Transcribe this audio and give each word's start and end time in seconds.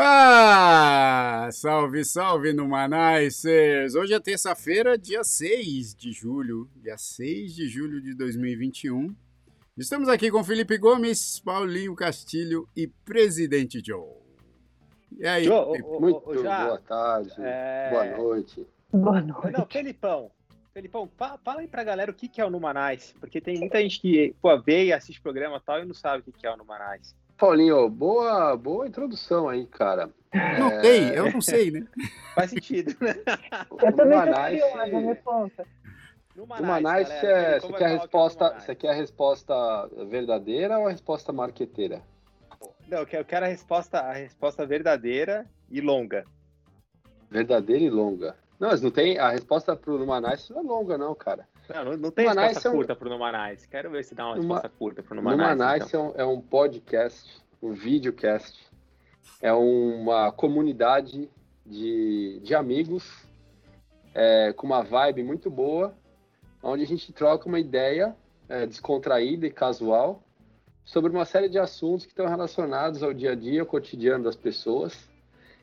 Ah, 0.00 1.48
salve, 1.50 2.04
salve 2.04 2.52
no 2.52 2.68
Manaicers! 2.68 3.96
Hoje 3.96 4.14
é 4.14 4.20
terça-feira, 4.20 4.96
dia 4.96 5.24
6 5.24 5.92
de 5.92 6.12
julho, 6.12 6.70
dia 6.76 6.96
6 6.96 7.52
de 7.52 7.66
julho 7.66 8.00
de 8.00 8.14
2021. 8.14 9.12
Estamos 9.76 10.08
aqui 10.08 10.30
com 10.30 10.44
Felipe 10.44 10.78
Gomes, 10.78 11.40
Paulinho 11.40 11.96
Castilho 11.96 12.68
e 12.76 12.86
Presidente 12.86 13.82
Joe. 13.84 14.14
E 15.18 15.26
aí, 15.26 15.46
Joe, 15.46 15.82
Muito 15.82 16.44
já, 16.44 16.66
boa 16.66 16.78
tarde, 16.78 17.32
é... 17.38 17.90
boa 17.90 18.06
noite. 18.18 18.66
Boa 18.92 19.20
noite. 19.20 19.50
Não, 19.50 19.66
Felipão, 19.66 20.30
Felipão, 20.72 21.10
fala 21.42 21.58
aí 21.58 21.66
pra 21.66 21.82
galera 21.82 22.12
o 22.12 22.14
que, 22.14 22.28
que 22.28 22.40
é 22.40 22.44
o 22.44 22.50
Numanais, 22.50 23.16
porque 23.18 23.40
tem 23.40 23.58
muita 23.58 23.80
gente 23.80 24.00
que 24.00 24.32
pô, 24.40 24.56
vê 24.62 24.84
e 24.84 24.92
assiste 24.92 25.20
programa 25.20 25.56
e 25.56 25.60
tal 25.60 25.82
e 25.82 25.84
não 25.84 25.92
sabe 25.92 26.20
o 26.20 26.22
que, 26.22 26.30
que 26.38 26.46
é 26.46 26.54
o 26.54 26.56
Numanais. 26.56 27.16
Paulinho, 27.38 27.88
boa, 27.88 28.56
boa 28.56 28.88
introdução 28.88 29.48
aí, 29.48 29.64
cara. 29.66 30.10
Não 30.58 30.70
é... 30.72 30.80
sei, 30.80 31.18
eu 31.18 31.32
não 31.32 31.40
sei, 31.40 31.70
né? 31.70 31.86
Faz 32.34 32.50
sentido, 32.50 32.96
né? 33.00 33.14
Eu 33.70 33.92
também 33.94 34.18
tô 34.18 34.34
curiosa, 34.34 35.00
me 35.00 35.14
conta. 35.16 35.66
No 36.34 36.46
Manais, 36.46 37.10
é, 37.10 37.58
você, 37.58 37.72
quer 37.72 37.84
a 37.84 37.88
resposta, 37.88 38.54
você 38.60 38.74
quer 38.74 38.90
a 38.90 38.94
resposta 38.94 39.54
verdadeira 40.08 40.78
ou 40.78 40.86
a 40.86 40.90
resposta 40.90 41.32
marqueteira? 41.32 42.02
Não, 42.88 42.98
eu 42.98 43.24
quero 43.24 43.44
a 43.44 43.48
resposta, 43.48 43.98
a 43.98 44.12
resposta 44.12 44.64
verdadeira 44.64 45.46
e 45.70 45.80
longa. 45.80 46.24
Verdadeira 47.30 47.82
e 47.82 47.90
longa. 47.90 48.36
Não, 48.58 48.68
mas 48.68 48.80
não 48.80 48.90
tem. 48.90 49.18
A 49.18 49.30
resposta 49.30 49.74
pro 49.76 49.98
Numanais 49.98 50.48
não 50.50 50.60
é 50.60 50.62
longa, 50.62 50.98
não, 50.98 51.14
cara. 51.14 51.46
Não, 51.68 51.96
não, 51.96 52.10
tem 52.10 52.24
Numanais 52.24 52.48
resposta 52.48 52.68
é 52.68 52.70
um... 52.70 52.74
curta 52.74 52.96
pro 52.96 53.10
Numanais. 53.10 53.66
Quero 53.66 53.90
ver 53.90 54.04
se 54.04 54.14
dá 54.14 54.26
uma 54.26 54.36
Numa... 54.36 54.54
resposta 54.54 54.68
curta 54.78 55.02
pro 55.02 55.14
Numanais. 55.14 55.52
Numanais 55.52 55.86
então. 55.86 56.14
é, 56.16 56.24
um, 56.24 56.30
é 56.30 56.36
um 56.36 56.40
podcast, 56.40 57.42
um 57.62 57.72
videocast. 57.72 58.58
É 59.42 59.52
uma 59.52 60.32
comunidade 60.32 61.30
de, 61.64 62.40
de 62.42 62.54
amigos 62.54 63.26
é, 64.14 64.52
com 64.52 64.66
uma 64.66 64.82
vibe 64.82 65.22
muito 65.22 65.50
boa 65.50 65.94
onde 66.62 66.82
a 66.82 66.86
gente 66.86 67.12
troca 67.12 67.48
uma 67.48 67.60
ideia 67.60 68.16
é, 68.48 68.66
descontraída 68.66 69.46
e 69.46 69.50
casual 69.50 70.22
sobre 70.84 71.10
uma 71.12 71.24
série 71.24 71.48
de 71.48 71.58
assuntos 71.58 72.06
que 72.06 72.12
estão 72.12 72.26
relacionados 72.26 73.02
ao 73.02 73.12
dia 73.12 73.32
a 73.32 73.34
dia, 73.34 73.60
ao 73.60 73.66
cotidiano 73.66 74.24
das 74.24 74.36
pessoas. 74.36 75.08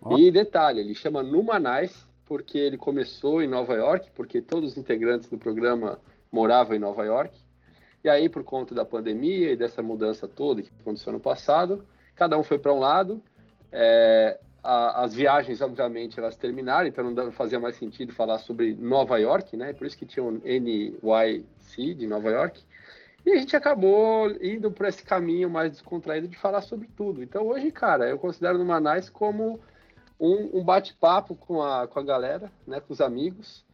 Oh. 0.02 0.18
E 0.18 0.30
detalhe, 0.30 0.80
ele 0.80 0.94
chama 0.94 1.24
Numanais 1.24 2.05
porque 2.26 2.58
ele 2.58 2.78
começou 2.78 3.42
em 3.42 3.48
Nova 3.48 3.74
York, 3.76 4.10
porque 4.16 4.42
todos 4.42 4.72
os 4.72 4.78
integrantes 4.78 5.30
do 5.30 5.38
programa 5.38 6.00
moravam 6.32 6.76
em 6.76 6.80
Nova 6.80 7.06
York. 7.06 7.38
E 8.04 8.10
aí, 8.10 8.30
por 8.30 8.44
conta 8.44 8.76
da 8.76 8.86
pandemia 8.86 9.52
e 9.52 9.56
dessa 9.56 9.82
mudança 9.82 10.28
toda 10.28 10.62
que 10.62 10.72
aconteceu 10.82 11.12
no 11.14 11.20
passado, 11.20 11.86
cada 12.16 12.38
um 12.38 12.44
foi 12.44 12.60
para 12.60 12.74
um 12.74 12.80
lado. 12.80 13.22
É, 13.72 14.40
a, 14.64 15.04
as 15.04 15.14
viagens, 15.14 15.62
obviamente, 15.62 16.20
elas 16.20 16.36
terminaram, 16.36 16.88
então 16.88 17.10
não 17.10 17.32
fazia 17.32 17.60
mais 17.60 17.76
sentido 17.76 18.14
falar 18.14 18.40
sobre 18.40 18.76
Nova 18.76 19.18
York, 19.18 19.56
né? 19.56 19.74
Por 19.74 19.86
isso 19.86 19.98
que 19.98 20.06
tinha 20.06 20.24
um 20.24 20.40
NYC 20.44 21.94
de 21.94 22.08
Nova 22.08 22.30
York. 22.30 22.64
E 23.26 23.32
a 23.32 23.38
gente 23.38 23.56
acabou 23.56 24.30
indo 24.40 24.70
por 24.72 24.86
esse 24.86 25.04
caminho 25.04 25.50
mais 25.50 25.72
descontraído 25.72 26.28
de 26.28 26.38
falar 26.38 26.62
sobre 26.62 26.88
tudo. 26.96 27.24
Então 27.24 27.48
hoje, 27.48 27.72
cara, 27.72 28.08
eu 28.08 28.20
considero 28.20 28.58
no 28.58 28.66
Manais 28.66 29.10
como 29.10 29.60
um, 30.20 30.60
um 30.60 30.64
bate-papo 30.64 31.36
com 31.36 31.62
a, 31.62 31.88
com 31.88 32.00
a 32.00 32.04
galera, 32.04 32.52
né, 32.66 32.80
com 32.80 32.94
os 32.94 33.02
amigos, 33.02 33.66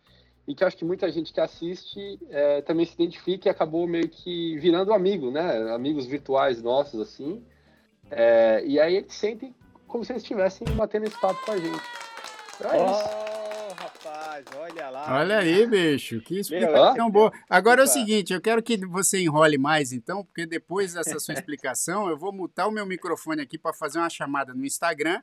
e 0.48 0.56
que 0.56 0.64
acho 0.64 0.76
que 0.76 0.86
muita 0.86 1.12
gente 1.12 1.32
que 1.32 1.40
assiste 1.40 2.20
é, 2.30 2.62
também 2.62 2.86
se 2.86 2.94
identifica 2.94 3.48
e 3.48 3.52
acabou 3.52 3.88
meio 3.88 4.10
que 4.10 4.58
virando 4.58 4.94
amigo, 4.94 5.32
né? 5.32 5.72
Amigos 5.74 6.06
virtuais 6.06 6.62
nossos, 6.62 7.00
assim. 7.00 7.44
É, 8.10 8.64
e 8.66 8.80
aí 8.80 8.98
eles 8.98 9.14
sentem 9.14 9.56
como 9.88 10.04
se 10.04 10.12
eles 10.12 10.24
estivessem 10.24 10.68
batendo 10.76 11.06
esse 11.06 11.20
papo 11.22 11.40
com 11.46 11.52
a 11.52 11.58
gente. 11.58 11.84
Então 12.56 12.72
é 12.72 12.82
oh, 12.82 13.74
rapaz, 13.74 14.46
olha 14.58 14.90
lá. 14.90 15.20
Olha 15.20 15.40
aí, 15.40 15.66
bicho, 15.68 16.20
que 16.22 16.40
explicação 16.40 17.10
boa. 17.10 17.32
Agora 17.50 17.82
é 17.82 17.84
o 17.84 17.88
seguinte, 17.88 18.34
eu 18.34 18.42
quero 18.42 18.62
que 18.64 18.78
você 18.86 19.22
enrole 19.22 19.58
mais, 19.58 19.94
então, 19.94 20.26
porque 20.26 20.46
depois 20.46 20.94
dessa 20.94 21.20
sua 21.20 21.34
explicação, 21.36 22.10
eu 22.10 22.18
vou 22.18 22.34
mutar 22.34 22.68
o 22.68 22.72
meu 22.72 22.86
microfone 22.86 23.42
aqui 23.42 23.58
para 23.58 23.74
fazer 23.74 24.00
uma 24.00 24.10
chamada 24.10 24.54
no 24.54 24.66
Instagram, 24.66 25.22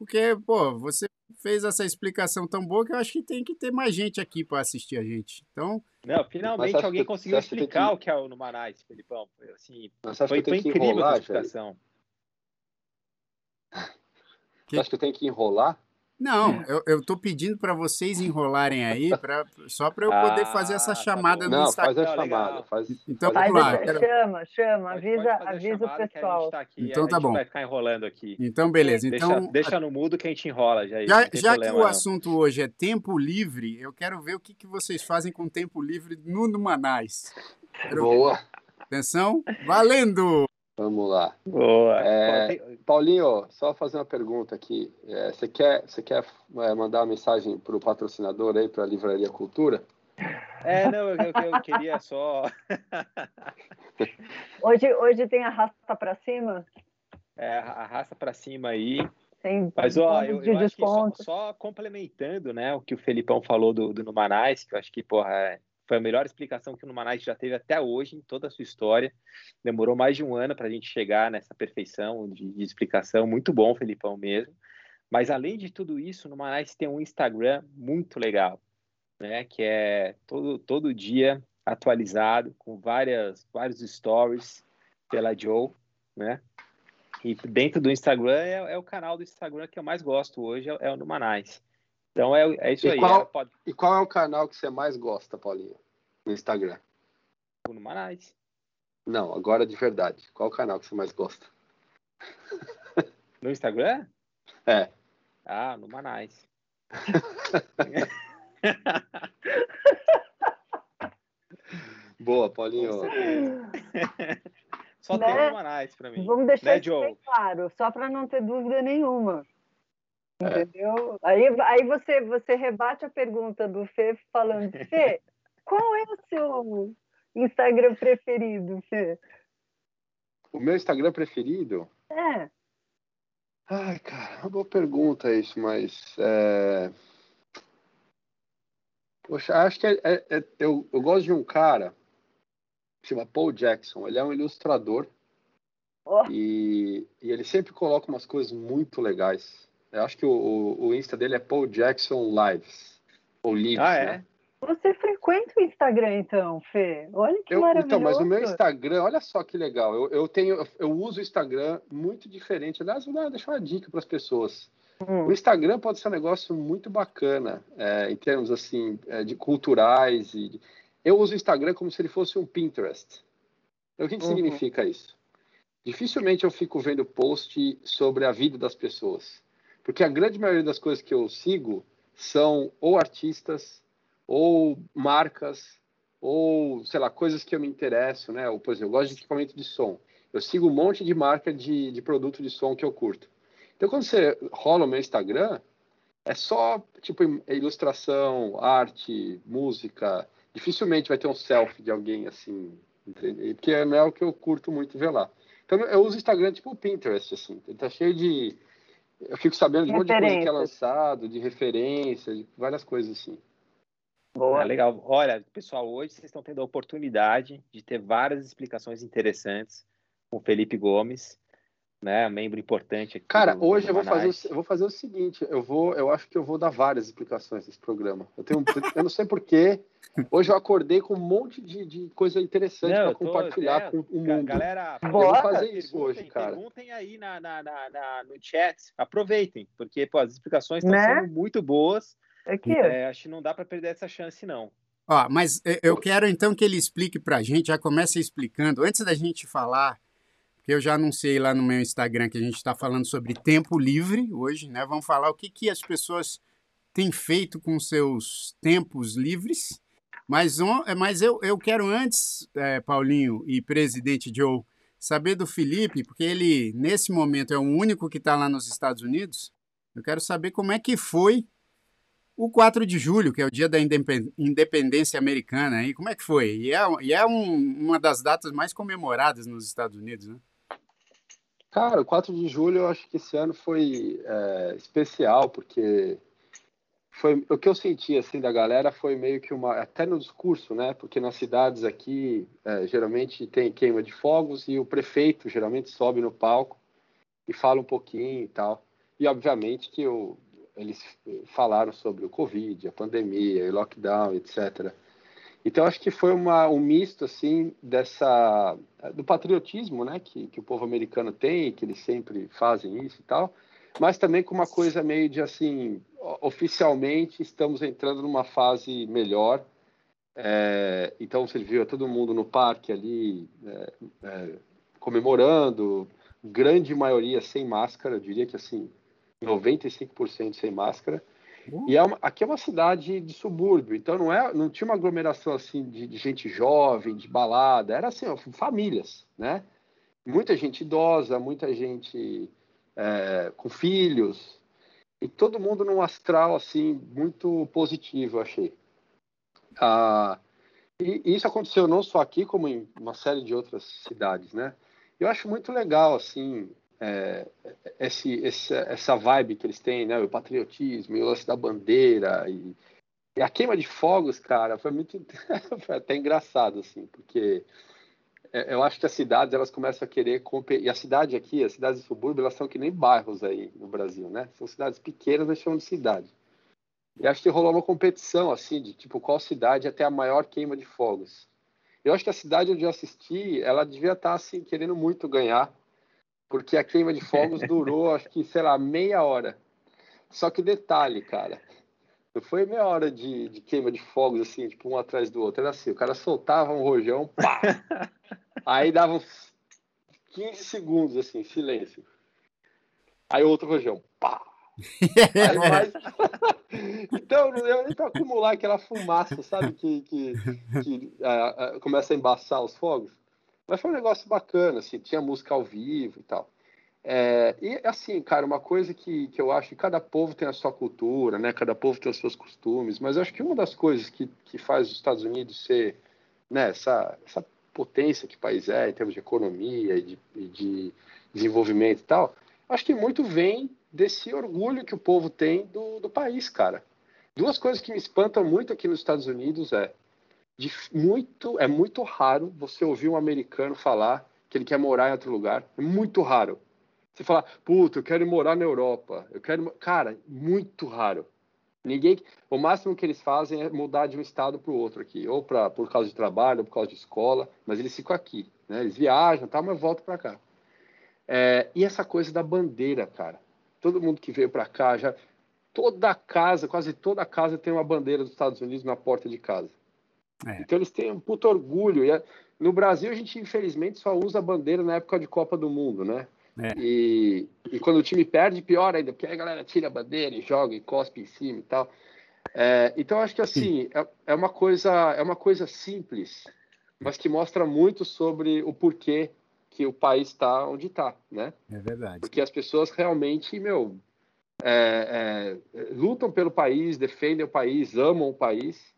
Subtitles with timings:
[0.00, 1.06] porque, pô, você
[1.42, 4.42] fez essa explicação tão boa que eu acho que tem que ter mais gente aqui
[4.42, 5.44] para assistir a gente.
[5.52, 5.84] Então.
[6.06, 7.94] Não, finalmente alguém conseguiu explicar que...
[7.94, 9.28] o que é o Numanais, Felipão.
[9.54, 9.90] Assim,
[10.26, 11.76] foi, foi incrível enrolar, a explicação.
[14.66, 14.76] Que...
[14.76, 15.78] Você acha que eu tenho que enrolar?
[16.20, 20.52] Não, eu, eu tô pedindo para vocês enrolarem aí, pra, só para eu poder ah,
[20.52, 21.94] fazer essa tá chamada tá no Instagram.
[21.94, 22.62] Não, faz a chamada.
[22.64, 23.78] Faz, então, faz vamos lá.
[23.78, 24.00] Quero...
[24.00, 26.50] Chama, chama, avisa, avisa o pessoal.
[26.50, 27.32] Tá aqui, então tá bom.
[27.32, 28.36] vai ficar enrolando aqui.
[28.38, 29.08] Então, beleza.
[29.08, 30.86] Então, deixa, deixa no mudo que a gente enrola.
[30.86, 34.52] Já, já, já que o assunto hoje é tempo livre, eu quero ver o que,
[34.52, 37.32] que vocês fazem com tempo livre no Numanais.
[37.94, 38.38] Boa.
[38.78, 40.49] Atenção, valendo!
[40.80, 41.36] Vamos lá.
[41.44, 42.00] Boa.
[42.00, 44.90] É, Paulinho, só fazer uma pergunta aqui.
[45.06, 46.24] É, você quer, você quer
[46.56, 49.84] é, mandar uma mensagem para o patrocinador aí, para a Livraria Cultura?
[50.64, 52.44] É, não, eu, eu queria só.
[54.62, 56.64] hoje, hoje tem arrasta para cima?
[57.36, 59.06] É, arrasta para cima aí.
[59.42, 63.42] Tem Mas, ó, eu, eu acho que só, só, complementando, né, o que o Felipão
[63.42, 66.84] falou do, do Numanais, que eu acho que, porra, é, foi a melhor explicação que
[66.84, 69.12] o Numanais já teve até hoje, em toda a sua história.
[69.64, 73.26] Demorou mais de um ano para a gente chegar nessa perfeição de, de, explicação.
[73.26, 74.54] Muito bom, Felipão, mesmo.
[75.10, 78.62] Mas, além de tudo isso, o Numanais tem um Instagram muito legal,
[79.18, 79.42] né?
[79.42, 84.64] Que é todo, todo dia atualizado, com várias, vários stories
[85.10, 85.70] pela Joe,
[86.16, 86.40] né?
[87.24, 90.70] E dentro do Instagram é, é, o canal do Instagram que eu mais gosto hoje,
[90.70, 91.60] é, é o Numanais.
[92.12, 92.98] Então é, é isso e aí.
[92.98, 93.50] Qual, é, pode...
[93.66, 95.76] E qual é o canal que você mais gosta, Paulinho?
[96.24, 96.78] No Instagram?
[97.68, 98.34] No Manais.
[99.06, 100.30] Não, agora de verdade.
[100.32, 101.46] Qual é o canal que você mais gosta?
[103.40, 104.06] No Instagram?
[104.66, 104.90] É.
[105.46, 106.46] Ah, no Manais.
[112.20, 113.00] Boa, Paulinho.
[115.00, 115.26] Só né?
[115.26, 116.26] tem no Manais para mim.
[116.26, 119.46] Vamos deixar né, isso bem claro, só para não ter dúvida nenhuma.
[120.42, 120.62] É.
[120.62, 121.18] Entendeu?
[121.22, 125.20] Aí, aí você, você rebate a pergunta do Fê falando, Fê,
[125.64, 126.96] qual é o seu
[127.34, 129.18] Instagram preferido, Fê?
[130.52, 131.88] O meu Instagram preferido?
[132.10, 132.50] É.
[133.68, 136.16] Ai, cara, uma boa pergunta isso, mas.
[136.18, 136.90] É...
[139.22, 141.94] Poxa, acho que é, é, é, eu, eu gosto de um cara
[143.00, 144.08] que chama Paul Jackson.
[144.08, 145.06] Ele é um ilustrador.
[146.04, 146.24] Oh.
[146.28, 149.69] E, e ele sempre coloca umas coisas muito legais.
[149.92, 153.00] Eu acho que o, o, Insta dele é Paul Jackson Lives.
[153.42, 154.06] Ou Lives, ah, é?
[154.06, 154.24] né?
[154.60, 157.08] Você frequenta o Instagram, então, Fê?
[157.14, 157.86] Olha que eu, maravilhoso.
[157.86, 159.94] Então, mas no meu Instagram, olha só que legal.
[159.94, 162.82] Eu, eu tenho, eu, uso o Instagram muito diferente.
[162.82, 164.70] Aliás, vou deixar uma dica para as pessoas.
[165.00, 165.26] Hum.
[165.26, 170.34] O Instagram pode ser um negócio muito bacana é, em termos assim é, de culturais.
[170.34, 170.60] E
[171.02, 173.24] eu uso o Instagram como se ele fosse um Pinterest.
[173.94, 174.36] Então, o que, que uhum.
[174.36, 175.16] significa isso?
[175.84, 179.42] Dificilmente eu fico vendo post sobre a vida das pessoas,
[179.82, 181.84] porque a grande maioria das coisas que eu sigo
[182.14, 183.82] são ou artistas,
[184.26, 185.80] ou marcas,
[186.20, 188.48] ou sei lá coisas que eu me interesso, né?
[188.48, 189.98] Ou, por exemplo, eu gosto de equipamento de som.
[190.32, 193.28] Eu sigo um monte de marca de, de produto de som que eu curto.
[193.76, 195.58] Então, quando você rola o meu Instagram,
[196.24, 200.28] é só, tipo, ilustração, arte, música.
[200.52, 202.78] Dificilmente vai ter um selfie de alguém assim,
[203.54, 205.30] porque não é o que eu curto muito ver lá.
[205.64, 207.62] Então, eu uso o Instagram tipo o Pinterest, assim.
[207.66, 208.56] Ele tá cheio de...
[209.20, 212.82] Eu fico sabendo de um monte de coisa que é lançado, de referência, de várias
[212.82, 213.38] coisas assim.
[214.34, 214.62] Boa.
[214.62, 215.02] É legal.
[215.04, 219.84] Olha, pessoal, hoje vocês estão tendo a oportunidade de ter várias explicações interessantes
[220.30, 221.38] com o Felipe Gomes
[222.00, 223.26] né, membro importante aqui.
[223.28, 226.10] Cara, do, hoje do eu vou fazer, eu vou fazer o seguinte, eu vou, eu
[226.10, 228.26] acho que eu vou dar várias explicações desse programa.
[228.36, 228.64] Eu tenho,
[228.96, 229.80] eu não sei porquê.
[230.30, 234.20] Hoje eu acordei com um monte de, de coisa interessante para compartilhar é, com o
[234.20, 234.44] mundo.
[234.44, 236.56] Galera, eu vou fazer isso hoje, cara.
[236.56, 241.20] Perguntem aí na, na, na, na, no chat, aproveitem, porque pô, as explicações estão né?
[241.20, 242.16] sendo muito boas.
[242.44, 242.72] Aqui.
[242.72, 244.72] É, acho que não dá para perder essa chance, não.
[245.06, 249.04] Ó, mas eu quero então que ele explique para a gente, já comece explicando, antes
[249.04, 249.98] da gente falar
[250.62, 253.78] que eu já anunciei lá no meu Instagram que a gente está falando sobre tempo
[253.78, 254.84] livre hoje, né?
[254.86, 256.40] Vamos falar o que, que as pessoas
[256.92, 259.80] têm feito com seus tempos livres.
[260.28, 260.58] Mas,
[260.96, 264.62] mas eu, eu quero antes, é, Paulinho e presidente Joe,
[264.98, 269.02] saber do Felipe, porque ele, nesse momento, é o único que está lá nos Estados
[269.02, 269.52] Unidos.
[269.94, 271.46] Eu quero saber como é que foi
[272.36, 275.82] o 4 de julho, que é o dia da independência americana.
[275.84, 276.56] E como é que foi?
[276.56, 280.36] E é, e é um, uma das datas mais comemoradas nos Estados Unidos, né?
[281.70, 286.18] Cara, o 4 de julho eu acho que esse ano foi é, especial, porque
[287.12, 290.74] foi o que eu senti assim da galera foi meio que uma até no discurso,
[290.74, 290.94] né?
[290.94, 296.20] Porque nas cidades aqui é, geralmente tem queima de fogos e o prefeito geralmente sobe
[296.20, 296.76] no palco
[297.46, 298.84] e fala um pouquinho e tal.
[299.18, 300.36] E obviamente que o,
[300.76, 301.00] eles
[301.46, 304.92] falaram sobre o Covid, a pandemia, o lockdown, etc.
[305.64, 308.76] Então acho que foi uma, um misto assim dessa
[309.14, 313.24] do patriotismo, né, que, que o povo americano tem, que eles sempre fazem isso e
[313.24, 313.52] tal,
[313.98, 316.00] mas também com uma coisa meio de assim,
[316.40, 319.64] oficialmente estamos entrando numa fase melhor.
[320.34, 323.92] É, então você viu todo mundo no parque ali é,
[324.22, 324.54] é,
[324.98, 326.08] comemorando,
[326.42, 328.88] grande maioria sem máscara, eu diria que assim
[329.42, 331.22] 95% sem máscara.
[331.86, 334.94] E é uma, aqui é uma cidade de subúrbio, então não, é, não tinha uma
[334.94, 339.64] aglomeração assim de, de gente jovem, de balada, era assim, ó, famílias, né?
[340.26, 342.50] Muita gente idosa, muita gente
[342.96, 344.60] é, com filhos,
[345.20, 348.74] e todo mundo num astral assim muito positivo, eu achei.
[349.78, 350.38] Ah,
[351.00, 354.74] e, e isso aconteceu não só aqui, como em uma série de outras cidades, né?
[355.18, 357.46] Eu acho muito legal assim é,
[357.98, 360.18] esse, esse, essa vibe que eles têm, né?
[360.18, 362.76] O patriotismo, o lance da bandeira e,
[363.36, 365.18] e, a queima de fogos, cara, foi muito
[365.80, 367.64] foi até engraçado assim, porque
[368.52, 370.84] é, eu acho que as cidades elas começam a querer competir.
[370.84, 373.88] E a cidade aqui, as cidades de subúrbio, elas são que nem bairros aí no
[373.88, 374.48] Brasil, né?
[374.58, 376.28] São cidades pequenas, mas chamam de cidade.
[377.18, 380.76] E acho que rolou uma competição assim de tipo qual cidade até a maior queima
[380.76, 381.48] de fogos.
[382.04, 385.72] Eu acho que a cidade onde eu assisti, ela devia estar assim querendo muito ganhar
[386.50, 389.56] porque a queima de fogos durou, acho que, sei lá, meia hora.
[390.28, 391.62] Só que detalhe, cara,
[392.34, 395.62] não foi meia hora de, de queima de fogos, assim, tipo, um atrás do outro.
[395.62, 397.60] Era assim, o cara soltava um rojão, pá!
[398.66, 399.52] Aí dava uns
[400.32, 402.04] 15 segundos, assim, silêncio.
[403.28, 404.42] Aí outro rojão, pá!
[405.34, 405.92] Aí mais...
[407.12, 409.72] então, não deu nem para acumular aquela fumaça, sabe?
[409.72, 410.32] Que, que,
[410.82, 413.19] que uh, uh, começa a embaçar os fogos.
[413.70, 416.50] Mas foi um negócio bacana, assim, tinha música ao vivo e tal.
[417.04, 420.52] É, e assim, cara, uma coisa que, que eu acho que cada povo tem a
[420.52, 421.52] sua cultura, né?
[421.52, 424.88] Cada povo tem os seus costumes, mas acho que uma das coisas que, que faz
[424.88, 425.94] os Estados Unidos ser
[426.50, 430.48] né, essa, essa potência que o país é em termos de economia e de, e
[430.48, 430.92] de
[431.32, 432.34] desenvolvimento e tal,
[432.68, 436.82] acho que muito vem desse orgulho que o povo tem do, do país, cara.
[437.36, 439.92] Duas coisas que me espantam muito aqui nos Estados Unidos é
[440.60, 445.12] de muito, é muito raro você ouvir um americano falar que ele quer morar em
[445.12, 445.64] outro lugar.
[445.78, 446.58] É muito raro.
[447.14, 449.26] Você falar, puta, eu quero morar na Europa.
[449.30, 449.70] Eu quero.
[449.80, 451.24] Cara, muito raro.
[451.82, 452.18] Ninguém,
[452.50, 455.42] o máximo que eles fazem é mudar de um estado para o outro aqui, ou
[455.42, 458.82] pra, por causa de trabalho, ou por causa de escola, mas eles ficam aqui, né?
[458.82, 460.38] Eles viajam, tá, mas voltam para cá.
[461.26, 463.40] É, e essa coisa da bandeira, cara.
[463.80, 465.14] Todo mundo que veio para cá já,
[465.72, 469.79] toda casa, quase toda casa tem uma bandeira dos Estados Unidos na porta de casa.
[470.46, 470.62] É.
[470.62, 472.04] Então eles têm um puto orgulho.
[472.04, 472.22] E
[472.58, 476.04] no Brasil a gente infelizmente só usa a bandeira na época de Copa do Mundo,
[476.04, 476.26] né?
[476.58, 476.72] É.
[476.76, 480.34] E, e quando o time perde, pior ainda, porque aí a galera tira a bandeira
[480.34, 481.90] e joga e cospe em cima e tal.
[482.54, 486.44] É, então acho que assim é, é, uma coisa é uma coisa simples,
[486.98, 489.30] mas que mostra muito sobre o porquê
[489.68, 491.52] que o país está onde está, né?
[491.70, 492.20] É verdade.
[492.20, 493.96] Porque as pessoas realmente, meu,
[494.62, 498.92] é, é, lutam pelo país, defendem o país, amam o país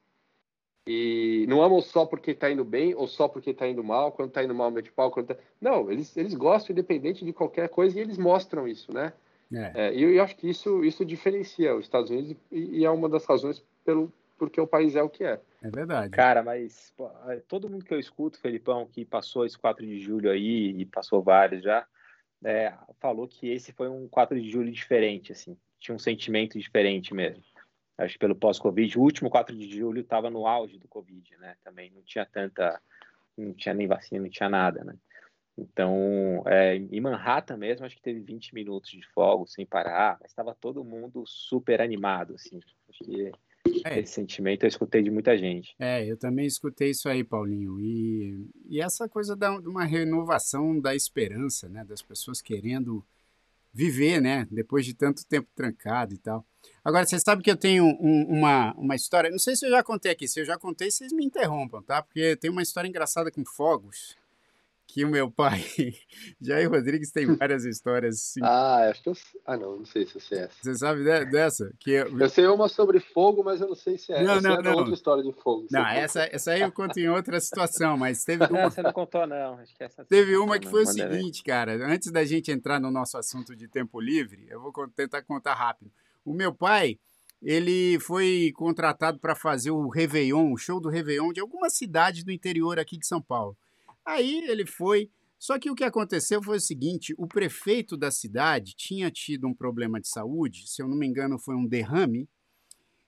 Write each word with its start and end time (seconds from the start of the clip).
e 0.87 1.47
não 1.49 1.63
amam 1.63 1.81
só 1.81 2.05
porque 2.05 2.33
está 2.33 2.51
indo 2.51 2.65
bem 2.65 2.95
ou 2.95 3.07
só 3.07 3.29
porque 3.29 3.51
está 3.51 3.69
indo 3.69 3.85
mal, 3.85 4.11
quando 4.11 4.29
está 4.29 4.43
indo 4.43 4.55
mal, 4.55 4.71
mete 4.71 4.91
pau. 4.91 5.11
Quando 5.11 5.29
tá... 5.29 5.37
Não, 5.61 5.91
eles, 5.91 6.17
eles 6.17 6.35
gostam 6.35 6.73
independente 6.73 7.25
de 7.25 7.33
qualquer 7.33 7.69
coisa 7.69 7.99
e 7.99 8.03
eles 8.03 8.19
mostram 8.19 8.67
isso, 8.67 8.93
né? 8.93 9.13
É. 9.53 9.73
É, 9.75 9.95
e 9.95 10.03
eu, 10.03 10.13
eu, 10.15 10.23
acho 10.23 10.37
que 10.37 10.49
isso, 10.49 10.85
isso 10.85 11.05
diferencia 11.05 11.75
os 11.75 11.85
Estados 11.85 12.11
Unidos 12.11 12.35
e, 12.51 12.79
e, 12.79 12.85
é 12.85 12.91
uma 12.91 13.09
das 13.09 13.25
razões 13.25 13.63
pelo 13.85 14.13
porque 14.39 14.61
o 14.61 14.67
país 14.67 14.97
é 14.97 15.03
o 15.03 15.09
que 15.09 15.23
é. 15.23 15.39
É 15.63 15.71
verdade. 15.71 16.11
Cara, 16.11 16.43
mas 16.43 16.93
pô, 16.97 17.09
é, 17.29 17.37
todo 17.47 17.71
mundo 17.71 17.85
que 17.85 17.95
eu 17.95 18.01
escuto, 18.01 18.41
Felipão, 18.41 18.89
que 18.91 19.05
passou 19.05 19.47
esse 19.47 19.57
4 19.57 19.87
de 19.87 20.01
julho 20.01 20.31
aí 20.31 20.71
e 20.71 20.85
passou 20.85 21.23
vários 21.23 21.63
já, 21.63 21.87
é, 22.43 22.73
falou 22.99 23.29
que 23.29 23.49
esse 23.49 23.73
foi 23.73 23.89
um 23.89 24.09
4 24.09 24.41
de 24.41 24.51
julho 24.51 24.73
diferente, 24.73 25.31
assim. 25.31 25.57
Tinha 25.79 25.95
um 25.95 25.99
sentimento 25.99 26.59
diferente 26.59 27.15
mesmo 27.15 27.45
acho 27.99 28.15
que 28.15 28.19
pelo 28.19 28.35
pós-Covid. 28.35 28.99
O 28.99 29.03
último 29.03 29.31
4 29.31 29.57
de 29.57 29.69
julho 29.69 30.01
estava 30.01 30.31
no 30.31 30.47
auge 30.47 30.79
do 30.79 30.89
Covid, 30.89 31.37
né? 31.39 31.57
Também 31.65 31.91
não 31.91 32.03
tinha 32.03 32.27
tanta, 32.27 32.81
não 33.37 33.53
tinha 33.53 33.75
nem 33.75 33.87
vacina, 33.87 34.23
não 34.23 34.31
tinha 34.31 34.49
nada, 34.49 34.85
né? 34.85 34.95
Então, 35.57 36.43
é, 36.47 36.77
em 36.77 37.01
Manhattan 37.01 37.59
mesmo, 37.59 37.85
acho 37.85 37.97
que 37.97 38.03
teve 38.03 38.21
20 38.21 38.55
minutos 38.55 38.91
de 38.91 39.07
fogo 39.09 39.47
sem 39.47 39.67
parar, 39.67 40.17
mas 40.21 40.31
estava 40.31 40.55
todo 40.55 40.85
mundo 40.85 41.25
super 41.27 41.81
animado, 41.81 42.35
assim. 42.35 42.59
Acho 42.89 43.05
que 43.05 43.33
é. 43.85 44.01
esse 44.01 44.15
sentimento 44.15 44.65
eu 44.65 44.69
escutei 44.69 45.03
de 45.03 45.11
muita 45.11 45.37
gente. 45.37 45.75
É, 45.79 46.05
eu 46.05 46.17
também 46.17 46.47
escutei 46.47 46.91
isso 46.91 47.09
aí, 47.09 47.23
Paulinho. 47.23 47.79
E, 47.81 48.47
e 48.67 48.81
essa 48.81 49.09
coisa 49.09 49.37
da, 49.37 49.59
de 49.59 49.69
uma 49.69 49.85
renovação 49.85 50.81
da 50.81 50.95
esperança, 50.95 51.69
né? 51.69 51.85
Das 51.85 52.01
pessoas 52.01 52.41
querendo 52.41 53.05
viver, 53.73 54.21
né? 54.21 54.47
Depois 54.51 54.85
de 54.85 54.95
tanto 54.95 55.27
tempo 55.27 55.49
trancado 55.55 56.15
e 56.15 56.19
tal. 56.19 56.47
Agora, 56.85 57.07
você 57.07 57.19
sabe 57.19 57.43
que 57.43 57.51
eu 57.51 57.57
tenho 57.57 57.85
um, 57.85 58.27
uma, 58.29 58.73
uma 58.75 58.95
história, 58.95 59.31
não 59.31 59.39
sei 59.39 59.57
se 59.57 59.67
eu 59.67 59.71
já 59.71 59.83
contei 59.83 60.13
aqui, 60.13 60.29
se 60.29 60.41
eu 60.41 60.45
já 60.45 60.59
contei, 60.59 60.91
vocês 60.91 61.13
me 61.13 61.25
interrompam, 61.25 61.83
tá? 61.83 62.03
Porque 62.03 62.37
tem 62.37 62.51
uma 62.51 62.63
história 62.63 62.89
engraçada 62.89 63.31
com 63.31 63.45
fogos 63.45 64.17
que 64.93 65.07
o 65.07 65.09
meu 65.09 65.31
pai, 65.31 65.65
Jair 66.39 66.71
Rodrigues, 66.71 67.11
tem 67.11 67.25
várias 67.37 67.65
histórias. 67.65 68.17
Assim. 68.17 68.41
Ah, 68.43 68.91
acho 68.91 69.03
que 69.03 69.09
eu. 69.09 69.15
Ah, 69.47 69.57
não, 69.57 69.79
não 69.79 69.85
sei 69.87 70.05
se 70.05 70.21
sei 70.21 70.41
essa. 70.41 70.55
Você 70.63 70.75
sabe 70.75 71.03
dessa? 71.03 71.73
Que 71.81 71.93
eu... 71.93 72.19
eu 72.19 72.29
sei 72.29 72.47
uma 72.47 72.69
sobre 72.69 73.01
fogo, 73.01 73.43
mas 73.43 73.61
eu 73.61 73.69
não 73.69 73.75
sei 73.75 73.97
se 73.97 74.13
é. 74.13 74.23
Não, 74.23 74.41
não, 74.41 74.55
é 74.57 74.63
não. 74.63 74.77
outra 74.77 74.93
história 74.93 75.23
de 75.23 75.33
fogo. 75.33 75.67
Não, 75.71 75.87
essa, 75.87 76.29
essa 76.31 76.51
aí 76.53 76.61
eu 76.61 76.71
conto 76.73 76.99
em 76.99 77.09
outra 77.09 77.41
situação, 77.41 77.97
mas 77.97 78.23
teve 78.23 78.45
uma. 78.45 78.71
Você 78.71 78.83
não 78.83 78.93
contou, 78.93 79.27
não. 79.27 79.55
Acho 79.55 79.75
que 79.75 79.83
essa 79.83 80.05
teve 80.05 80.37
uma 80.37 80.59
que 80.59 80.69
foi 80.69 80.83
o 80.83 80.87
seguinte, 80.87 81.43
cara. 81.43 81.73
Antes 81.87 82.13
da 82.13 82.25
gente 82.25 82.51
entrar 82.51 82.79
no 82.79 82.91
nosso 82.91 83.17
assunto 83.17 83.57
de 83.57 83.67
tempo 83.69 83.99
livre, 83.99 84.47
eu 84.51 84.61
vou 84.61 84.73
tentar 84.95 85.23
contar 85.23 85.55
rápido. 85.55 85.91
O 86.25 86.35
meu 86.35 86.53
pai 86.53 86.99
ele 87.43 87.99
foi 87.99 88.53
contratado 88.55 89.19
para 89.19 89.35
fazer 89.35 89.71
o 89.71 89.89
Réveillon, 89.89 90.53
o 90.53 90.57
show 90.57 90.79
do 90.79 90.89
Réveillon 90.89 91.33
de 91.33 91.41
alguma 91.41 91.69
cidade 91.69 92.25
do 92.25 92.31
interior 92.31 92.79
aqui 92.79 92.97
de 92.97 93.07
São 93.07 93.21
Paulo. 93.21 93.57
Aí 94.05 94.45
ele 94.49 94.67
foi. 94.67 95.11
Só 95.39 95.59
que 95.59 95.71
o 95.71 95.75
que 95.75 95.85
aconteceu 95.85 96.43
foi 96.43 96.59
o 96.59 96.61
seguinte: 96.61 97.15
o 97.19 97.27
prefeito 97.27 97.97
da 97.97 98.11
cidade 98.11 98.75
tinha 98.77 99.11
tido 99.11 99.47
um 99.47 99.55
problema 99.55 100.01
de 100.01 100.09
saúde, 100.09 100.69
se 100.69 100.83
eu 100.83 100.89
não 100.89 100.97
me 100.97 101.07
engano, 101.07 101.39
foi 101.39 101.55
um 101.55 101.67
derrame. 101.67 102.29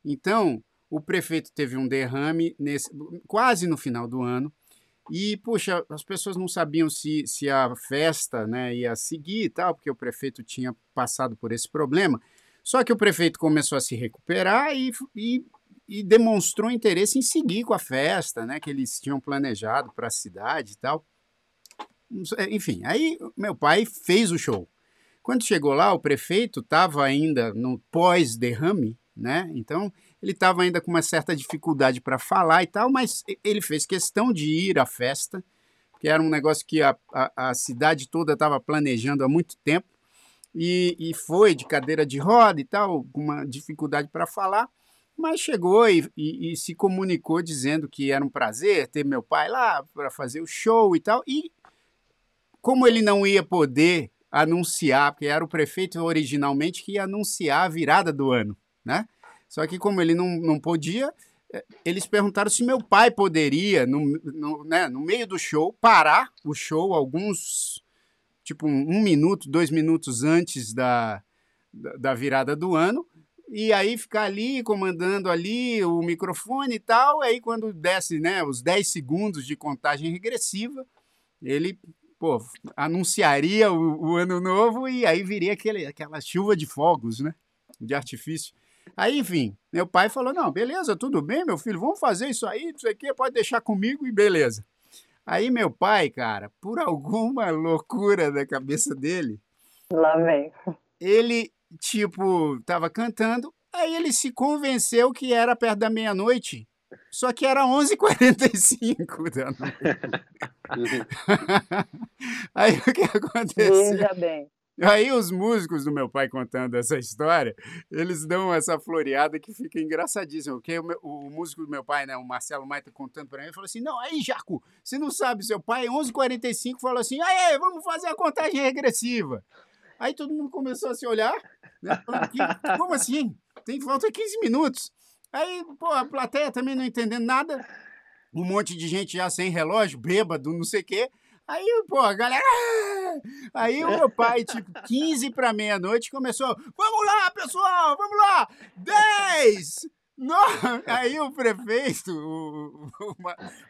Então, 0.05 0.63
o 0.91 1.01
prefeito 1.01 1.51
teve 1.53 1.77
um 1.77 1.89
derrame 1.89 2.55
nesse, 2.59 2.91
quase 3.27 3.67
no 3.67 3.77
final 3.77 4.07
do 4.07 4.23
ano. 4.23 4.53
E, 5.11 5.37
puxa, 5.39 5.85
as 5.91 6.03
pessoas 6.03 6.37
não 6.37 6.49
sabiam 6.49 6.89
se, 6.89 7.27
se 7.27 7.51
a 7.51 7.75
festa 7.77 8.47
né, 8.47 8.75
ia 8.75 8.97
seguir 8.97 9.45
e 9.45 9.51
tal, 9.51 9.75
porque 9.75 9.91
o 9.91 9.95
prefeito 9.95 10.43
tinha 10.43 10.75
passado 10.95 11.37
por 11.37 11.53
esse 11.53 11.69
problema. 11.69 12.21
Só 12.63 12.83
que 12.83 12.93
o 12.93 12.97
prefeito 12.97 13.39
começou 13.39 13.77
a 13.77 13.81
se 13.81 13.95
recuperar 13.95 14.75
e, 14.75 14.91
e 15.15 15.45
e 15.88 16.03
demonstrou 16.03 16.71
interesse 16.71 17.19
em 17.19 17.23
seguir 17.23 17.64
com 17.64 17.75
a 17.75 17.79
festa, 17.79 18.47
né, 18.47 18.59
que 18.59 18.71
eles 18.71 18.99
tinham 18.99 19.21
planejado 19.21 19.93
para 19.93 20.07
a 20.07 20.11
cidade 20.11 20.73
e 20.73 20.76
tal. 20.76 21.05
Enfim, 22.50 22.83
aí 22.85 23.19
meu 23.37 23.55
pai 23.55 23.85
fez 23.85 24.31
o 24.31 24.38
show. 24.38 24.69
Quando 25.23 25.45
chegou 25.45 25.73
lá, 25.73 25.93
o 25.93 25.99
prefeito 25.99 26.61
estava 26.61 27.05
ainda 27.05 27.53
no 27.55 27.79
pós-derrame, 27.91 28.99
né? 29.17 29.50
Então 29.55 29.93
ele 30.23 30.33
estava 30.33 30.62
ainda 30.62 30.81
com 30.81 30.91
uma 30.91 31.03
certa 31.03 31.35
dificuldade 31.35 32.00
para 32.00 32.19
falar 32.19 32.62
e 32.62 32.67
tal, 32.67 32.91
mas 32.91 33.23
ele 33.43 33.61
fez 33.61 33.87
questão 33.87 34.33
de 34.33 34.45
ir 34.45 34.79
à 34.79 34.87
festa, 34.87 35.43
que 36.00 36.09
era 36.09 36.23
um 36.23 36.29
negócio 36.29 36.67
que 36.67 36.83
a, 36.83 36.97
a, 37.12 37.50
a 37.50 37.55
cidade 37.55 38.09
toda 38.09 38.35
estava 38.35 38.61
planejando 38.61 39.25
há 39.25 39.29
muito 39.29 39.57
tempo, 39.64 39.88
e, 40.55 40.97
e 40.99 41.14
foi 41.14 41.55
de 41.55 41.67
cadeira 41.67 42.07
de 42.07 42.19
roda 42.19 42.61
e 42.61 42.64
tal, 42.64 43.05
com 43.12 43.23
uma 43.23 43.45
dificuldade 43.45 44.09
para 44.09 44.26
falar. 44.26 44.69
Mas 45.16 45.40
chegou 45.40 45.88
e, 45.88 46.11
e, 46.16 46.52
e, 46.52 46.56
se 46.56 46.75
comunicou 46.75 47.40
dizendo 47.40 47.88
que 47.88 48.11
era 48.11 48.25
um 48.25 48.28
prazer 48.28 48.88
ter 48.88 49.04
meu 49.04 49.23
pai 49.23 49.49
lá 49.49 49.85
para 49.94 50.11
fazer 50.11 50.40
o 50.40 50.47
show 50.47 50.94
e 50.97 51.00
tal. 51.00 51.23
E 51.26 51.52
como 52.61 52.87
ele 52.87 53.00
não 53.00 53.26
ia 53.26 53.42
poder 53.42 54.11
anunciar, 54.30 55.12
porque 55.12 55.26
era 55.26 55.44
o 55.44 55.49
prefeito 55.49 56.00
originalmente 56.02 56.83
que 56.83 56.92
ia 56.92 57.04
anunciar 57.04 57.66
a 57.66 57.68
virada 57.68 58.12
do 58.12 58.33
ano, 58.33 58.56
né? 58.85 59.06
Só 59.49 59.64
que 59.66 59.78
como 59.78 60.00
ele 60.00 60.14
não, 60.14 60.26
não 60.40 60.59
podia, 60.59 61.14
eh, 61.52 61.64
eles 61.85 62.04
perguntaram 62.06 62.50
se 62.50 62.64
meu 62.64 62.83
pai 62.83 63.12
poderia, 63.12 63.87
no, 63.87 64.00
no, 64.25 64.64
né, 64.64 64.88
no 64.88 65.00
meio 65.00 65.25
do 65.28 65.38
show, 65.38 65.73
parar 65.80 66.30
o 66.44 66.52
show 66.52 66.92
alguns, 66.92 67.85
tipo 68.42 68.66
um, 68.66 68.97
um 68.97 69.00
minuto, 69.00 69.49
dois 69.49 69.71
minutos 69.71 70.25
antes 70.25 70.75
da, 70.75 71.23
da, 71.73 71.92
da 71.92 72.14
virada 72.14 72.56
do 72.56 72.75
ano, 72.75 73.06
e 73.49 73.73
aí 73.73 73.97
ficar 73.97 74.25
ali 74.25 74.63
comandando 74.63 75.31
ali 75.31 75.85
o 75.85 76.01
microfone 76.01 76.77
e 76.77 76.81
tal, 76.81 77.23
aí 77.23 77.41
quando 77.41 77.73
desce, 77.73 78.19
né, 78.19 78.43
os 78.43 78.63
10 78.63 78.89
segundos 78.89 79.47
de 79.47 79.57
contagem 79.57 80.11
regressiva, 80.11 80.87
ele, 81.43 81.79
pô, 82.19 82.41
anunciaria 82.77 83.71
o, 83.73 84.13
o 84.13 84.17
ano 84.17 84.41
novo 84.41 84.89
e 84.89 85.05
aí 85.07 85.23
viria 85.23 85.53
aquele, 85.53 85.87
aquela 85.87 86.21
chuva 86.21 86.57
de 86.57 86.67
fogos, 86.67 87.21
né, 87.21 87.35
de 87.81 87.95
artifício. 87.95 88.55
Aí, 88.97 89.19
enfim, 89.19 89.57
meu 89.73 89.87
pai 89.87 90.09
falou: 90.09 90.33
"Não, 90.33 90.51
beleza, 90.51 90.95
tudo 90.95 91.21
bem, 91.21 91.45
meu 91.45 91.59
filho, 91.59 91.81
vamos 91.81 91.99
fazer 91.99 92.29
isso 92.29 92.47
aí, 92.47 92.73
isso 92.75 92.89
aqui, 92.89 93.13
pode 93.15 93.35
deixar 93.35 93.61
comigo 93.61 94.07
e 94.07 94.13
beleza". 94.13 94.65
Aí 95.27 95.51
meu 95.51 95.71
pai, 95.71 96.11
cara, 96.11 96.51
por 96.61 96.79
alguma 96.81 97.51
loucura 97.51 98.31
da 98.31 98.47
cabeça 98.47 98.95
dele, 98.95 99.41
lá 99.91 100.17
vem. 100.17 100.53
Ele 101.01 101.53
tipo, 101.81 102.61
tava 102.62 102.90
cantando, 102.90 103.52
aí 103.73 103.95
ele 103.95 104.12
se 104.12 104.33
convenceu 104.33 105.12
que 105.12 105.33
era 105.33 105.57
perto 105.57 105.78
da 105.78 105.90
meia-noite, 105.90 106.69
só 107.11 107.33
que 107.33 107.47
era 107.47 107.64
11h45 107.64 109.31
da 109.35 109.50
noite. 109.50 111.07
aí 112.54 112.78
o 112.78 112.93
que 112.93 113.02
aconteceu? 113.02 113.90
Veja 113.90 114.14
bem. 114.14 114.50
Aí 114.83 115.12
os 115.12 115.31
músicos 115.31 115.85
do 115.85 115.93
meu 115.93 116.09
pai 116.09 116.28
contando 116.28 116.75
essa 116.75 116.99
história, 116.99 117.54
eles 117.90 118.26
dão 118.26 118.52
essa 118.52 118.78
floreada 118.78 119.38
que 119.38 119.54
fica 119.54 119.78
engraçadíssima. 119.78 120.57
Porque 120.57 120.76
o, 120.76 120.83
meu, 120.83 120.99
o 121.00 121.31
músico 121.31 121.62
do 121.62 121.71
meu 121.71 121.85
pai, 121.85 122.07
né, 122.07 122.16
o 122.16 122.25
Marcelo 122.25 122.66
Maita, 122.66 122.90
contando 122.90 123.28
para 123.28 123.45
mim, 123.45 123.52
falou 123.52 123.66
assim: 123.66 123.81
Não, 123.81 123.99
aí, 124.00 124.21
Jaco, 124.21 124.61
você 124.83 124.99
não 124.99 125.12
sabe, 125.12 125.45
seu 125.45 125.61
pai, 125.61 125.87
11h45, 125.87 126.81
falou 126.81 126.99
assim: 126.99 127.21
Aí, 127.21 127.57
vamos 127.59 127.85
fazer 127.85 128.09
a 128.09 128.16
contagem 128.16 128.61
regressiva. 128.61 129.45
Aí 130.04 130.12
todo 130.12 130.34
mundo 130.34 130.50
começou 130.50 130.90
a 130.90 130.94
se 130.94 131.06
olhar, 131.06 131.32
né? 131.82 131.99
Como 132.76 132.92
assim? 132.92 133.34
Tem 133.64 133.80
falta 133.80 134.12
15 134.12 134.38
minutos. 134.38 134.92
Aí, 135.32 135.64
pô, 135.78 135.87
a 135.87 136.04
plateia 136.04 136.52
também 136.52 136.75
não 136.75 136.84
entendendo 136.84 137.25
nada. 137.25 137.66
Um 138.30 138.44
monte 138.44 138.76
de 138.76 138.87
gente 138.87 139.16
já 139.16 139.30
sem 139.30 139.49
relógio, 139.49 139.99
bêbado, 139.99 140.52
não 140.52 140.62
sei 140.62 140.82
o 140.82 140.84
quê. 140.84 141.11
Aí, 141.49 141.64
pô, 141.88 142.00
a 142.00 142.12
galera. 142.12 142.44
Aí 143.54 143.82
o 143.82 143.88
meu 143.88 144.11
pai, 144.11 144.44
tipo, 144.44 144.70
15 144.87 145.30
para 145.30 145.54
meia-noite, 145.54 146.11
começou: 146.11 146.54
Vamos 146.76 147.06
lá, 147.06 147.30
pessoal, 147.30 147.96
vamos 147.96 148.16
lá! 148.18 148.49
10! 148.76 149.88
Não, 150.18 150.44
aí 150.87 151.18
o 151.18 151.32
prefeito, 151.32 152.12
o, 152.12 152.90
o, 153.00 153.16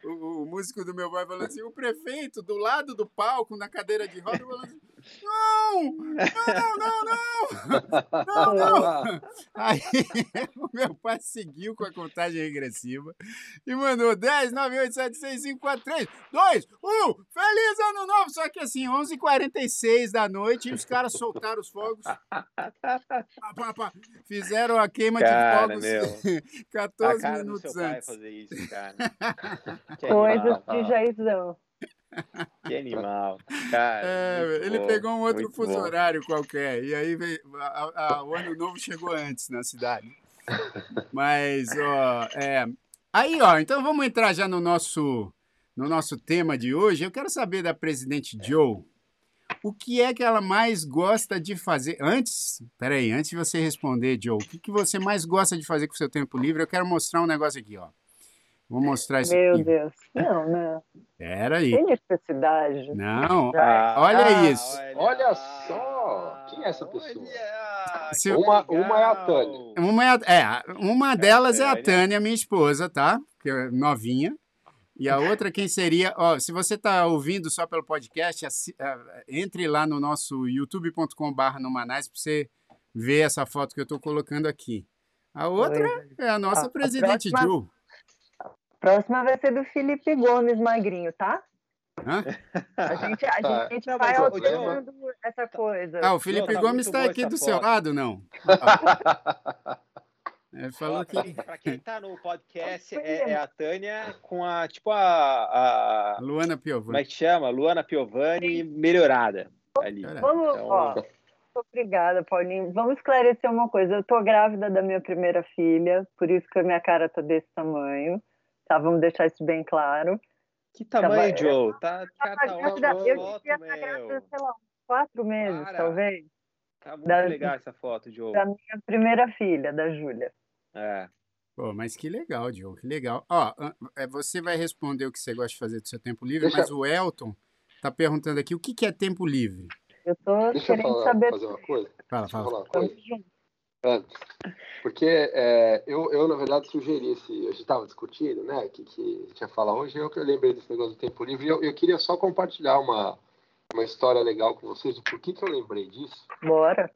o, 0.04 0.42
o, 0.42 0.46
músico 0.46 0.84
do 0.84 0.94
meu 0.94 1.10
pai 1.10 1.24
falou 1.26 1.46
assim, 1.46 1.62
o 1.62 1.70
prefeito 1.70 2.42
do 2.42 2.56
lado 2.56 2.94
do 2.94 3.06
palco, 3.06 3.56
na 3.56 3.66
cadeira 3.66 4.06
de 4.06 4.20
roda, 4.20 4.40
falou 4.40 4.60
assim, 4.60 4.78
não, 5.22 5.82
não, 5.92 6.76
não, 6.78 7.04
não, 8.26 8.54
não, 8.54 9.04
não. 9.04 9.20
Aí 9.54 9.80
o 10.56 10.68
meu 10.72 10.94
pai 10.94 11.18
seguiu 11.20 11.74
com 11.74 11.84
a 11.84 11.92
contagem 11.92 12.40
regressiva 12.40 13.14
e 13.66 13.74
mandou 13.74 14.14
10, 14.16 14.52
9, 14.52 14.78
8, 14.78 14.94
7, 14.94 15.16
6, 15.16 15.42
5, 15.42 15.60
4, 15.60 15.84
3, 15.84 16.08
2, 16.32 16.66
1, 16.66 17.14
feliz 17.32 17.80
ano 17.80 18.06
novo! 18.06 18.30
Só 18.30 18.48
que 18.48 18.60
assim, 18.60 18.86
11h46 18.86 20.10
da 20.10 20.28
noite 20.28 20.68
e 20.68 20.72
os 20.72 20.84
caras 20.84 21.12
soltaram 21.12 21.60
os 21.60 21.68
fogos, 21.68 22.04
pá, 22.04 22.46
pá, 23.56 23.74
pá, 23.74 23.92
fizeram 24.26 24.78
a 24.78 24.88
queima 24.88 25.20
cara, 25.20 25.66
de 25.66 25.80
fogos 25.80 25.84
meu. 25.84 26.42
14 26.72 27.28
minutos 27.30 27.76
antes. 27.76 28.06
fazer 28.06 28.30
isso, 28.30 28.68
cara. 28.68 28.96
Coisas 30.00 30.62
de 30.66 30.88
Jaizão. 30.88 31.56
Que 32.66 32.76
animal. 32.76 33.38
Cara, 33.70 34.02
é, 34.04 34.60
ele 34.62 34.78
bom, 34.78 34.86
pegou 34.86 35.10
um 35.12 35.20
outro 35.20 35.50
fuso 35.50 35.72
bom. 35.72 35.80
horário 35.80 36.24
qualquer. 36.24 36.82
E 36.82 36.94
aí 36.94 37.16
veio, 37.16 37.40
a, 37.56 38.14
a, 38.14 38.24
o 38.24 38.34
ano 38.34 38.54
novo 38.54 38.78
chegou 38.78 39.12
antes 39.12 39.48
na 39.48 39.62
cidade. 39.62 40.10
Mas, 41.12 41.68
ó, 41.78 42.28
é, 42.34 42.66
aí, 43.12 43.40
ó, 43.40 43.58
então 43.58 43.82
vamos 43.82 44.04
entrar 44.06 44.32
já 44.32 44.46
no 44.46 44.60
nosso, 44.60 45.32
no 45.76 45.88
nosso 45.88 46.16
tema 46.16 46.56
de 46.56 46.74
hoje. 46.74 47.04
Eu 47.04 47.10
quero 47.10 47.30
saber 47.30 47.62
da 47.62 47.74
presidente 47.74 48.38
Joe. 48.42 48.82
O 49.62 49.72
que 49.72 50.00
é 50.00 50.12
que 50.12 50.22
ela 50.22 50.40
mais 50.40 50.84
gosta 50.84 51.40
de 51.40 51.56
fazer? 51.56 51.96
Antes, 52.00 52.62
peraí, 52.78 53.10
antes 53.12 53.30
de 53.30 53.36
você 53.36 53.60
responder, 53.60 54.18
Joe, 54.22 54.36
o 54.36 54.46
que, 54.46 54.58
que 54.58 54.70
você 54.70 54.98
mais 54.98 55.24
gosta 55.24 55.56
de 55.56 55.64
fazer 55.64 55.86
com 55.86 55.94
o 55.94 55.96
seu 55.96 56.08
tempo 56.08 56.38
livre? 56.38 56.62
Eu 56.62 56.66
quero 56.66 56.86
mostrar 56.86 57.22
um 57.22 57.26
negócio 57.26 57.60
aqui, 57.60 57.76
ó. 57.76 57.88
Vou 58.74 58.82
mostrar 58.82 59.20
isso 59.20 59.32
Meu 59.32 59.54
aqui. 59.54 59.62
Deus. 59.64 59.92
Não, 60.14 60.48
não. 60.50 60.82
Pera 61.16 61.58
aí. 61.58 61.70
Tem 61.70 61.84
necessidade. 61.84 62.92
Não, 62.94 63.52
Ah, 63.54 63.94
olha 63.98 64.50
isso. 64.50 64.76
Olha 64.96 65.32
só! 65.34 66.46
Quem 66.50 66.64
é 66.64 66.68
essa 66.70 66.84
pessoa? 66.86 67.14
Olha, 67.24 68.14
Se- 68.14 68.32
Uma- 68.32 68.64
uma 68.68 68.98
é 69.00 69.04
a 69.04 69.14
Tânia. 69.14 69.74
Uma, 69.78 70.04
é, 70.04 70.08
a- 70.08 70.62
é, 70.66 70.72
uma 70.72 71.14
delas 71.14 71.60
é 71.60 71.64
a 71.64 71.68
Tânia. 71.70 71.82
Tânia, 71.84 72.20
minha 72.20 72.34
esposa, 72.34 72.88
tá? 72.90 73.20
Que 73.40 73.48
é 73.50 73.70
novinha. 73.70 74.34
E 74.96 75.08
a 75.08 75.18
outra, 75.18 75.50
quem 75.52 75.68
seria? 75.68 76.12
Ó, 76.16 76.38
se 76.38 76.50
você 76.52 76.74
está 76.74 77.06
ouvindo 77.06 77.50
só 77.50 77.66
pelo 77.66 77.84
podcast, 77.84 78.44
assi- 78.46 78.74
ah, 78.80 78.98
entre 79.28 79.66
lá 79.68 79.86
no 79.86 80.00
nosso 80.00 80.48
youtube.com.br 80.48 81.58
no 81.60 81.70
Manais 81.70 82.08
para 82.08 82.16
você 82.18 82.48
ver 82.94 83.20
essa 83.20 83.46
foto 83.46 83.72
que 83.74 83.80
eu 83.80 83.84
estou 83.84 83.98
colocando 84.00 84.46
aqui. 84.46 84.84
A 85.34 85.48
outra 85.48 86.06
é 86.18 86.28
a 86.28 86.38
nossa 86.38 86.62
A- 86.62 86.66
a 86.66 86.70
presidente 86.70 87.28
próxima- 87.30 87.42
Ju. 87.42 87.68
Próxima 88.84 89.24
vai 89.24 89.38
ser 89.38 89.52
do 89.52 89.64
Felipe 89.64 90.14
Gomes 90.14 90.58
Magrinho, 90.58 91.12
tá? 91.12 91.42
Hã? 92.06 92.24
A 92.76 92.94
gente, 92.96 93.24
a 93.24 93.30
Tá. 93.42 93.68
gente 93.70 93.86
Não, 93.86 93.98
vai 93.98 94.16
alternando 94.16 94.92
essa 95.24 95.46
coisa. 95.48 96.00
Ah, 96.02 96.14
o 96.14 96.20
Felipe 96.20 96.52
tá 96.52 96.60
Gomes 96.60 96.86
está 96.86 97.04
aqui 97.04 97.24
do 97.24 97.36
seu 97.36 97.54
foto. 97.54 97.62
lado, 97.64 97.94
não? 97.94 98.20
Ele 100.52 100.72
falou 100.78 100.98
Ó, 101.00 101.04
que. 101.04 101.12
pra, 101.12 101.22
quem, 101.22 101.34
pra 101.34 101.58
quem 101.58 101.78
tá 101.78 102.00
no 102.00 102.16
podcast, 102.20 102.94
é, 102.98 103.30
é 103.30 103.36
a 103.36 103.46
Tânia 103.46 104.14
com 104.22 104.44
a, 104.44 104.66
tipo, 104.68 104.90
a, 104.90 106.16
a. 106.16 106.18
Luana 106.20 106.54
Como 106.56 106.62
Piovani. 106.62 107.00
é 107.00 107.04
que 107.04 107.12
chama? 107.12 107.48
Luana 107.48 107.82
Piovani 107.84 108.62
melhorada. 108.64 109.50
Ali. 109.80 110.02
Vamos, 110.20 110.54
Então- 110.54 110.68
ó. 110.68 111.02
Obrigada, 111.56 112.24
Paulinho. 112.24 112.72
Vamos 112.72 112.96
esclarecer 112.96 113.48
uma 113.48 113.68
coisa. 113.68 113.94
Eu 113.94 114.02
tô 114.02 114.20
grávida 114.24 114.68
da 114.68 114.82
minha 114.82 115.00
primeira 115.00 115.44
filha, 115.54 116.04
por 116.18 116.28
isso 116.28 116.44
que 116.50 116.58
a 116.58 116.64
minha 116.64 116.80
cara 116.80 117.08
tá 117.08 117.20
desse 117.22 117.46
tamanho. 117.54 118.20
Tá, 118.66 118.78
vamos 118.78 119.00
deixar 119.00 119.26
isso 119.26 119.44
bem 119.44 119.62
claro. 119.64 120.18
Que 120.74 120.84
tamanho, 120.84 121.34
Tava- 121.34 121.48
Joe? 121.50 121.72
Tá, 121.80 122.06
tá 122.18 122.32
ótima 122.56 122.74
grávida- 122.74 123.08
eu 123.08 123.16
devia 123.38 123.54
estar 123.54 123.76
grávida, 123.76 124.20
sei 124.28 124.38
lá, 124.40 124.50
uns 124.50 124.86
quatro 124.86 125.24
meses, 125.24 125.62
Para. 125.64 125.76
talvez, 125.78 126.24
Tá 126.80 126.96
muito 126.98 127.08
Da- 127.08 127.22
legal 127.22 127.54
essa 127.54 127.72
foto, 127.72 128.10
Joe. 128.10 128.32
da 128.34 128.44
minha 128.44 128.58
primeira 128.84 129.26
filha, 129.38 129.72
da 129.72 129.88
Júlia. 129.94 130.30
É. 130.74 131.08
Pô, 131.56 131.72
mas 131.72 131.96
que 131.96 132.10
legal, 132.10 132.52
Joe, 132.52 132.78
que 132.78 132.86
legal. 132.86 133.24
Ó, 133.30 133.54
é, 133.96 134.06
você 134.06 134.42
vai 134.42 134.56
responder 134.56 135.06
o 135.06 135.12
que 135.12 135.18
você 135.18 135.32
gosta 135.32 135.48
de 135.52 135.58
fazer 135.58 135.80
do 135.80 135.88
seu 135.88 135.98
tempo 135.98 136.26
livre, 136.26 136.42
Deixa- 136.42 136.58
mas 136.58 136.70
o 136.70 136.84
Elton 136.84 137.34
tá 137.80 137.90
perguntando 137.90 138.38
aqui 138.38 138.54
o 138.54 138.60
que, 138.60 138.74
que 138.74 138.84
é 138.84 138.92
tempo 138.92 139.24
livre. 139.24 139.66
Eu 140.04 140.14
tô 140.16 140.52
Deixa 140.52 140.72
eu 140.72 140.76
querendo 140.76 140.92
falar, 140.92 141.04
saber. 141.04 141.30
fazer 141.30 141.46
uma 141.46 141.60
coisa. 141.62 141.90
Fala, 142.10 142.22
Deixa 142.22 142.36
eu 142.36 142.44
fala. 142.44 142.50
falar 142.50 142.58
uma 142.58 142.68
coisa. 142.68 143.24
Antes. 143.84 144.18
Porque 144.82 145.06
é, 145.06 145.82
eu, 145.86 146.10
eu, 146.10 146.26
na 146.26 146.36
verdade, 146.36 146.68
sugeri 146.68 147.12
esse. 147.12 147.32
A 147.32 147.50
gente 147.50 147.60
estava 147.60 147.84
discutindo, 147.84 148.42
né? 148.42 148.64
O 148.64 148.70
que, 148.70 148.82
que 148.82 149.24
a 149.24 149.28
gente 149.28 149.40
ia 149.40 149.48
falar 149.48 149.74
hoje. 149.74 149.98
Eu 149.98 150.08
que 150.08 150.18
eu 150.18 150.24
lembrei 150.24 150.54
desse 150.54 150.70
negócio 150.70 150.94
do 150.94 150.98
tempo 150.98 151.22
livre. 151.22 151.46
E 151.46 151.48
eu, 151.48 151.62
eu 151.62 151.74
queria 151.74 151.98
só 151.98 152.16
compartilhar 152.16 152.78
uma, 152.78 153.18
uma 153.72 153.84
história 153.84 154.22
legal 154.22 154.54
com 154.54 154.66
vocês. 154.66 154.96
O 154.96 155.02
porquê 155.02 155.34
que 155.34 155.44
eu 155.44 155.48
lembrei 155.48 155.86
disso? 155.88 156.26
Bora. 156.42 156.90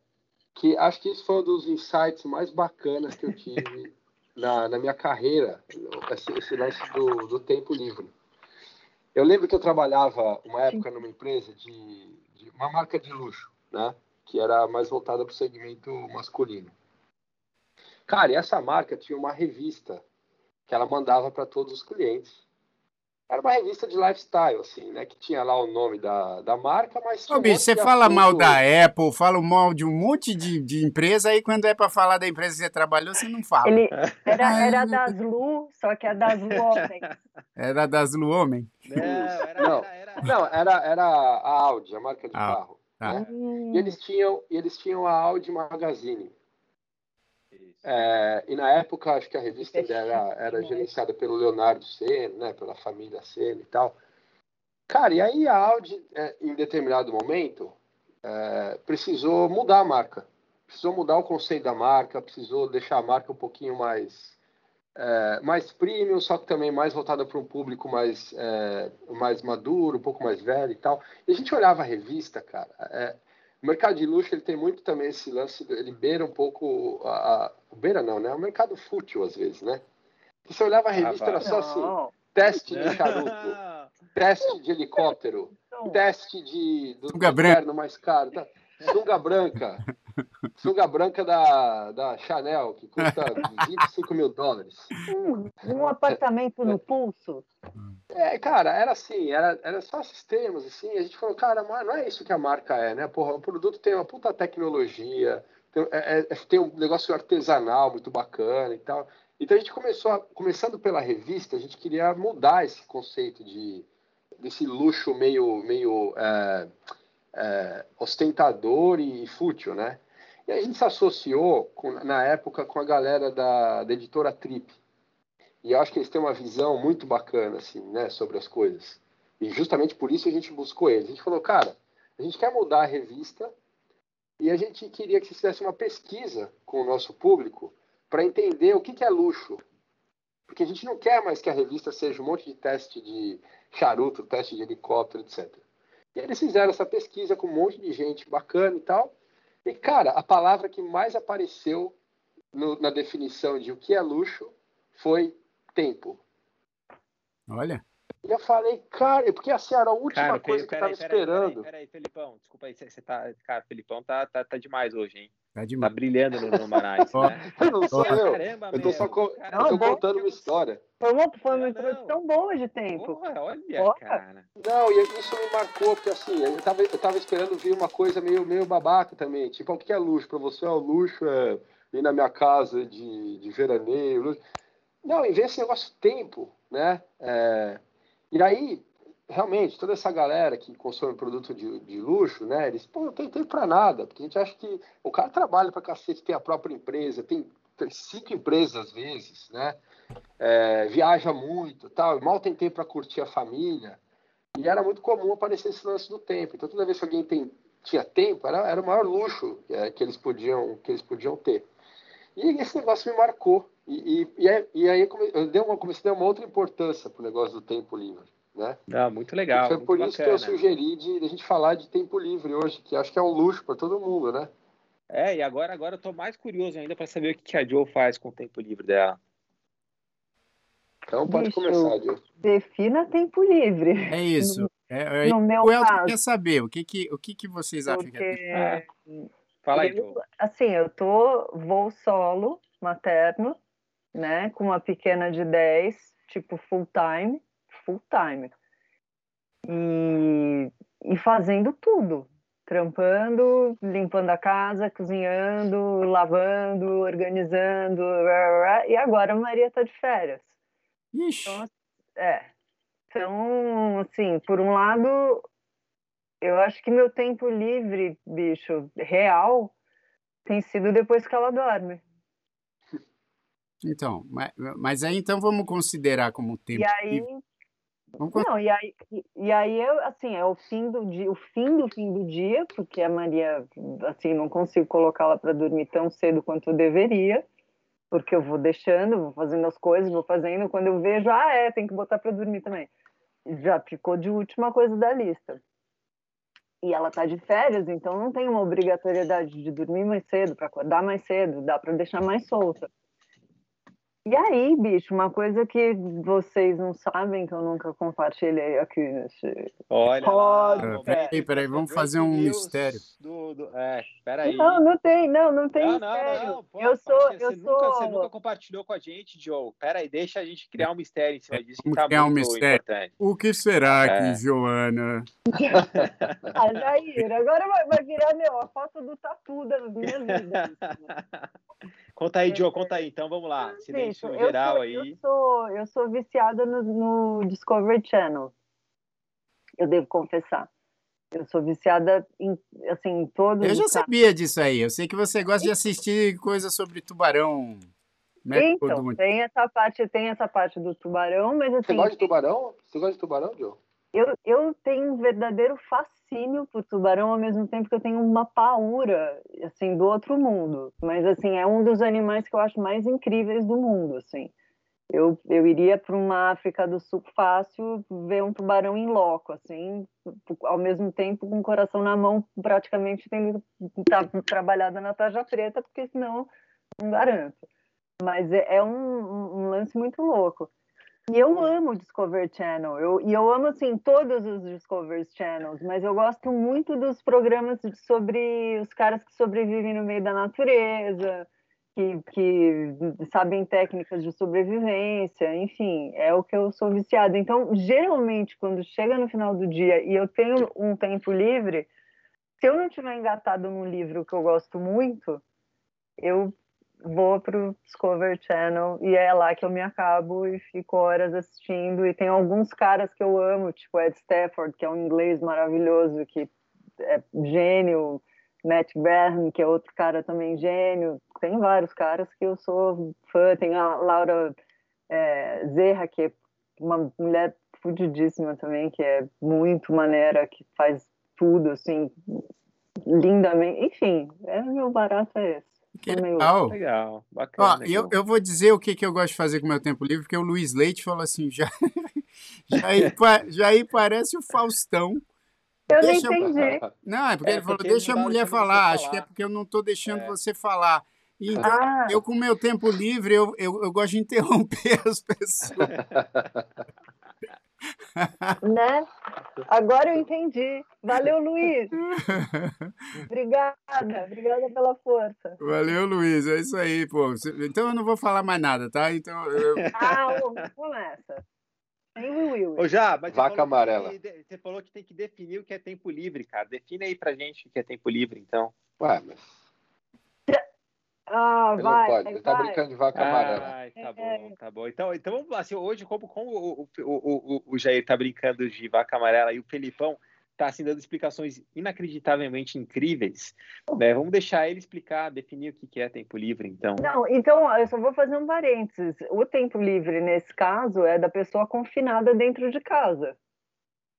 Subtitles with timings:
[0.54, 3.92] Que acho que isso foi um dos insights mais bacanas que eu tive
[4.34, 5.62] na, na minha carreira.
[6.10, 8.08] Esse, esse lance do, do tempo livre.
[9.14, 13.50] Eu lembro que eu trabalhava uma época numa empresa de, de uma marca de luxo,
[13.70, 13.94] né?
[14.28, 16.70] Que era mais voltada para o segmento masculino.
[18.06, 20.02] Cara, e essa marca tinha uma revista
[20.66, 22.46] que ela mandava para todos os clientes.
[23.30, 25.04] Era uma revista de lifestyle, assim, né?
[25.04, 27.28] Que tinha lá o nome da, da marca, mas.
[27.28, 30.86] Ô, um bicho, você fala mal da Apple, fala mal de um monte de, de
[30.86, 33.68] empresa, aí quando é pra falar da empresa que você trabalhou, você não fala.
[33.68, 33.86] Ele
[34.24, 37.02] era, era das Lu, só que é das Lu homens.
[37.54, 38.66] Era das Luomen.
[38.88, 39.84] Não, era, Não.
[39.84, 40.22] era, era.
[40.22, 42.77] Não, era, era a Audi, a marca de Ah, carro.
[42.98, 43.26] Tá.
[43.30, 46.32] Hum, E eles tinham, e eles tinham a Audi Magazine.
[47.84, 52.46] É, e na época, acho que a revista Fechado, era, era gerenciada pelo Leonardo Senna,
[52.46, 53.96] né, pela família Senna e tal.
[54.86, 57.72] Cara, e aí a Audi, é, em determinado momento,
[58.22, 60.26] é, precisou mudar a marca.
[60.66, 64.37] Precisou mudar o conceito da marca, precisou deixar a marca um pouquinho mais,
[64.98, 69.96] é, mais premium, só que também mais voltada para um público mais, é, mais maduro,
[69.96, 71.00] um pouco mais velho e tal.
[71.26, 73.14] E a gente olhava a revista, cara, é,
[73.62, 77.46] o mercado de luxo ele tem muito também esse lance, ele beira um pouco a,
[77.46, 78.28] a beira não, né?
[78.30, 79.80] É um mercado fútil às vezes, né?
[80.46, 82.12] Você olhava a revista Ah, era só assim, não.
[82.34, 83.30] teste de charuto,
[84.14, 85.90] teste de helicóptero, Não.
[85.90, 88.44] teste de do, do mais caro, tá?
[88.92, 89.78] sunga branca,
[90.56, 93.22] sunga branca da, da Chanel que custa
[93.66, 94.76] 25 mil dólares.
[95.08, 97.44] Um, um apartamento no pulso.
[98.08, 101.94] É, cara, era assim, era, era só esses termos, assim, a gente falou, cara, não
[101.96, 103.06] é isso que a marca é, né?
[103.06, 108.10] Porra, o produto tem uma puta tecnologia, tem, é- é- tem um negócio artesanal muito
[108.10, 109.06] bacana e tal.
[109.40, 113.84] Então a gente começou, a- começando pela revista, a gente queria mudar esse conceito de
[114.38, 116.68] desse luxo meio, meio é,
[117.34, 119.98] é, ostentador e fútil, né?
[120.48, 124.72] E aí gente se associou, com- na época, com a galera da, da editora Trip.
[125.62, 128.98] E eu acho que eles têm uma visão muito bacana, assim, né, sobre as coisas.
[129.38, 131.04] E justamente por isso a gente buscou eles.
[131.04, 131.76] A gente falou, cara,
[132.18, 133.52] a gente quer mudar a revista
[134.40, 137.70] e a gente queria que você fizesse uma pesquisa com o nosso público
[138.08, 139.58] para entender o que, que é luxo.
[140.46, 143.38] Porque a gente não quer mais que a revista seja um monte de teste de
[143.72, 145.54] charuto, teste de helicóptero, etc.
[146.16, 149.14] E eles fizeram essa pesquisa com um monte de gente bacana e tal.
[149.68, 151.94] E, cara, a palavra que mais apareceu
[152.52, 154.50] no, na definição de o que é luxo
[154.96, 155.36] foi
[155.74, 156.18] tempo.
[157.48, 157.84] Olha.
[158.24, 161.62] E eu falei, cara, porque assim, era a última cara, coisa que eu tava esperando.
[161.62, 163.32] Peraí, peraí, Felipão, desculpa aí, você tá.
[163.44, 165.32] Cara, Felipão tá, tá, tá demais hoje, hein?
[165.58, 165.90] Tá demais.
[165.90, 167.52] Tá brilhando no, no Manais, né?
[167.60, 168.32] Eu não sou eu.
[168.32, 170.80] Caramba, eu tô só co eu tô contando uma história.
[171.00, 173.16] Foi uma, foi uma introdução boa de tempo.
[173.16, 173.94] Porra, olha, Porra.
[173.94, 174.44] cara.
[174.64, 178.20] Não, e isso me marcou, porque assim, eu tava, eu tava esperando vir uma coisa
[178.20, 179.48] meio, meio babaca também.
[179.50, 180.28] Tipo, o que é luxo?
[180.28, 181.58] Pra você, é o luxo é
[181.92, 184.22] ir na minha casa de, de veraneio.
[184.22, 184.40] Luxo.
[185.04, 187.02] Não, em vez desse negócio tempo, né?
[187.18, 187.80] É...
[188.30, 188.84] E aí,
[189.28, 192.68] realmente, toda essa galera que consome produto de, de luxo, né?
[192.68, 195.70] Eles, pô, não tem tempo para nada, porque a gente acha que o cara trabalha
[195.70, 199.76] para cacete, tem a própria empresa, tem, tem cinco empresas às vezes, né?
[200.38, 203.98] É, viaja muito, tal, mal tem tempo para curtir a família.
[204.58, 206.56] E era muito comum aparecer esse lance do tempo.
[206.56, 207.50] Então, toda vez que alguém tem,
[207.84, 211.64] tinha tempo, era, era o maior luxo é, que, eles podiam, que eles podiam ter.
[212.34, 213.68] E esse negócio me marcou.
[213.86, 217.24] E, e, e, aí, eu dei uma, comecei a dar uma outra importância para o
[217.24, 218.24] negócio do tempo livre.
[218.58, 218.76] Né?
[218.92, 219.66] Ah, muito legal.
[219.66, 222.18] E foi muito por isso que eu sugeri de, de, a gente falar de tempo
[222.18, 224.48] livre hoje, que acho que é um luxo para todo mundo, né?
[225.08, 227.86] É, e agora, agora eu tô mais curioso ainda para saber o que a Joe
[227.86, 229.18] faz com o tempo livre dela.
[231.06, 232.20] Então pode Bicho, começar, Joe.
[232.36, 233.92] Defina tempo livre.
[234.12, 234.62] É isso.
[234.62, 237.48] No, é, é, no meu o Elton quer saber o que, que, o que, que
[237.48, 238.18] vocês acham Porque...
[238.18, 239.30] que é tempo
[239.62, 240.14] Fala aí, Joe.
[240.36, 243.56] Assim, eu tô voo solo, materno,
[244.12, 244.50] né?
[244.50, 245.96] Com uma pequena de 10,
[246.28, 247.40] tipo full time
[247.88, 248.50] full time.
[249.66, 250.70] E,
[251.04, 252.28] e fazendo tudo,
[252.66, 258.02] trampando, limpando a casa, cozinhando, lavando, organizando,
[258.86, 260.40] e agora a Maria está de férias.
[261.14, 261.48] Ixi.
[261.48, 261.68] Então,
[262.16, 262.44] é.
[263.06, 265.42] Então, assim, por um lado,
[266.42, 269.74] eu acho que meu tempo livre, bicho, real,
[270.44, 272.02] tem sido depois que ela dorme.
[273.84, 277.38] Então, mas, mas aí então vamos considerar como tempo e aí, livre.
[278.18, 278.94] Não, e aí,
[279.36, 282.66] e aí eu, assim, é o fim do dia, o fim do fim do dia,
[282.74, 283.64] porque a Maria,
[284.06, 287.44] assim, não consigo colocá-la para dormir tão cedo quanto eu deveria,
[288.10, 291.70] porque eu vou deixando, vou fazendo as coisas, vou fazendo, quando eu vejo, ah, é,
[291.70, 292.88] tem que botar para dormir também.
[293.60, 295.60] Já ficou de última coisa da lista.
[296.82, 300.66] E ela tá de férias, então não tem uma obrigatoriedade de dormir mais cedo, para
[300.66, 302.90] acordar mais cedo, dá para deixar mais solta.
[304.28, 309.72] E aí, bicho, uma coisa que vocês não sabem, que eu nunca compartilhei aqui nesse.
[309.88, 312.98] Olha, lá, peraí, peraí, vamos fazer um mistério.
[313.18, 314.54] Do, do, é, peraí.
[314.54, 316.46] Não, não tem, não, não tem não, mistério.
[316.46, 317.72] Não, não, pô, eu sou, você, eu sou.
[317.72, 319.72] Nunca, você nunca compartilhou com a gente, Joe.
[319.80, 321.80] Peraí, deixa a gente criar um mistério em cima disso.
[321.82, 322.82] Que tá criar um mistério.
[322.82, 323.14] Importante.
[323.18, 324.18] O que será é.
[324.18, 325.24] que Joana?
[326.54, 330.76] ah, Jair, agora vai, vai virar meu, a foto do tatu das minhas vidas.
[332.18, 333.06] Conta aí, Joe, conta aí.
[333.06, 333.72] Então vamos lá.
[333.78, 334.94] Silêncio geral eu aí.
[334.94, 338.52] Eu sou, eu sou viciada no, no Discovery Channel.
[339.78, 340.68] Eu devo confessar.
[341.30, 342.58] Eu sou viciada em,
[342.90, 344.80] assim, em todos Eu já sabia disso aí.
[344.80, 347.78] Eu sei que você gosta de assistir coisas sobre tubarão.
[348.44, 348.70] Né?
[348.72, 351.86] Então, tem essa parte, tem essa parte do tubarão, mas assim.
[351.86, 352.74] Você gosta de tubarão?
[352.84, 353.74] Você gosta de tubarão, Joe?
[354.12, 358.46] Eu, eu tenho um verdadeiro fascínio por tubarão, ao mesmo tempo que eu tenho uma
[358.46, 360.92] paura, assim, do outro mundo.
[361.02, 364.50] Mas, assim, é um dos animais que eu acho mais incríveis do mundo, assim.
[365.10, 370.06] Eu, eu iria para uma África do Sul fácil ver um tubarão em loco, assim,
[370.64, 373.62] ao mesmo tempo com o coração na mão, praticamente tendo
[374.08, 376.46] tá, trabalhado na tarja preta, porque senão
[377.00, 377.56] não garanto.
[378.22, 380.70] Mas é, é um, um lance muito louco.
[381.30, 385.82] E eu amo o Discovery Channel, eu, e eu amo, assim, todos os Discovery Channels,
[385.82, 391.46] mas eu gosto muito dos programas sobre os caras que sobrevivem no meio da natureza,
[391.94, 392.94] que, que
[393.30, 397.36] sabem técnicas de sobrevivência, enfim, é o que eu sou viciada.
[397.36, 401.86] Então, geralmente, quando chega no final do dia e eu tenho um tempo livre,
[402.58, 405.42] se eu não tiver engatado num livro que eu gosto muito,
[406.16, 406.54] eu
[407.04, 412.06] vou pro Discovery Channel e é lá que eu me acabo e fico horas assistindo.
[412.06, 416.26] E tem alguns caras que eu amo, tipo Ed Stafford, que é um inglês maravilhoso,
[416.26, 416.48] que
[417.00, 418.20] é gênio,
[418.64, 421.20] Matt Bern, que é outro cara também gênio.
[421.40, 423.56] Tem vários caras que eu sou fã.
[423.56, 424.54] Tem a Laura
[425.08, 426.32] é, Zerra, que é
[426.80, 431.06] uma mulher fudidíssima também, que é muito maneira, que faz
[431.36, 432.10] tudo, assim,
[433.06, 433.86] lindamente.
[433.86, 435.77] Enfim, é, meu barato é esse.
[436.00, 436.68] Que legal.
[436.68, 437.80] Legal, bacana.
[437.80, 439.80] Ó, eu, eu vou dizer o que, que eu gosto de fazer com o meu
[439.80, 441.70] tempo livre, porque o Luiz Leite falou assim, já,
[442.68, 445.20] já, já aí parece o Faustão.
[445.90, 446.80] Eu deixa, não entendi.
[447.04, 448.92] Não, é porque é, ele falou, deixa a mulher falar.
[448.92, 450.26] Acho que é porque eu não estou deixando é.
[450.26, 451.02] você falar.
[451.40, 452.06] Então, ah.
[452.10, 455.76] eu com o meu tempo livre, eu, eu, eu gosto de interromper as pessoas.
[458.62, 459.06] né?
[459.68, 460.84] Agora eu entendi.
[461.02, 461.88] Valeu, Luiz.
[463.26, 465.56] Obrigada, obrigada pela força.
[465.60, 466.46] Valeu, Luiz.
[466.46, 467.34] É isso aí, pô.
[467.60, 469.12] Então eu não vou falar mais nada, tá?
[469.12, 469.74] Então eu...
[469.94, 471.44] Ah, começa.
[472.76, 474.10] Ô, já, mas Vaca amarela.
[474.10, 476.68] Que, você falou que tem que definir o que é tempo livre, cara.
[476.68, 478.72] Define aí pra gente o que é tempo livre, então.
[479.00, 479.38] Ué, mas
[481.30, 482.06] ah, ele vai.
[482.08, 483.66] Pode, ele tá brincando de vaca amarela.
[483.66, 484.88] Ai, tá bom, tá bom.
[484.88, 489.16] Então, então assim, hoje, como, como o, o, o, o Jair tá brincando de vaca
[489.16, 490.16] amarela e o Felipão
[490.58, 493.54] tá assim, dando explicações inacreditavelmente incríveis,
[493.96, 494.12] né?
[494.12, 496.96] Vamos deixar ele explicar, definir o que é tempo livre, então.
[497.00, 499.16] Não, então eu só vou fazer um parênteses.
[499.30, 503.38] O tempo livre, nesse caso, é da pessoa confinada dentro de casa.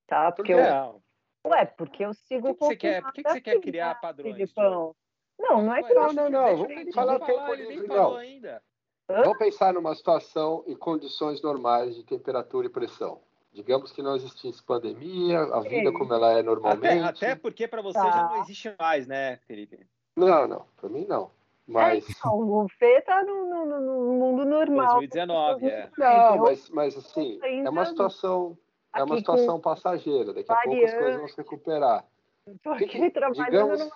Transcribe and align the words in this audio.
Tá? 0.08 0.32
Porque 0.32 0.54
Por 0.54 0.62
eu... 0.62 1.02
Ué, 1.46 1.66
porque 1.66 2.06
eu 2.06 2.14
sigo 2.14 2.56
Por 2.56 2.70
que, 2.70 2.78
que 2.78 2.88
você 2.88 2.94
quer, 2.94 3.02
por 3.02 3.14
que, 3.14 3.24
que 3.24 3.30
você 3.30 3.42
quer 3.42 3.60
criar 3.60 3.96
padrões? 3.96 4.34
Filipão? 4.34 4.96
Não, 5.40 5.62
não 5.62 5.74
é 5.74 5.82
que 5.82 5.94
Não, 5.94 6.14
não, 6.14 6.30
não. 6.30 6.58
Vamos 6.58 6.94
falar 6.94 7.20
tempo 7.20 7.54
livre, 7.54 7.88
não. 7.88 8.16
Ainda. 8.18 8.62
Vamos 9.08 9.38
pensar 9.40 9.74
numa 9.74 9.96
situação 9.96 10.64
em 10.68 10.76
condições 10.76 11.42
normais 11.42 11.96
de 11.96 12.04
temperatura 12.04 12.68
e 12.68 12.70
pressão. 12.70 13.20
Digamos 13.52 13.92
que 13.92 14.04
não 14.04 14.16
existisse 14.16 14.62
pandemia, 14.62 15.40
a 15.40 15.62
vida 15.62 15.92
como 15.92 16.14
ela 16.14 16.38
é 16.38 16.44
normalmente. 16.44 17.04
Até, 17.04 17.32
até 17.32 17.36
porque 17.36 17.68
para 17.68 17.82
você 17.82 17.98
tá. 17.98 18.12
já 18.12 18.30
não 18.30 18.42
existe 18.42 18.76
mais, 18.80 19.08
né, 19.08 19.38
Felipe? 19.48 19.88
Não, 20.16 20.48
não. 20.48 20.66
Para 20.78 20.90
mim 20.90 21.06
não. 21.08 21.32
Mas... 21.66 22.08
É, 22.08 22.12
então, 22.12 22.40
o 22.40 22.68
Fê 22.78 23.02
tá 23.02 23.24
no, 23.24 23.46
no, 23.46 23.66
no, 23.66 24.14
mundo 24.14 24.46
normal. 24.46 24.98
2019, 24.98 25.68
é. 25.68 25.90
Não, 25.98 26.38
mas, 26.38 26.70
mas 26.70 26.98
assim, 26.98 27.40
é 27.44 27.70
uma 27.70 27.86
situação, 27.86 28.58
é 28.96 29.04
uma 29.04 29.18
situação 29.18 29.60
passageira. 29.60 30.34
Daqui 30.34 30.52
a 30.52 30.56
pouco 30.56 30.86
as 30.86 30.94
coisas 30.94 31.18
vão 31.18 31.28
se 31.28 31.38
recuperar. 31.38 32.06
Porque 32.64 32.88
que, 32.88 33.10
trabalhando 33.12 33.46
digamos... 33.46 33.80
no 33.80 33.92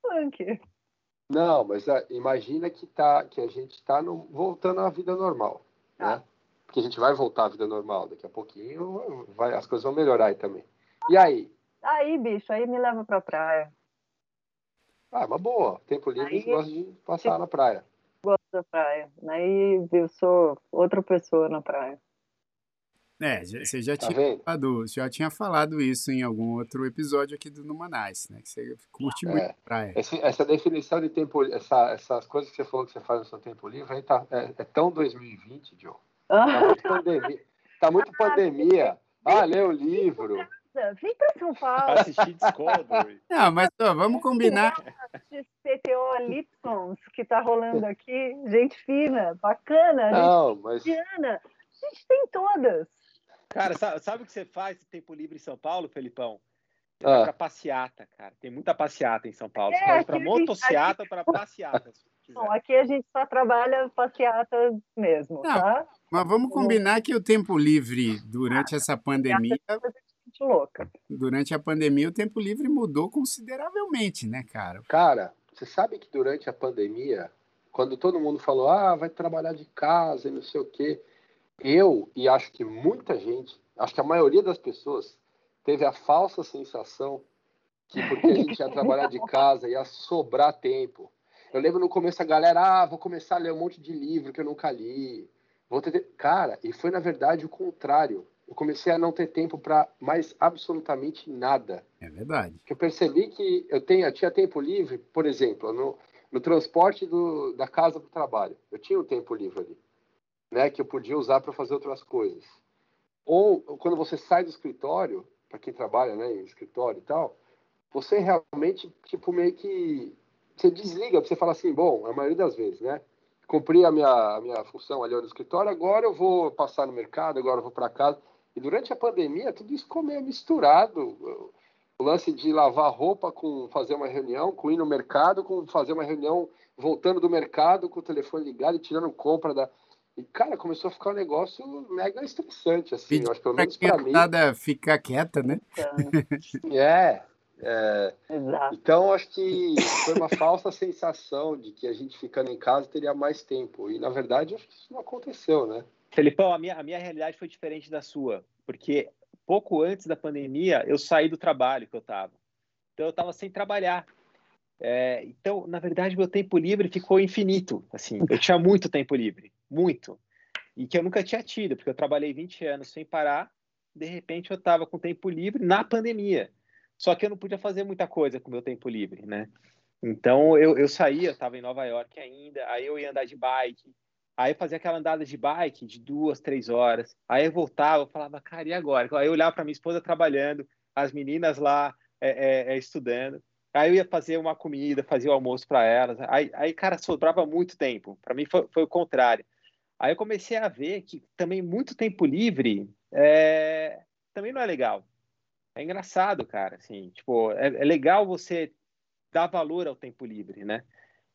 funk. 0.00 0.60
Não, 1.30 1.62
mas 1.62 1.88
a, 1.88 1.98
ah, 1.98 2.06
imagina 2.10 2.68
que, 2.68 2.86
tá, 2.88 3.24
que 3.24 3.40
a 3.40 3.46
gente 3.46 3.76
está 3.76 4.02
voltando 4.02 4.80
à 4.80 4.90
vida 4.90 5.14
normal, 5.14 5.62
né? 5.96 6.14
Ah. 6.14 6.22
Porque 6.66 6.80
a 6.80 6.82
gente 6.82 6.98
vai 6.98 7.14
voltar 7.14 7.44
à 7.44 7.48
vida 7.48 7.66
normal. 7.66 8.08
Daqui 8.08 8.26
a 8.26 8.28
pouquinho 8.28 9.26
vai, 9.36 9.54
as 9.54 9.66
coisas 9.66 9.84
vão 9.84 9.92
melhorar 9.92 10.26
aí 10.26 10.34
também. 10.34 10.64
E 11.08 11.16
aí? 11.16 11.52
Aí, 11.82 12.18
bicho, 12.18 12.52
aí 12.52 12.66
me 12.66 12.78
leva 12.78 13.04
pra 13.04 13.20
praia. 13.20 13.72
Ah, 15.12 15.26
uma 15.26 15.38
boa. 15.38 15.80
Tempo 15.86 16.10
livre 16.10 16.36
aí, 16.36 16.42
gosta 16.44 16.70
de 16.70 16.84
passar 17.04 17.38
na 17.38 17.46
praia. 17.46 17.84
Gosto 18.24 18.42
da 18.52 18.62
praia. 18.64 19.10
Aí 19.28 19.88
eu 19.92 20.08
sou 20.08 20.58
outra 20.70 21.02
pessoa 21.02 21.48
na 21.48 21.60
praia. 21.60 22.00
É, 23.20 23.44
você 23.44 23.82
já, 23.82 23.96
tá 23.96 24.08
tinha 24.08 24.38
falado, 24.38 24.86
já 24.86 25.10
tinha 25.10 25.30
falado 25.30 25.80
isso 25.80 26.10
em 26.10 26.22
algum 26.22 26.56
outro 26.56 26.86
episódio 26.86 27.34
aqui 27.34 27.50
do 27.50 27.62
Numanais, 27.62 28.26
né? 28.30 28.40
Que 28.40 28.48
você 28.48 28.76
curte 28.90 29.26
muito 29.26 29.42
é, 29.42 29.54
praia. 29.62 29.92
Esse, 29.94 30.18
essa 30.20 30.42
definição 30.42 31.00
de 31.00 31.10
tempo, 31.10 31.44
essa, 31.44 31.90
essas 31.90 32.26
coisas 32.26 32.50
que 32.50 32.56
você 32.56 32.64
falou 32.64 32.86
que 32.86 32.92
você 32.92 33.00
faz 33.00 33.20
no 33.20 33.26
seu 33.26 33.38
tempo 33.38 33.68
livre, 33.68 33.92
aí 33.92 34.02
tá, 34.02 34.26
é, 34.30 34.54
é 34.56 34.64
tão 34.64 34.90
2020, 34.90 35.76
Joe. 35.78 35.92
Tá 36.28 36.60
muito 36.60 36.82
pandemia. 36.82 37.40
Tá 37.78 37.90
muito 37.90 38.12
pandemia. 38.12 38.98
Ah, 39.24 39.44
lê 39.44 39.60
o 39.60 39.70
livro. 39.70 40.36
Vem 41.02 41.14
para 41.16 41.34
São 41.38 41.52
Paulo. 41.54 41.98
Assistir 41.98 42.32
Discovery. 42.34 43.20
Não, 43.28 43.52
mas 43.52 43.68
ó, 43.80 43.92
vamos 43.92 44.22
combinar. 44.22 44.74
XPTO 45.28 46.28
Lipsons, 46.28 46.98
que 47.12 47.24
tá 47.24 47.40
rolando 47.40 47.84
aqui. 47.84 48.36
Gente 48.46 48.76
fina, 48.84 49.36
bacana. 49.42 50.10
Não, 50.10 50.56
mas... 50.56 50.84
Mediana. 50.84 51.40
A 51.82 51.86
gente 51.88 52.06
tem 52.06 52.26
todas. 52.30 52.99
Cara, 53.50 53.76
sabe, 53.76 54.00
sabe, 54.00 54.22
o 54.22 54.26
que 54.26 54.32
você 54.32 54.44
faz 54.44 54.78
no 54.78 54.84
tempo 54.86 55.12
livre 55.12 55.36
em 55.36 55.40
São 55.40 55.58
Paulo, 55.58 55.88
Felipão? 55.88 56.40
Você 56.98 57.06
ah. 57.06 57.10
vai 57.10 57.24
pra 57.24 57.32
passeata, 57.32 58.08
cara. 58.16 58.32
Tem 58.40 58.50
muita 58.50 58.74
passeata 58.74 59.26
em 59.26 59.32
São 59.32 59.48
Paulo. 59.48 59.74
Você 59.74 59.82
é, 59.82 59.86
pode 59.86 60.02
ir 60.02 60.06
pra 60.06 60.20
motociata 60.20 61.02
ou 61.02 61.08
pra 61.08 61.24
passeata. 61.24 61.92
Não, 62.28 62.52
aqui 62.52 62.72
a 62.74 62.84
gente 62.84 63.04
só 63.10 63.26
trabalha 63.26 63.88
passeata 63.88 64.56
mesmo, 64.96 65.36
Não, 65.36 65.42
tá? 65.42 65.86
Mas 66.12 66.28
vamos 66.28 66.52
combinar 66.52 67.00
que 67.00 67.12
o 67.14 67.20
tempo 67.20 67.58
livre 67.58 68.20
durante 68.24 68.74
essa 68.74 68.96
pandemia. 68.96 69.58
Louca. 70.40 70.88
Durante 71.08 71.52
a 71.52 71.58
pandemia, 71.58 72.08
o 72.08 72.12
tempo 72.12 72.40
livre 72.40 72.68
mudou 72.68 73.10
consideravelmente, 73.10 74.28
né, 74.28 74.44
cara? 74.44 74.80
Cara, 74.88 75.34
você 75.52 75.66
sabe 75.66 75.98
que 75.98 76.08
durante 76.10 76.48
a 76.48 76.52
pandemia, 76.52 77.30
quando 77.72 77.96
todo 77.96 78.20
mundo 78.20 78.38
falou, 78.38 78.68
ah, 78.68 78.94
vai 78.94 79.10
trabalhar 79.10 79.52
de 79.52 79.64
casa 79.66 80.28
e 80.28 80.30
não 80.30 80.40
sei 80.40 80.60
o 80.60 80.64
quê, 80.64 81.02
eu, 81.62 82.10
e 82.14 82.28
acho 82.28 82.52
que 82.52 82.64
muita 82.64 83.18
gente, 83.18 83.60
acho 83.78 83.94
que 83.94 84.00
a 84.00 84.04
maioria 84.04 84.42
das 84.42 84.58
pessoas, 84.58 85.18
teve 85.64 85.84
a 85.84 85.92
falsa 85.92 86.42
sensação 86.42 87.22
que 87.88 88.02
porque 88.08 88.26
a 88.26 88.34
gente 88.34 88.58
ia 88.58 88.70
trabalhar 88.70 89.08
de 89.08 89.18
casa 89.26 89.68
ia 89.68 89.84
sobrar 89.84 90.52
tempo. 90.58 91.10
Eu 91.52 91.60
lembro 91.60 91.80
no 91.80 91.88
começo 91.88 92.22
a 92.22 92.24
galera, 92.24 92.60
ah, 92.60 92.86
vou 92.86 92.98
começar 92.98 93.36
a 93.36 93.38
ler 93.38 93.52
um 93.52 93.58
monte 93.58 93.80
de 93.80 93.92
livro 93.92 94.32
que 94.32 94.40
eu 94.40 94.44
nunca 94.44 94.70
li. 94.70 95.28
Vou 95.68 95.82
ter... 95.82 96.00
Cara, 96.16 96.58
e 96.62 96.72
foi 96.72 96.90
na 96.90 97.00
verdade 97.00 97.44
o 97.44 97.48
contrário. 97.48 98.26
Eu 98.46 98.54
comecei 98.54 98.92
a 98.92 98.98
não 98.98 99.12
ter 99.12 99.28
tempo 99.28 99.58
para 99.58 99.88
mais 100.00 100.34
absolutamente 100.38 101.30
nada. 101.30 101.84
É 102.00 102.08
verdade. 102.08 102.60
Eu 102.68 102.76
percebi 102.76 103.28
que 103.28 103.66
eu, 103.68 103.80
tenho, 103.80 104.06
eu 104.06 104.12
tinha 104.12 104.30
tempo 104.30 104.60
livre, 104.60 104.98
por 104.98 105.26
exemplo, 105.26 105.72
no, 105.72 105.96
no 106.32 106.40
transporte 106.40 107.06
do, 107.06 107.52
da 107.52 107.68
casa 107.68 108.00
para 108.00 108.08
o 108.08 108.10
trabalho. 108.10 108.56
Eu 108.70 108.78
tinha 108.78 108.98
um 108.98 109.04
tempo 109.04 109.34
livre 109.34 109.60
ali 109.60 109.78
né, 110.50 110.70
que 110.70 110.80
eu 110.80 110.84
podia 110.84 111.16
usar 111.16 111.40
para 111.40 111.52
fazer 111.52 111.74
outras 111.74 112.02
coisas. 112.02 112.44
Ou 113.24 113.60
quando 113.78 113.96
você 113.96 114.16
sai 114.16 114.42
do 114.42 114.50
escritório, 114.50 115.26
para 115.48 115.58
quem 115.58 115.72
trabalha 115.72 116.16
né, 116.16 116.32
em 116.32 116.44
escritório 116.44 116.98
e 116.98 117.02
tal, 117.02 117.36
você 117.92 118.18
realmente, 118.18 118.92
tipo, 119.04 119.32
meio 119.32 119.52
que. 119.52 120.16
Você 120.56 120.70
desliga, 120.70 121.20
você 121.20 121.34
fala 121.34 121.52
assim, 121.52 121.72
bom, 121.72 122.06
a 122.06 122.12
maioria 122.12 122.36
das 122.36 122.54
vezes, 122.54 122.80
né? 122.80 123.00
Cumpri 123.46 123.84
a 123.84 123.90
minha, 123.90 124.36
a 124.36 124.40
minha 124.40 124.62
função 124.64 125.02
ali 125.02 125.14
no 125.14 125.24
escritório, 125.24 125.70
agora 125.70 126.06
eu 126.06 126.14
vou 126.14 126.50
passar 126.50 126.86
no 126.86 126.92
mercado, 126.92 127.38
agora 127.38 127.58
eu 127.58 127.62
vou 127.62 127.72
para 127.72 127.88
casa. 127.88 128.20
E 128.54 128.60
durante 128.60 128.92
a 128.92 128.96
pandemia, 128.96 129.52
tudo 129.52 129.72
isso 129.72 129.84
ficou 129.84 130.02
meio 130.02 130.22
misturado. 130.22 131.52
O 131.98 132.02
lance 132.02 132.32
de 132.32 132.52
lavar 132.52 132.92
roupa 132.92 133.32
com 133.32 133.68
fazer 133.68 133.94
uma 133.94 134.06
reunião, 134.06 134.52
com 134.52 134.70
ir 134.70 134.76
no 134.76 134.86
mercado, 134.86 135.42
com 135.42 135.66
fazer 135.66 135.92
uma 135.92 136.04
reunião 136.04 136.48
voltando 136.76 137.20
do 137.20 137.28
mercado 137.28 137.88
com 137.88 138.00
o 138.00 138.02
telefone 138.02 138.44
ligado 138.44 138.76
e 138.76 138.80
tirando 138.80 139.10
compra 139.10 139.52
da. 139.52 139.68
E, 140.16 140.22
cara, 140.24 140.56
começou 140.56 140.88
a 140.88 140.92
ficar 140.92 141.10
um 141.10 141.14
negócio 141.14 141.66
mega 141.90 142.22
estressante, 142.22 142.94
assim, 142.94 143.22
eu 143.24 143.30
acho, 143.30 143.40
pelo 143.40 143.54
menos 143.54 143.76
pra 143.76 143.98
mim. 143.98 144.12
Nada 144.12 144.54
ficar 144.54 144.98
quieta, 144.98 145.42
né? 145.42 145.60
é, 146.72 147.22
é. 147.62 148.14
Então, 148.72 149.12
acho 149.12 149.28
que 149.30 149.74
foi 150.04 150.14
uma 150.14 150.28
falsa 150.28 150.70
sensação 150.72 151.56
de 151.56 151.72
que 151.72 151.86
a 151.86 151.92
gente 151.92 152.18
ficando 152.18 152.50
em 152.50 152.58
casa 152.58 152.88
teria 152.88 153.14
mais 153.14 153.42
tempo. 153.42 153.90
E, 153.90 153.98
na 153.98 154.08
verdade, 154.08 154.54
acho 154.54 154.66
que 154.66 154.74
isso 154.74 154.92
não 154.92 155.00
aconteceu, 155.00 155.66
né? 155.66 155.84
Felipão, 156.10 156.52
a 156.52 156.58
minha, 156.58 156.74
a 156.76 156.82
minha 156.82 156.98
realidade 156.98 157.38
foi 157.38 157.46
diferente 157.46 157.90
da 157.90 158.02
sua, 158.02 158.44
porque 158.66 159.08
pouco 159.46 159.82
antes 159.82 160.06
da 160.06 160.16
pandemia 160.16 160.84
eu 160.86 160.98
saí 160.98 161.28
do 161.28 161.36
trabalho 161.36 161.86
que 161.86 161.94
eu 161.94 162.00
estava. 162.00 162.32
Então, 162.94 163.06
eu 163.06 163.10
estava 163.10 163.32
sem 163.32 163.48
trabalhar. 163.48 164.06
É, 164.80 165.22
então, 165.24 165.66
na 165.66 165.78
verdade, 165.78 166.16
meu 166.16 166.26
tempo 166.26 166.56
livre 166.56 166.88
ficou 166.88 167.20
infinito. 167.20 167.84
Assim, 167.92 168.20
eu 168.28 168.38
tinha 168.38 168.58
muito 168.58 168.88
tempo 168.88 169.14
livre, 169.14 169.52
muito. 169.70 170.18
E 170.76 170.86
que 170.86 170.98
eu 170.98 171.02
nunca 171.02 171.22
tinha 171.22 171.42
tido, 171.42 171.76
porque 171.76 171.90
eu 171.90 171.94
trabalhei 171.94 172.32
20 172.32 172.64
anos 172.64 172.92
sem 172.92 173.04
parar. 173.04 173.50
De 173.94 174.06
repente, 174.06 174.50
eu 174.50 174.56
estava 174.56 174.86
com 174.86 174.98
tempo 174.98 175.28
livre 175.28 175.64
na 175.64 175.84
pandemia. 175.84 176.50
Só 176.96 177.14
que 177.14 177.24
eu 177.24 177.30
não 177.30 177.36
podia 177.36 177.58
fazer 177.58 177.82
muita 177.82 178.06
coisa 178.06 178.38
com 178.38 178.50
meu 178.50 178.62
tempo 178.62 178.88
livre, 178.88 179.24
né? 179.24 179.48
Então, 180.02 180.56
eu, 180.56 180.78
eu 180.78 180.88
saía, 180.88 181.28
eu 181.28 181.32
estava 181.32 181.58
em 181.58 181.62
Nova 181.62 181.84
York 181.84 182.18
ainda, 182.18 182.66
aí 182.68 182.86
eu 182.86 182.98
ia 182.98 183.10
andar 183.10 183.24
de 183.24 183.36
bike, 183.36 183.94
aí 184.36 184.52
eu 184.52 184.56
fazia 184.56 184.76
aquela 184.76 184.98
andada 184.98 185.24
de 185.24 185.36
bike 185.36 185.86
de 185.86 186.00
duas, 186.00 186.40
três 186.40 186.70
horas, 186.70 187.14
aí 187.28 187.44
eu 187.44 187.52
voltava, 187.52 188.04
eu 188.04 188.06
falava, 188.06 188.40
cara, 188.40 188.68
e 188.68 188.72
agora? 188.72 189.08
Aí 189.18 189.26
eu 189.26 189.32
olhava 189.32 189.54
para 189.54 189.64
minha 189.64 189.72
esposa 189.72 190.00
trabalhando, 190.00 190.66
as 190.94 191.12
meninas 191.12 191.58
lá 191.58 191.94
é, 192.20 192.30
é, 192.30 192.74
é 192.74 192.78
estudando. 192.78 193.42
Aí 193.72 193.90
eu 193.90 193.94
ia 193.94 194.04
fazer 194.04 194.36
uma 194.36 194.54
comida, 194.54 195.02
fazia 195.02 195.30
o 195.30 195.34
almoço 195.34 195.66
para 195.66 195.84
elas. 195.84 196.18
Aí, 196.28 196.50
aí, 196.54 196.72
cara, 196.72 196.98
sobrava 196.98 197.46
muito 197.46 197.78
tempo. 197.78 198.18
Para 198.20 198.34
mim 198.34 198.44
foi, 198.44 198.66
foi, 198.72 198.82
o 198.82 198.88
contrário. 198.88 199.44
Aí 200.00 200.12
eu 200.12 200.16
comecei 200.16 200.56
a 200.56 200.66
ver 200.66 201.02
que 201.02 201.22
também 201.36 201.60
muito 201.60 201.94
tempo 201.94 202.24
livre 202.24 202.88
é, 203.12 204.00
também 204.32 204.50
não 204.50 204.62
é 204.62 204.64
legal. 204.64 205.06
É 205.74 205.82
engraçado, 205.82 206.46
cara. 206.46 206.76
Assim, 206.76 207.10
tipo, 207.10 207.52
é, 207.52 207.66
é 207.66 207.84
legal 207.84 208.26
você 208.26 208.72
dar 209.30 209.46
valor 209.46 209.86
ao 209.86 209.94
tempo 209.94 210.24
livre, 210.24 210.64
né? 210.64 210.82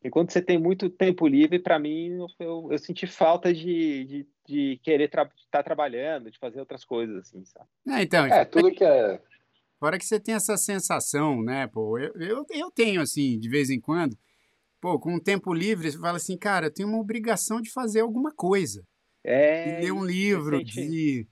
Enquanto 0.02 0.32
você 0.32 0.42
tem 0.42 0.58
muito 0.58 0.90
tempo 0.90 1.28
livre, 1.28 1.60
para 1.60 1.78
mim, 1.78 2.18
eu, 2.38 2.68
eu, 2.70 2.78
senti 2.78 3.06
falta 3.06 3.54
de, 3.54 4.04
de, 4.04 4.28
de 4.46 4.80
querer 4.82 5.04
estar 5.04 5.30
tá 5.50 5.62
trabalhando, 5.62 6.30
de 6.30 6.38
fazer 6.38 6.58
outras 6.58 6.84
coisas, 6.84 7.16
assim, 7.16 7.44
sabe? 7.44 7.68
É, 7.88 8.02
então, 8.02 8.26
é, 8.26 8.44
tudo 8.44 8.72
que 8.72 8.84
é 8.84 9.20
Fora 9.78 9.98
que 9.98 10.04
você 10.06 10.18
tem 10.18 10.34
essa 10.34 10.56
sensação, 10.56 11.42
né, 11.42 11.66
pô, 11.66 11.98
eu, 11.98 12.12
eu, 12.14 12.46
eu 12.50 12.70
tenho, 12.70 13.00
assim, 13.00 13.38
de 13.38 13.48
vez 13.48 13.68
em 13.68 13.78
quando, 13.78 14.16
pô, 14.86 15.00
com 15.00 15.16
o 15.16 15.20
tempo 15.20 15.52
livre, 15.52 15.90
você 15.90 15.98
fala 15.98 16.16
assim, 16.16 16.38
cara, 16.38 16.66
eu 16.66 16.72
tenho 16.72 16.88
uma 16.88 17.00
obrigação 17.00 17.60
de 17.60 17.72
fazer 17.72 18.02
alguma 18.02 18.32
coisa. 18.32 18.84
É. 19.24 19.64
De 19.64 19.82
ler 19.82 19.92
um 19.92 20.04
livro, 20.04 20.58
sente... 20.58 20.74
de 20.74 21.28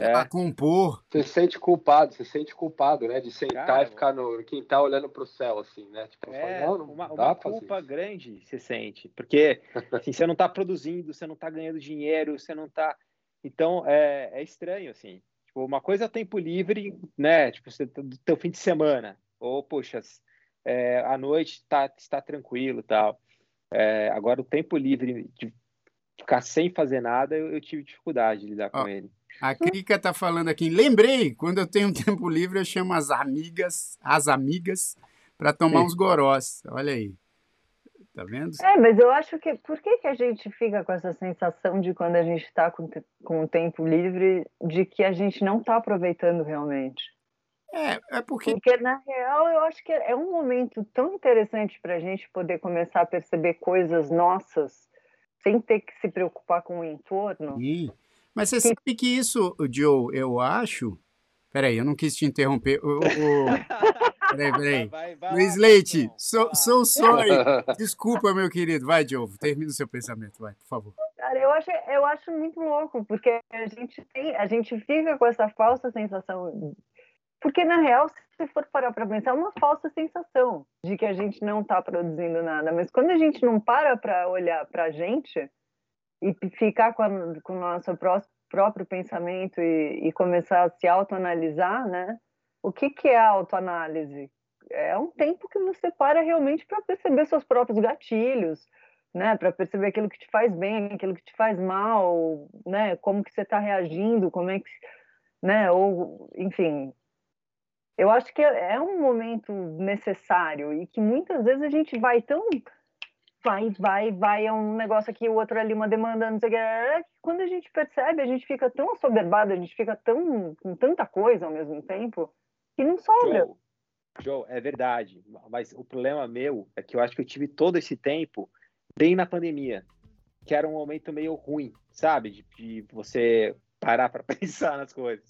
é. 0.00 0.12
lá, 0.12 0.26
compor. 0.26 1.04
Você 1.08 1.22
se 1.22 1.28
sente 1.28 1.60
culpado, 1.60 2.12
você 2.12 2.24
se 2.24 2.32
sente 2.32 2.52
culpado, 2.52 3.06
né? 3.06 3.20
De 3.20 3.30
sentar 3.30 3.66
cara, 3.68 3.82
e 3.84 3.86
ficar 3.86 4.12
no 4.12 4.42
quintal 4.42 4.82
olhando 4.82 5.08
para 5.08 5.22
o 5.22 5.26
céu, 5.26 5.60
assim, 5.60 5.88
né? 5.90 6.08
Tipo, 6.08 6.34
é, 6.34 6.58
fala, 6.58 6.78
não, 6.78 6.86
não 6.86 6.92
uma, 6.92 7.12
uma 7.12 7.34
culpa 7.36 7.80
grande 7.80 8.42
você 8.44 8.58
sente, 8.58 9.08
porque 9.10 9.62
assim, 9.92 10.12
você 10.12 10.26
não 10.26 10.32
está 10.32 10.48
produzindo, 10.48 11.14
você 11.14 11.24
não 11.24 11.34
está 11.34 11.48
ganhando 11.48 11.78
dinheiro, 11.78 12.36
você 12.36 12.52
não 12.52 12.66
está. 12.66 12.96
Então 13.44 13.84
é, 13.86 14.28
é 14.32 14.42
estranho, 14.42 14.90
assim. 14.90 15.22
Tipo, 15.46 15.64
uma 15.64 15.80
coisa 15.80 16.06
é 16.06 16.08
tempo 16.08 16.36
livre, 16.36 16.98
né? 17.16 17.52
Tipo, 17.52 17.70
você, 17.70 17.86
do 17.86 18.18
teu 18.24 18.36
fim 18.36 18.50
de 18.50 18.58
semana. 18.58 19.16
Ou, 19.38 19.62
poxa, 19.62 20.00
é, 20.64 21.00
à 21.00 21.16
noite 21.16 21.64
tá, 21.68 21.90
está 21.96 22.20
tranquilo 22.20 22.82
tal. 22.82 23.20
É, 23.70 24.10
agora, 24.10 24.40
o 24.40 24.44
tempo 24.44 24.76
livre 24.76 25.30
de 25.38 25.52
ficar 26.18 26.40
sem 26.40 26.70
fazer 26.70 27.00
nada, 27.00 27.36
eu, 27.36 27.52
eu 27.52 27.60
tive 27.60 27.82
dificuldade 27.82 28.40
de 28.40 28.46
lidar 28.48 28.70
com 28.70 28.88
ele. 28.88 29.10
A 29.40 29.54
Krika 29.54 29.98
tá 29.98 30.12
falando 30.12 30.48
aqui. 30.48 30.68
Lembrei, 30.68 31.34
quando 31.34 31.58
eu 31.58 31.66
tenho 31.66 31.88
um 31.88 31.92
tempo 31.92 32.28
livre, 32.28 32.58
eu 32.58 32.64
chamo 32.64 32.92
as 32.92 33.10
amigas, 33.10 33.98
as 34.02 34.26
amigas, 34.26 34.96
para 35.36 35.52
tomar 35.52 35.82
uns 35.82 35.94
gorós. 35.94 36.62
Olha 36.68 36.92
aí. 36.92 37.14
Tá 38.14 38.24
vendo? 38.24 38.50
É, 38.60 38.76
mas 38.76 38.98
eu 38.98 39.12
acho 39.12 39.38
que. 39.38 39.54
Por 39.58 39.80
que, 39.80 39.98
que 39.98 40.08
a 40.08 40.14
gente 40.14 40.50
fica 40.50 40.82
com 40.82 40.92
essa 40.92 41.12
sensação 41.12 41.80
de 41.80 41.94
quando 41.94 42.16
a 42.16 42.24
gente 42.24 42.44
está 42.44 42.68
com, 42.68 42.90
com 43.22 43.44
o 43.44 43.48
tempo 43.48 43.86
livre, 43.86 44.44
de 44.60 44.84
que 44.84 45.04
a 45.04 45.12
gente 45.12 45.44
não 45.44 45.60
está 45.60 45.76
aproveitando 45.76 46.42
realmente? 46.42 47.04
É, 47.72 48.18
é 48.18 48.22
porque. 48.22 48.52
Porque, 48.52 48.76
na 48.78 49.02
real, 49.06 49.48
eu 49.48 49.60
acho 49.60 49.82
que 49.84 49.92
é 49.92 50.14
um 50.14 50.30
momento 50.30 50.84
tão 50.94 51.14
interessante 51.14 51.78
para 51.80 51.96
a 51.96 52.00
gente 52.00 52.28
poder 52.30 52.58
começar 52.58 53.02
a 53.02 53.06
perceber 53.06 53.54
coisas 53.54 54.10
nossas, 54.10 54.88
sem 55.42 55.60
ter 55.60 55.80
que 55.80 55.92
se 56.00 56.08
preocupar 56.08 56.62
com 56.62 56.80
o 56.80 56.84
entorno. 56.84 57.56
Sim. 57.58 57.90
Mas 58.34 58.50
você 58.50 58.56
que... 58.56 58.68
sabe 58.68 58.94
que 58.94 59.18
isso, 59.18 59.54
Joe, 59.70 60.16
eu 60.16 60.40
acho. 60.40 60.98
Peraí, 61.52 61.78
eu 61.78 61.84
não 61.84 61.96
quis 61.96 62.14
te 62.14 62.24
interromper. 62.24 62.78
O, 62.84 62.98
o... 62.98 63.00
Peraí, 64.30 64.52
peraí. 64.52 64.86
Vai, 64.86 65.16
vai 65.16 65.32
Luiz 65.32 65.56
lá, 65.56 65.62
Leite, 65.62 66.10
sou, 66.16 66.54
sou 66.54 66.84
sorry. 66.84 67.30
Desculpa, 67.78 68.34
meu 68.34 68.50
querido. 68.50 68.86
Vai, 68.86 69.04
Diogo, 69.04 69.38
termina 69.38 69.70
o 69.70 69.74
seu 69.74 69.88
pensamento, 69.88 70.38
vai, 70.38 70.52
por 70.52 70.66
favor. 70.66 70.94
Cara, 71.16 71.38
eu 71.38 71.50
acho, 71.50 71.70
eu 71.70 72.04
acho 72.04 72.30
muito 72.30 72.60
louco, 72.60 73.04
porque 73.04 73.40
a 73.50 73.66
gente, 73.66 74.04
tem, 74.12 74.36
a 74.36 74.46
gente 74.46 74.78
fica 74.80 75.16
com 75.16 75.26
essa 75.26 75.48
falsa 75.48 75.90
sensação. 75.90 76.74
Porque, 77.40 77.64
na 77.64 77.80
real, 77.80 78.08
se 78.08 78.46
for 78.48 78.66
parar 78.66 78.92
para 78.92 79.06
pensar, 79.06 79.30
é 79.30 79.34
uma 79.34 79.52
falsa 79.58 79.88
sensação 79.90 80.66
de 80.84 80.96
que 80.96 81.06
a 81.06 81.12
gente 81.12 81.42
não 81.42 81.60
está 81.60 81.80
produzindo 81.80 82.42
nada. 82.42 82.72
Mas 82.72 82.90
quando 82.90 83.10
a 83.10 83.18
gente 83.18 83.44
não 83.44 83.60
para 83.60 83.96
para 83.96 84.28
olhar 84.28 84.66
para 84.66 84.84
a 84.84 84.90
gente 84.90 85.50
e 86.20 86.34
ficar 86.56 86.94
com, 86.94 87.02
a, 87.02 87.08
com 87.42 87.54
o 87.54 87.60
nosso 87.60 87.96
próprio 88.48 88.86
pensamento 88.86 89.60
e, 89.60 90.08
e 90.08 90.12
começar 90.12 90.64
a 90.64 90.70
se 90.70 90.86
autoanalisar, 90.88 91.86
né? 91.88 92.18
O 92.62 92.72
que, 92.72 92.90
que 92.90 93.08
é 93.08 93.18
autoanálise? 93.18 94.30
É 94.70 94.98
um 94.98 95.08
tempo 95.12 95.48
que 95.48 95.58
você 95.58 95.90
para 95.90 96.20
realmente 96.20 96.66
para 96.66 96.82
perceber 96.82 97.24
seus 97.26 97.44
próprios 97.44 97.78
gatilhos, 97.78 98.66
né? 99.14 99.36
Para 99.36 99.52
perceber 99.52 99.88
aquilo 99.88 100.08
que 100.08 100.18
te 100.18 100.28
faz 100.30 100.52
bem, 100.54 100.86
aquilo 100.86 101.14
que 101.14 101.24
te 101.24 101.34
faz 101.36 101.58
mal, 101.58 102.48
né? 102.66 102.96
Como 102.96 103.22
que 103.22 103.32
você 103.32 103.42
está 103.42 103.58
reagindo, 103.58 104.30
como 104.30 104.50
é 104.50 104.58
que, 104.58 104.70
né? 105.42 105.70
Ou, 105.70 106.28
enfim, 106.36 106.92
eu 107.98 108.10
acho 108.10 108.32
que 108.32 108.40
é 108.40 108.80
um 108.80 109.00
momento 109.00 109.52
necessário 109.52 110.72
e 110.72 110.86
que 110.86 111.00
muitas 111.00 111.44
vezes 111.44 111.62
a 111.62 111.68
gente 111.68 111.98
vai 111.98 112.22
tão 112.22 112.48
vai, 113.44 113.70
vai, 113.70 114.12
vai, 114.12 114.46
é 114.46 114.52
um 114.52 114.76
negócio 114.76 115.10
aqui, 115.10 115.28
o 115.28 115.34
outro 115.34 115.58
ali, 115.58 115.74
uma 115.74 115.88
demanda, 115.88 116.30
não 116.30 116.38
sei 116.38 116.48
o 116.48 116.52
que. 116.52 117.08
Quando 117.20 117.40
a 117.40 117.46
gente 117.46 117.70
percebe, 117.72 118.22
a 118.22 118.26
gente 118.26 118.46
fica 118.46 118.70
tão 118.70 118.92
assoberbado, 118.92 119.52
a 119.52 119.56
gente 119.56 119.74
fica 119.74 119.96
tão 119.96 120.54
com 120.62 120.76
tanta 120.76 121.04
coisa 121.06 121.46
ao 121.46 121.52
mesmo 121.52 121.82
tempo, 121.82 122.32
que 122.76 122.84
não 122.84 122.96
sobra. 122.98 123.46
Joe, 123.46 123.54
Joe, 124.20 124.44
é 124.48 124.60
verdade. 124.60 125.24
Mas 125.50 125.72
o 125.72 125.84
problema 125.84 126.28
meu 126.28 126.68
é 126.76 126.82
que 126.82 126.94
eu 126.94 127.00
acho 127.00 127.16
que 127.16 127.22
eu 127.22 127.26
tive 127.26 127.48
todo 127.48 127.78
esse 127.78 127.96
tempo 127.96 128.48
bem 128.96 129.16
na 129.16 129.26
pandemia, 129.26 129.84
que 130.44 130.54
era 130.54 130.68
um 130.68 130.72
momento 130.72 131.12
meio 131.12 131.34
ruim, 131.34 131.72
sabe? 131.90 132.30
De, 132.30 132.46
de 132.56 132.86
você 132.92 133.56
parar 133.78 134.08
para 134.08 134.22
pensar 134.36 134.76
nas 134.76 134.92
coisas. 134.92 135.24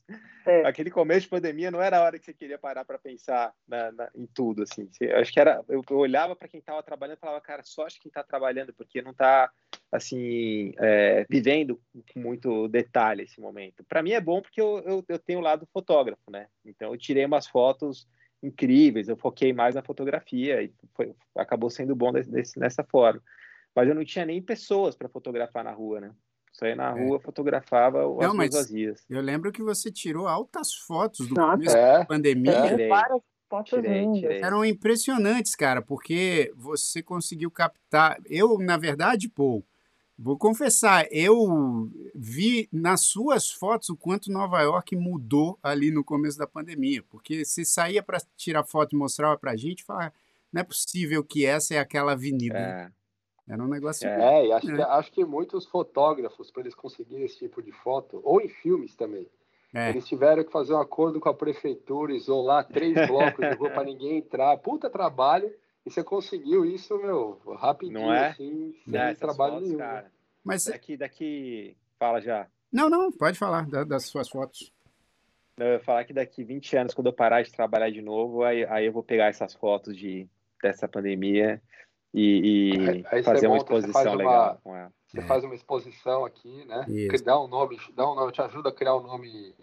É. 0.46 0.66
Aquele 0.66 0.90
começo 0.90 1.22
de 1.22 1.28
pandemia 1.28 1.70
não 1.70 1.80
era 1.80 1.98
a 1.98 2.02
hora 2.02 2.18
que 2.18 2.24
você 2.24 2.32
queria 2.32 2.58
parar 2.58 2.84
para 2.84 2.98
pensar 2.98 3.52
na, 3.66 3.92
na, 3.92 4.10
em 4.14 4.26
tudo, 4.26 4.62
assim. 4.62 4.88
Eu 5.00 5.18
acho 5.18 5.32
que 5.32 5.40
era, 5.40 5.62
eu, 5.68 5.82
eu 5.88 5.96
olhava 5.96 6.34
para 6.34 6.48
quem 6.48 6.60
estava 6.60 6.82
trabalhando 6.82 7.18
e 7.18 7.20
falava, 7.20 7.40
cara, 7.40 7.62
só 7.64 7.86
acho 7.86 8.00
quem 8.00 8.10
está 8.10 8.22
trabalhando 8.22 8.72
porque 8.72 9.02
não 9.02 9.12
está 9.12 9.50
assim 9.90 10.72
é, 10.78 11.26
vivendo 11.28 11.80
com 12.12 12.20
muito 12.20 12.68
detalhe 12.68 13.22
esse 13.22 13.40
momento. 13.40 13.84
Para 13.84 14.02
mim 14.02 14.12
é 14.12 14.20
bom 14.20 14.42
porque 14.42 14.60
eu, 14.60 14.82
eu, 14.84 15.04
eu 15.08 15.18
tenho 15.18 15.38
o 15.38 15.42
lado 15.42 15.66
fotógrafo, 15.72 16.30
né? 16.30 16.46
Então 16.64 16.92
eu 16.92 16.98
tirei 16.98 17.24
umas 17.24 17.46
fotos 17.46 18.06
incríveis, 18.42 19.08
eu 19.08 19.16
foquei 19.16 19.52
mais 19.52 19.74
na 19.74 19.82
fotografia 19.82 20.62
e 20.62 20.72
foi, 20.94 21.14
acabou 21.36 21.70
sendo 21.70 21.96
bom 21.96 22.12
desse, 22.12 22.30
desse, 22.30 22.58
nessa 22.58 22.84
forma. 22.84 23.22
Mas 23.74 23.88
eu 23.88 23.94
não 23.94 24.04
tinha 24.04 24.24
nem 24.24 24.42
pessoas 24.42 24.96
para 24.96 25.08
fotografar 25.08 25.64
na 25.64 25.72
rua, 25.72 26.00
né? 26.00 26.12
Saía 26.58 26.74
na 26.74 26.88
é. 26.88 27.04
rua, 27.04 27.18
é. 27.18 27.20
fotografava 27.20 28.00
as 28.00 28.34
não, 28.34 28.36
vazias. 28.36 29.04
Eu 29.08 29.20
lembro 29.20 29.52
que 29.52 29.62
você 29.62 29.92
tirou 29.92 30.26
altas 30.26 30.74
fotos 30.74 31.28
do 31.28 31.34
Nossa, 31.36 31.52
começo 31.52 31.76
é, 31.76 31.98
da 31.98 32.04
pandemia. 32.04 32.52
É. 32.52 32.88
Várias 32.88 33.22
fotos 33.48 33.70
tirei, 33.70 34.12
tirei. 34.12 34.42
Eram 34.42 34.64
impressionantes, 34.64 35.54
cara, 35.54 35.80
porque 35.80 36.52
você 36.56 37.00
conseguiu 37.00 37.48
captar. 37.48 38.18
Eu, 38.26 38.58
na 38.58 38.76
verdade, 38.76 39.28
pô, 39.28 39.62
vou 40.18 40.36
confessar, 40.36 41.06
eu 41.12 41.88
vi 42.12 42.68
nas 42.72 43.02
suas 43.02 43.48
fotos 43.48 43.88
o 43.88 43.96
quanto 43.96 44.32
Nova 44.32 44.60
York 44.60 44.96
mudou 44.96 45.56
ali 45.62 45.92
no 45.92 46.02
começo 46.02 46.36
da 46.36 46.46
pandemia, 46.46 47.04
porque 47.08 47.44
se 47.44 47.64
saía 47.64 48.02
para 48.02 48.18
tirar 48.36 48.64
foto 48.64 48.96
e 48.96 48.98
mostrava 48.98 49.38
para 49.38 49.52
a 49.52 49.56
gente, 49.56 49.84
falava, 49.84 50.12
não 50.52 50.60
é 50.60 50.64
possível 50.64 51.22
que 51.22 51.46
essa 51.46 51.74
é 51.74 51.78
aquela 51.78 52.12
avenida. 52.12 52.58
É. 52.58 52.97
Era 53.48 53.62
um 53.62 53.68
negócio. 53.68 54.06
É, 54.06 54.46
e 54.46 54.52
acho, 54.52 54.66
que, 54.66 54.82
acho 54.82 55.12
que 55.12 55.24
muitos 55.24 55.64
fotógrafos, 55.64 56.50
para 56.50 56.62
eles 56.62 56.74
conseguirem 56.74 57.24
esse 57.24 57.38
tipo 57.38 57.62
de 57.62 57.72
foto, 57.72 58.20
ou 58.22 58.40
em 58.42 58.48
filmes 58.48 58.94
também, 58.94 59.26
é. 59.74 59.88
eles 59.88 60.06
tiveram 60.06 60.44
que 60.44 60.52
fazer 60.52 60.74
um 60.74 60.80
acordo 60.80 61.18
com 61.18 61.30
a 61.30 61.34
prefeitura, 61.34 62.12
isolar 62.12 62.66
três 62.66 62.94
blocos 63.08 63.48
de 63.48 63.54
rua 63.54 63.70
para 63.70 63.84
ninguém 63.84 64.18
entrar. 64.18 64.56
Puta 64.58 64.90
trabalho. 64.90 65.50
E 65.86 65.90
você 65.90 66.04
conseguiu 66.04 66.66
isso, 66.66 66.98
meu, 66.98 67.40
rapidinho, 67.56 68.00
não 68.00 68.12
é? 68.12 68.28
assim, 68.28 68.74
sem 68.84 69.00
é, 69.00 69.14
trabalho 69.14 69.54
fotos, 69.54 69.68
nenhum. 69.68 69.78
Cara. 69.78 70.12
Mas 70.44 70.64
daqui, 70.64 70.96
daqui. 70.98 71.76
Fala 71.98 72.20
já. 72.20 72.46
Não, 72.70 72.90
não, 72.90 73.10
pode 73.10 73.38
falar 73.38 73.66
das 73.86 74.04
suas 74.04 74.28
fotos. 74.28 74.70
Eu 75.56 75.72
ia 75.72 75.80
falar 75.80 76.04
que 76.04 76.12
daqui 76.12 76.44
20 76.44 76.76
anos, 76.76 76.94
quando 76.94 77.06
eu 77.06 77.12
parar 77.12 77.42
de 77.42 77.50
trabalhar 77.50 77.90
de 77.90 78.02
novo, 78.02 78.44
aí, 78.44 78.64
aí 78.66 78.86
eu 78.86 78.92
vou 78.92 79.02
pegar 79.02 79.26
essas 79.26 79.54
fotos 79.54 79.96
de, 79.96 80.28
dessa 80.62 80.86
pandemia 80.86 81.60
e, 82.12 83.02
e 83.04 83.22
fazer 83.22 83.46
uma 83.46 83.58
exposição 83.58 84.14
legal 84.14 84.50
uma, 84.50 84.56
com 84.56 84.76
ela. 84.76 84.92
Você 85.06 85.20
é. 85.20 85.22
faz 85.22 85.44
uma 85.44 85.54
exposição 85.54 86.24
aqui, 86.24 86.64
né? 86.66 86.84
Isso. 86.88 87.24
Dá 87.24 87.40
um 87.40 87.48
nome, 87.48 87.78
dá 87.94 88.10
um 88.10 88.14
nome, 88.14 88.32
te 88.32 88.42
ajuda 88.42 88.68
a 88.68 88.72
criar 88.72 88.96
um 88.96 89.02
nome 89.02 89.54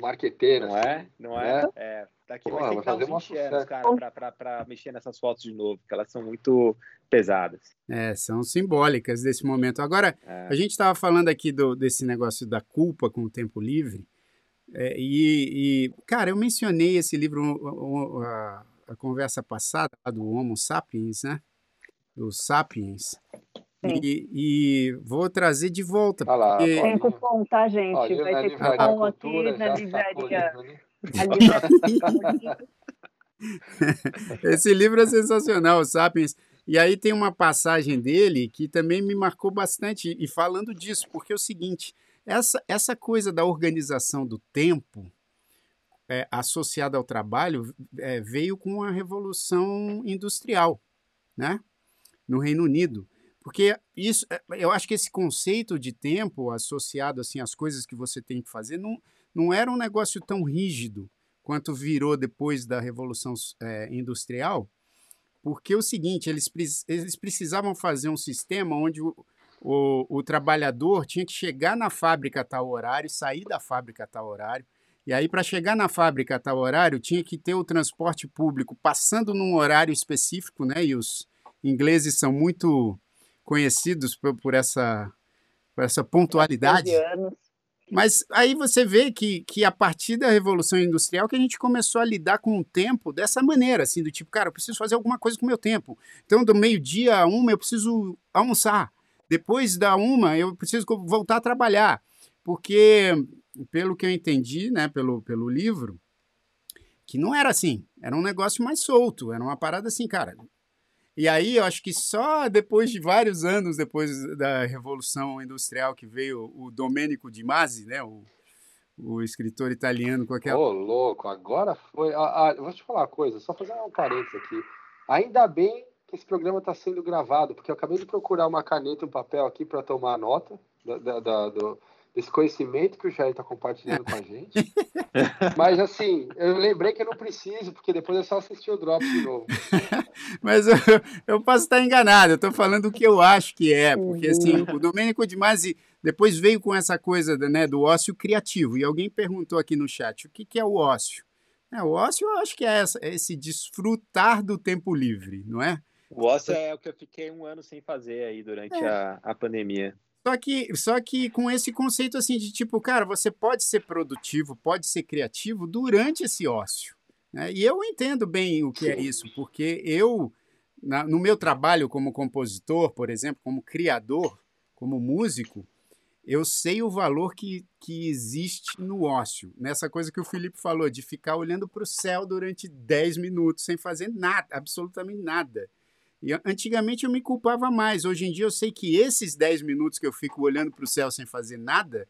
marqueteiro. 0.00 0.66
Não 0.66 0.76
é? 0.76 0.80
assim, 0.80 0.90
é? 0.90 1.08
Não 1.18 1.40
é? 1.40 1.62
Né? 1.62 1.68
É. 1.76 2.08
Daqui 2.28 2.50
Pô, 2.50 2.58
vai 2.58 2.70
ter 2.70 2.80
que 2.80 2.84
dar 2.84 2.94
uns 2.96 3.28
20 3.28 3.38
anos, 3.38 3.64
cara, 3.64 4.32
para 4.32 4.64
mexer 4.68 4.92
nessas 4.92 5.18
fotos 5.18 5.42
de 5.42 5.52
novo, 5.54 5.78
porque 5.78 5.94
elas 5.94 6.12
são 6.12 6.22
muito 6.22 6.76
pesadas. 7.08 7.74
É, 7.88 8.14
são 8.14 8.42
simbólicas 8.42 9.22
desse 9.22 9.46
momento. 9.46 9.80
Agora, 9.80 10.14
é. 10.26 10.46
a 10.46 10.54
gente 10.54 10.72
estava 10.72 10.94
falando 10.94 11.28
aqui 11.28 11.50
do, 11.50 11.74
desse 11.74 12.04
negócio 12.04 12.46
da 12.46 12.60
culpa 12.60 13.08
com 13.08 13.22
o 13.22 13.30
tempo 13.30 13.62
livre, 13.62 14.06
é, 14.74 14.94
e, 14.98 15.86
e, 15.86 15.94
cara, 16.06 16.28
eu 16.28 16.36
mencionei 16.36 16.98
esse 16.98 17.16
livro, 17.16 18.22
a, 18.22 18.62
a 18.88 18.96
conversa 18.96 19.42
passada 19.42 19.96
do 20.12 20.26
Homo 20.26 20.56
sapiens, 20.56 21.22
né? 21.22 21.40
dos 22.18 22.38
Sapiens. 22.38 23.16
E, 23.84 24.28
e, 24.32 24.92
vou 25.04 25.30
trazer 25.30 25.70
de 25.70 25.84
volta. 25.84 26.24
Ah 26.26 26.34
lá, 26.34 26.56
porque... 26.56 26.82
Tem 26.82 26.98
cupom, 26.98 27.44
tá, 27.44 27.68
gente? 27.68 28.14
Vai 28.16 28.48
ter 28.48 28.58
cupom 28.58 29.04
aqui 29.04 29.52
na 29.56 29.68
livraria. 29.78 30.52
Esse 34.42 34.74
livro 34.74 35.00
é 35.00 35.06
sensacional, 35.06 35.84
Sapiens. 35.84 36.34
E 36.66 36.76
aí 36.76 36.96
tem 36.96 37.12
uma 37.12 37.30
passagem 37.30 38.00
dele 38.00 38.48
que 38.48 38.66
também 38.68 39.00
me 39.00 39.14
marcou 39.14 39.50
bastante, 39.50 40.16
e 40.18 40.26
falando 40.26 40.74
disso, 40.74 41.06
porque 41.12 41.32
é 41.32 41.36
o 41.36 41.38
seguinte: 41.38 41.94
essa, 42.26 42.60
essa 42.66 42.96
coisa 42.96 43.32
da 43.32 43.44
organização 43.44 44.26
do 44.26 44.40
tempo 44.52 45.10
é, 46.08 46.26
associada 46.30 46.96
ao 46.96 47.04
trabalho 47.04 47.74
é, 47.98 48.20
veio 48.20 48.56
com 48.56 48.82
a 48.82 48.90
Revolução 48.90 50.02
Industrial, 50.04 50.80
né? 51.36 51.60
no 52.26 52.38
Reino 52.38 52.64
Unido. 52.64 53.08
Porque 53.42 53.78
isso, 53.96 54.26
é, 54.30 54.42
eu 54.58 54.70
acho 54.70 54.86
que 54.86 54.94
esse 54.94 55.10
conceito 55.10 55.78
de 55.78 55.92
tempo 55.92 56.50
associado 56.50 57.20
assim 57.20 57.40
às 57.40 57.54
coisas 57.54 57.86
que 57.86 57.96
você 57.96 58.20
tem 58.20 58.42
que 58.42 58.50
fazer 58.50 58.76
não, 58.76 59.00
não 59.34 59.52
era 59.52 59.70
um 59.70 59.76
negócio 59.76 60.20
tão 60.20 60.42
rígido 60.42 61.10
quanto 61.42 61.74
virou 61.74 62.14
depois 62.16 62.66
da 62.66 62.78
Revolução 62.78 63.32
é, 63.62 63.88
Industrial, 63.90 64.68
porque 65.42 65.72
é 65.72 65.76
o 65.76 65.82
seguinte, 65.82 66.28
eles, 66.28 66.50
eles 66.86 67.16
precisavam 67.16 67.74
fazer 67.74 68.10
um 68.10 68.18
sistema 68.18 68.76
onde 68.76 69.00
o, 69.00 69.14
o, 69.62 70.18
o, 70.18 70.22
trabalhador 70.22 71.06
tinha 71.06 71.24
que 71.24 71.32
chegar 71.32 71.74
na 71.74 71.88
fábrica 71.88 72.42
a 72.42 72.44
tal 72.44 72.68
horário, 72.68 73.08
sair 73.08 73.44
da 73.44 73.58
fábrica 73.58 74.04
a 74.04 74.06
tal 74.06 74.26
horário, 74.28 74.66
e 75.08 75.12
aí 75.14 75.26
para 75.26 75.42
chegar 75.42 75.74
na 75.74 75.88
fábrica 75.88 76.36
a 76.36 76.38
tal 76.38 76.58
horário 76.58 77.00
tinha 77.00 77.24
que 77.24 77.38
ter 77.38 77.54
o 77.54 77.64
transporte 77.64 78.28
público 78.28 78.76
passando 78.82 79.32
num 79.32 79.54
horário 79.54 79.90
específico, 79.90 80.66
né? 80.66 80.84
E 80.84 80.94
os 80.94 81.26
ingleses 81.64 82.18
são 82.18 82.30
muito 82.30 82.98
conhecidos 83.42 84.14
por, 84.14 84.36
por 84.36 84.52
essa, 84.52 85.10
por 85.74 85.82
essa 85.82 86.04
pontualidade. 86.04 86.90
Mas 87.90 88.22
aí 88.30 88.54
você 88.54 88.84
vê 88.84 89.10
que, 89.10 89.40
que 89.46 89.64
a 89.64 89.70
partir 89.72 90.18
da 90.18 90.28
Revolução 90.28 90.78
Industrial 90.78 91.26
que 91.26 91.36
a 91.36 91.38
gente 91.38 91.56
começou 91.56 92.02
a 92.02 92.04
lidar 92.04 92.36
com 92.36 92.58
o 92.58 92.64
tempo 92.64 93.10
dessa 93.10 93.42
maneira, 93.42 93.84
assim, 93.84 94.02
do 94.02 94.10
tipo, 94.10 94.30
cara, 94.30 94.50
eu 94.50 94.52
preciso 94.52 94.76
fazer 94.76 94.94
alguma 94.94 95.18
coisa 95.18 95.38
com 95.38 95.46
o 95.46 95.48
meu 95.48 95.56
tempo. 95.56 95.98
Então, 96.26 96.44
do 96.44 96.54
meio-dia 96.54 97.16
a 97.16 97.26
uma, 97.26 97.50
eu 97.50 97.56
preciso 97.56 98.14
almoçar. 98.30 98.92
Depois 99.26 99.78
da 99.78 99.96
uma, 99.96 100.36
eu 100.36 100.54
preciso 100.54 100.84
voltar 101.06 101.36
a 101.36 101.40
trabalhar. 101.40 102.02
Porque, 102.44 103.14
pelo 103.66 103.96
que 103.96 104.06
eu 104.06 104.10
entendi, 104.10 104.70
né, 104.70 104.88
pelo, 104.88 105.22
pelo 105.22 105.48
livro, 105.48 105.98
que 107.06 107.18
não 107.18 107.34
era 107.34 107.48
assim. 107.48 107.86
Era 108.02 108.16
um 108.16 108.22
negócio 108.22 108.62
mais 108.62 108.80
solto. 108.82 109.32
Era 109.32 109.42
uma 109.42 109.56
parada 109.56 109.88
assim, 109.88 110.06
cara, 110.06 110.34
e 111.16 111.26
aí 111.26 111.56
eu 111.56 111.64
acho 111.64 111.82
que 111.82 111.92
só 111.92 112.48
depois 112.48 112.92
de 112.92 113.00
vários 113.00 113.42
anos 113.42 113.76
depois 113.76 114.10
da 114.36 114.64
Revolução 114.64 115.42
Industrial 115.42 115.92
que 115.92 116.06
veio 116.06 116.52
o 116.54 116.70
Domenico 116.70 117.28
Di 117.28 117.42
Masi, 117.42 117.86
né, 117.86 118.00
o, 118.04 118.22
o 118.96 119.20
escritor 119.20 119.72
italiano 119.72 120.24
com 120.24 120.34
aquela... 120.34 120.56
Ô, 120.56 120.70
louco, 120.70 121.26
agora 121.26 121.74
foi... 121.74 122.14
Ah, 122.14 122.50
ah, 122.50 122.54
vou 122.54 122.72
te 122.72 122.84
falar 122.84 123.00
uma 123.00 123.08
coisa, 123.08 123.40
só 123.40 123.52
fazer 123.52 123.72
um 123.72 123.90
parênteses 123.90 124.32
aqui. 124.36 124.62
Ainda 125.08 125.48
bem 125.48 125.84
que 126.06 126.14
esse 126.14 126.24
programa 126.24 126.60
está 126.60 126.72
sendo 126.72 127.02
gravado, 127.02 127.52
porque 127.52 127.72
eu 127.72 127.74
acabei 127.74 127.98
de 127.98 128.06
procurar 128.06 128.46
uma 128.46 128.62
caneta 128.62 129.04
e 129.04 129.08
um 129.08 129.10
papel 129.10 129.44
aqui 129.44 129.64
para 129.64 129.82
tomar 129.82 130.16
nota 130.18 130.56
da, 130.84 130.98
da, 130.98 131.18
da, 131.18 131.48
do, 131.48 131.78
esse 132.14 132.30
conhecimento 132.30 132.98
que 132.98 133.06
o 133.06 133.10
Jair 133.10 133.30
está 133.30 133.44
compartilhando 133.44 134.04
com 134.04 134.14
a 134.14 134.22
gente. 134.22 134.72
Mas, 135.56 135.78
assim, 135.78 136.28
eu 136.36 136.56
lembrei 136.56 136.92
que 136.92 137.02
eu 137.02 137.06
não 137.06 137.16
preciso, 137.16 137.72
porque 137.72 137.92
depois 137.92 138.18
é 138.18 138.22
só 138.22 138.38
assistir 138.38 138.70
o 138.70 138.76
Drops 138.76 139.08
de 139.08 139.22
novo. 139.22 139.46
Mas 140.42 140.66
eu, 140.66 140.74
eu 141.26 141.40
posso 141.40 141.64
estar 141.64 141.80
enganado, 141.80 142.32
eu 142.32 142.36
estou 142.36 142.52
falando 142.52 142.86
o 142.86 142.92
que 142.92 143.06
eu 143.06 143.20
acho 143.20 143.54
que 143.54 143.72
é, 143.72 143.96
porque, 143.96 144.28
assim, 144.28 144.62
uhum. 144.62 144.76
o 144.76 144.78
Domênico 144.78 145.26
de 145.26 145.36
Masi 145.36 145.76
depois 146.02 146.38
veio 146.38 146.60
com 146.60 146.74
essa 146.74 146.98
coisa 146.98 147.36
né, 147.36 147.66
do 147.66 147.82
ócio 147.82 148.14
criativo, 148.14 148.76
e 148.76 148.84
alguém 148.84 149.10
perguntou 149.10 149.58
aqui 149.58 149.76
no 149.76 149.88
chat, 149.88 150.26
o 150.26 150.30
que, 150.30 150.44
que 150.44 150.58
é 150.58 150.64
o 150.64 150.74
ócio? 150.74 151.24
É, 151.72 151.82
o 151.82 151.90
ócio 151.90 152.26
eu 152.26 152.38
acho 152.38 152.56
que 152.56 152.64
é 152.64 152.80
essa, 152.80 152.98
esse 153.02 153.36
desfrutar 153.36 154.42
do 154.42 154.56
tempo 154.56 154.94
livre, 154.94 155.44
não 155.46 155.62
é? 155.62 155.80
O 156.10 156.24
ócio 156.24 156.54
é 156.54 156.72
o 156.72 156.78
que 156.78 156.88
eu 156.88 156.94
fiquei 156.94 157.30
um 157.30 157.44
ano 157.44 157.62
sem 157.62 157.82
fazer 157.82 158.24
aí 158.24 158.42
durante 158.42 158.74
é. 158.74 158.88
a, 158.88 159.20
a 159.22 159.34
pandemia. 159.34 159.94
Só 160.26 160.36
que, 160.36 160.76
só 160.76 161.00
que 161.00 161.30
com 161.30 161.50
esse 161.50 161.72
conceito 161.72 162.18
assim 162.18 162.36
de 162.36 162.52
tipo, 162.52 162.80
cara, 162.80 163.04
você 163.04 163.30
pode 163.30 163.64
ser 163.64 163.80
produtivo, 163.80 164.56
pode 164.56 164.86
ser 164.86 165.02
criativo 165.02 165.66
durante 165.66 166.24
esse 166.24 166.46
ócio. 166.46 166.96
Né? 167.32 167.52
E 167.52 167.64
eu 167.64 167.82
entendo 167.84 168.26
bem 168.26 168.64
o 168.64 168.72
que 168.72 168.88
é 168.88 168.98
isso, 168.98 169.24
porque 169.34 169.82
eu, 169.84 170.32
na, 170.82 171.04
no 171.04 171.18
meu 171.18 171.36
trabalho 171.36 171.88
como 171.88 172.12
compositor, 172.12 172.90
por 172.90 173.10
exemplo, 173.10 173.40
como 173.42 173.62
criador, 173.62 174.38
como 174.74 175.00
músico, 175.00 175.66
eu 176.24 176.44
sei 176.44 176.82
o 176.82 176.90
valor 176.90 177.34
que, 177.34 177.64
que 177.80 178.06
existe 178.06 178.78
no 178.78 179.04
ócio. 179.04 179.50
Nessa 179.56 179.88
coisa 179.88 180.12
que 180.12 180.20
o 180.20 180.24
Felipe 180.24 180.60
falou, 180.60 180.90
de 180.90 181.00
ficar 181.00 181.36
olhando 181.36 181.66
para 181.66 181.82
o 181.82 181.86
céu 181.86 182.26
durante 182.26 182.68
10 182.68 183.16
minutos 183.16 183.64
sem 183.64 183.78
fazer 183.78 184.08
nada, 184.08 184.46
absolutamente 184.50 185.22
nada. 185.22 185.70
E 186.22 186.32
antigamente 186.44 187.04
eu 187.04 187.10
me 187.10 187.20
culpava 187.20 187.70
mais. 187.70 188.04
Hoje 188.04 188.26
em 188.26 188.32
dia 188.32 188.44
eu 188.44 188.50
sei 188.50 188.72
que 188.72 188.96
esses 188.96 189.36
10 189.36 189.62
minutos 189.62 189.98
que 189.98 190.06
eu 190.06 190.12
fico 190.12 190.42
olhando 190.42 190.70
para 190.70 190.84
o 190.84 190.88
céu 190.88 191.10
sem 191.10 191.24
fazer 191.24 191.56
nada, 191.56 192.08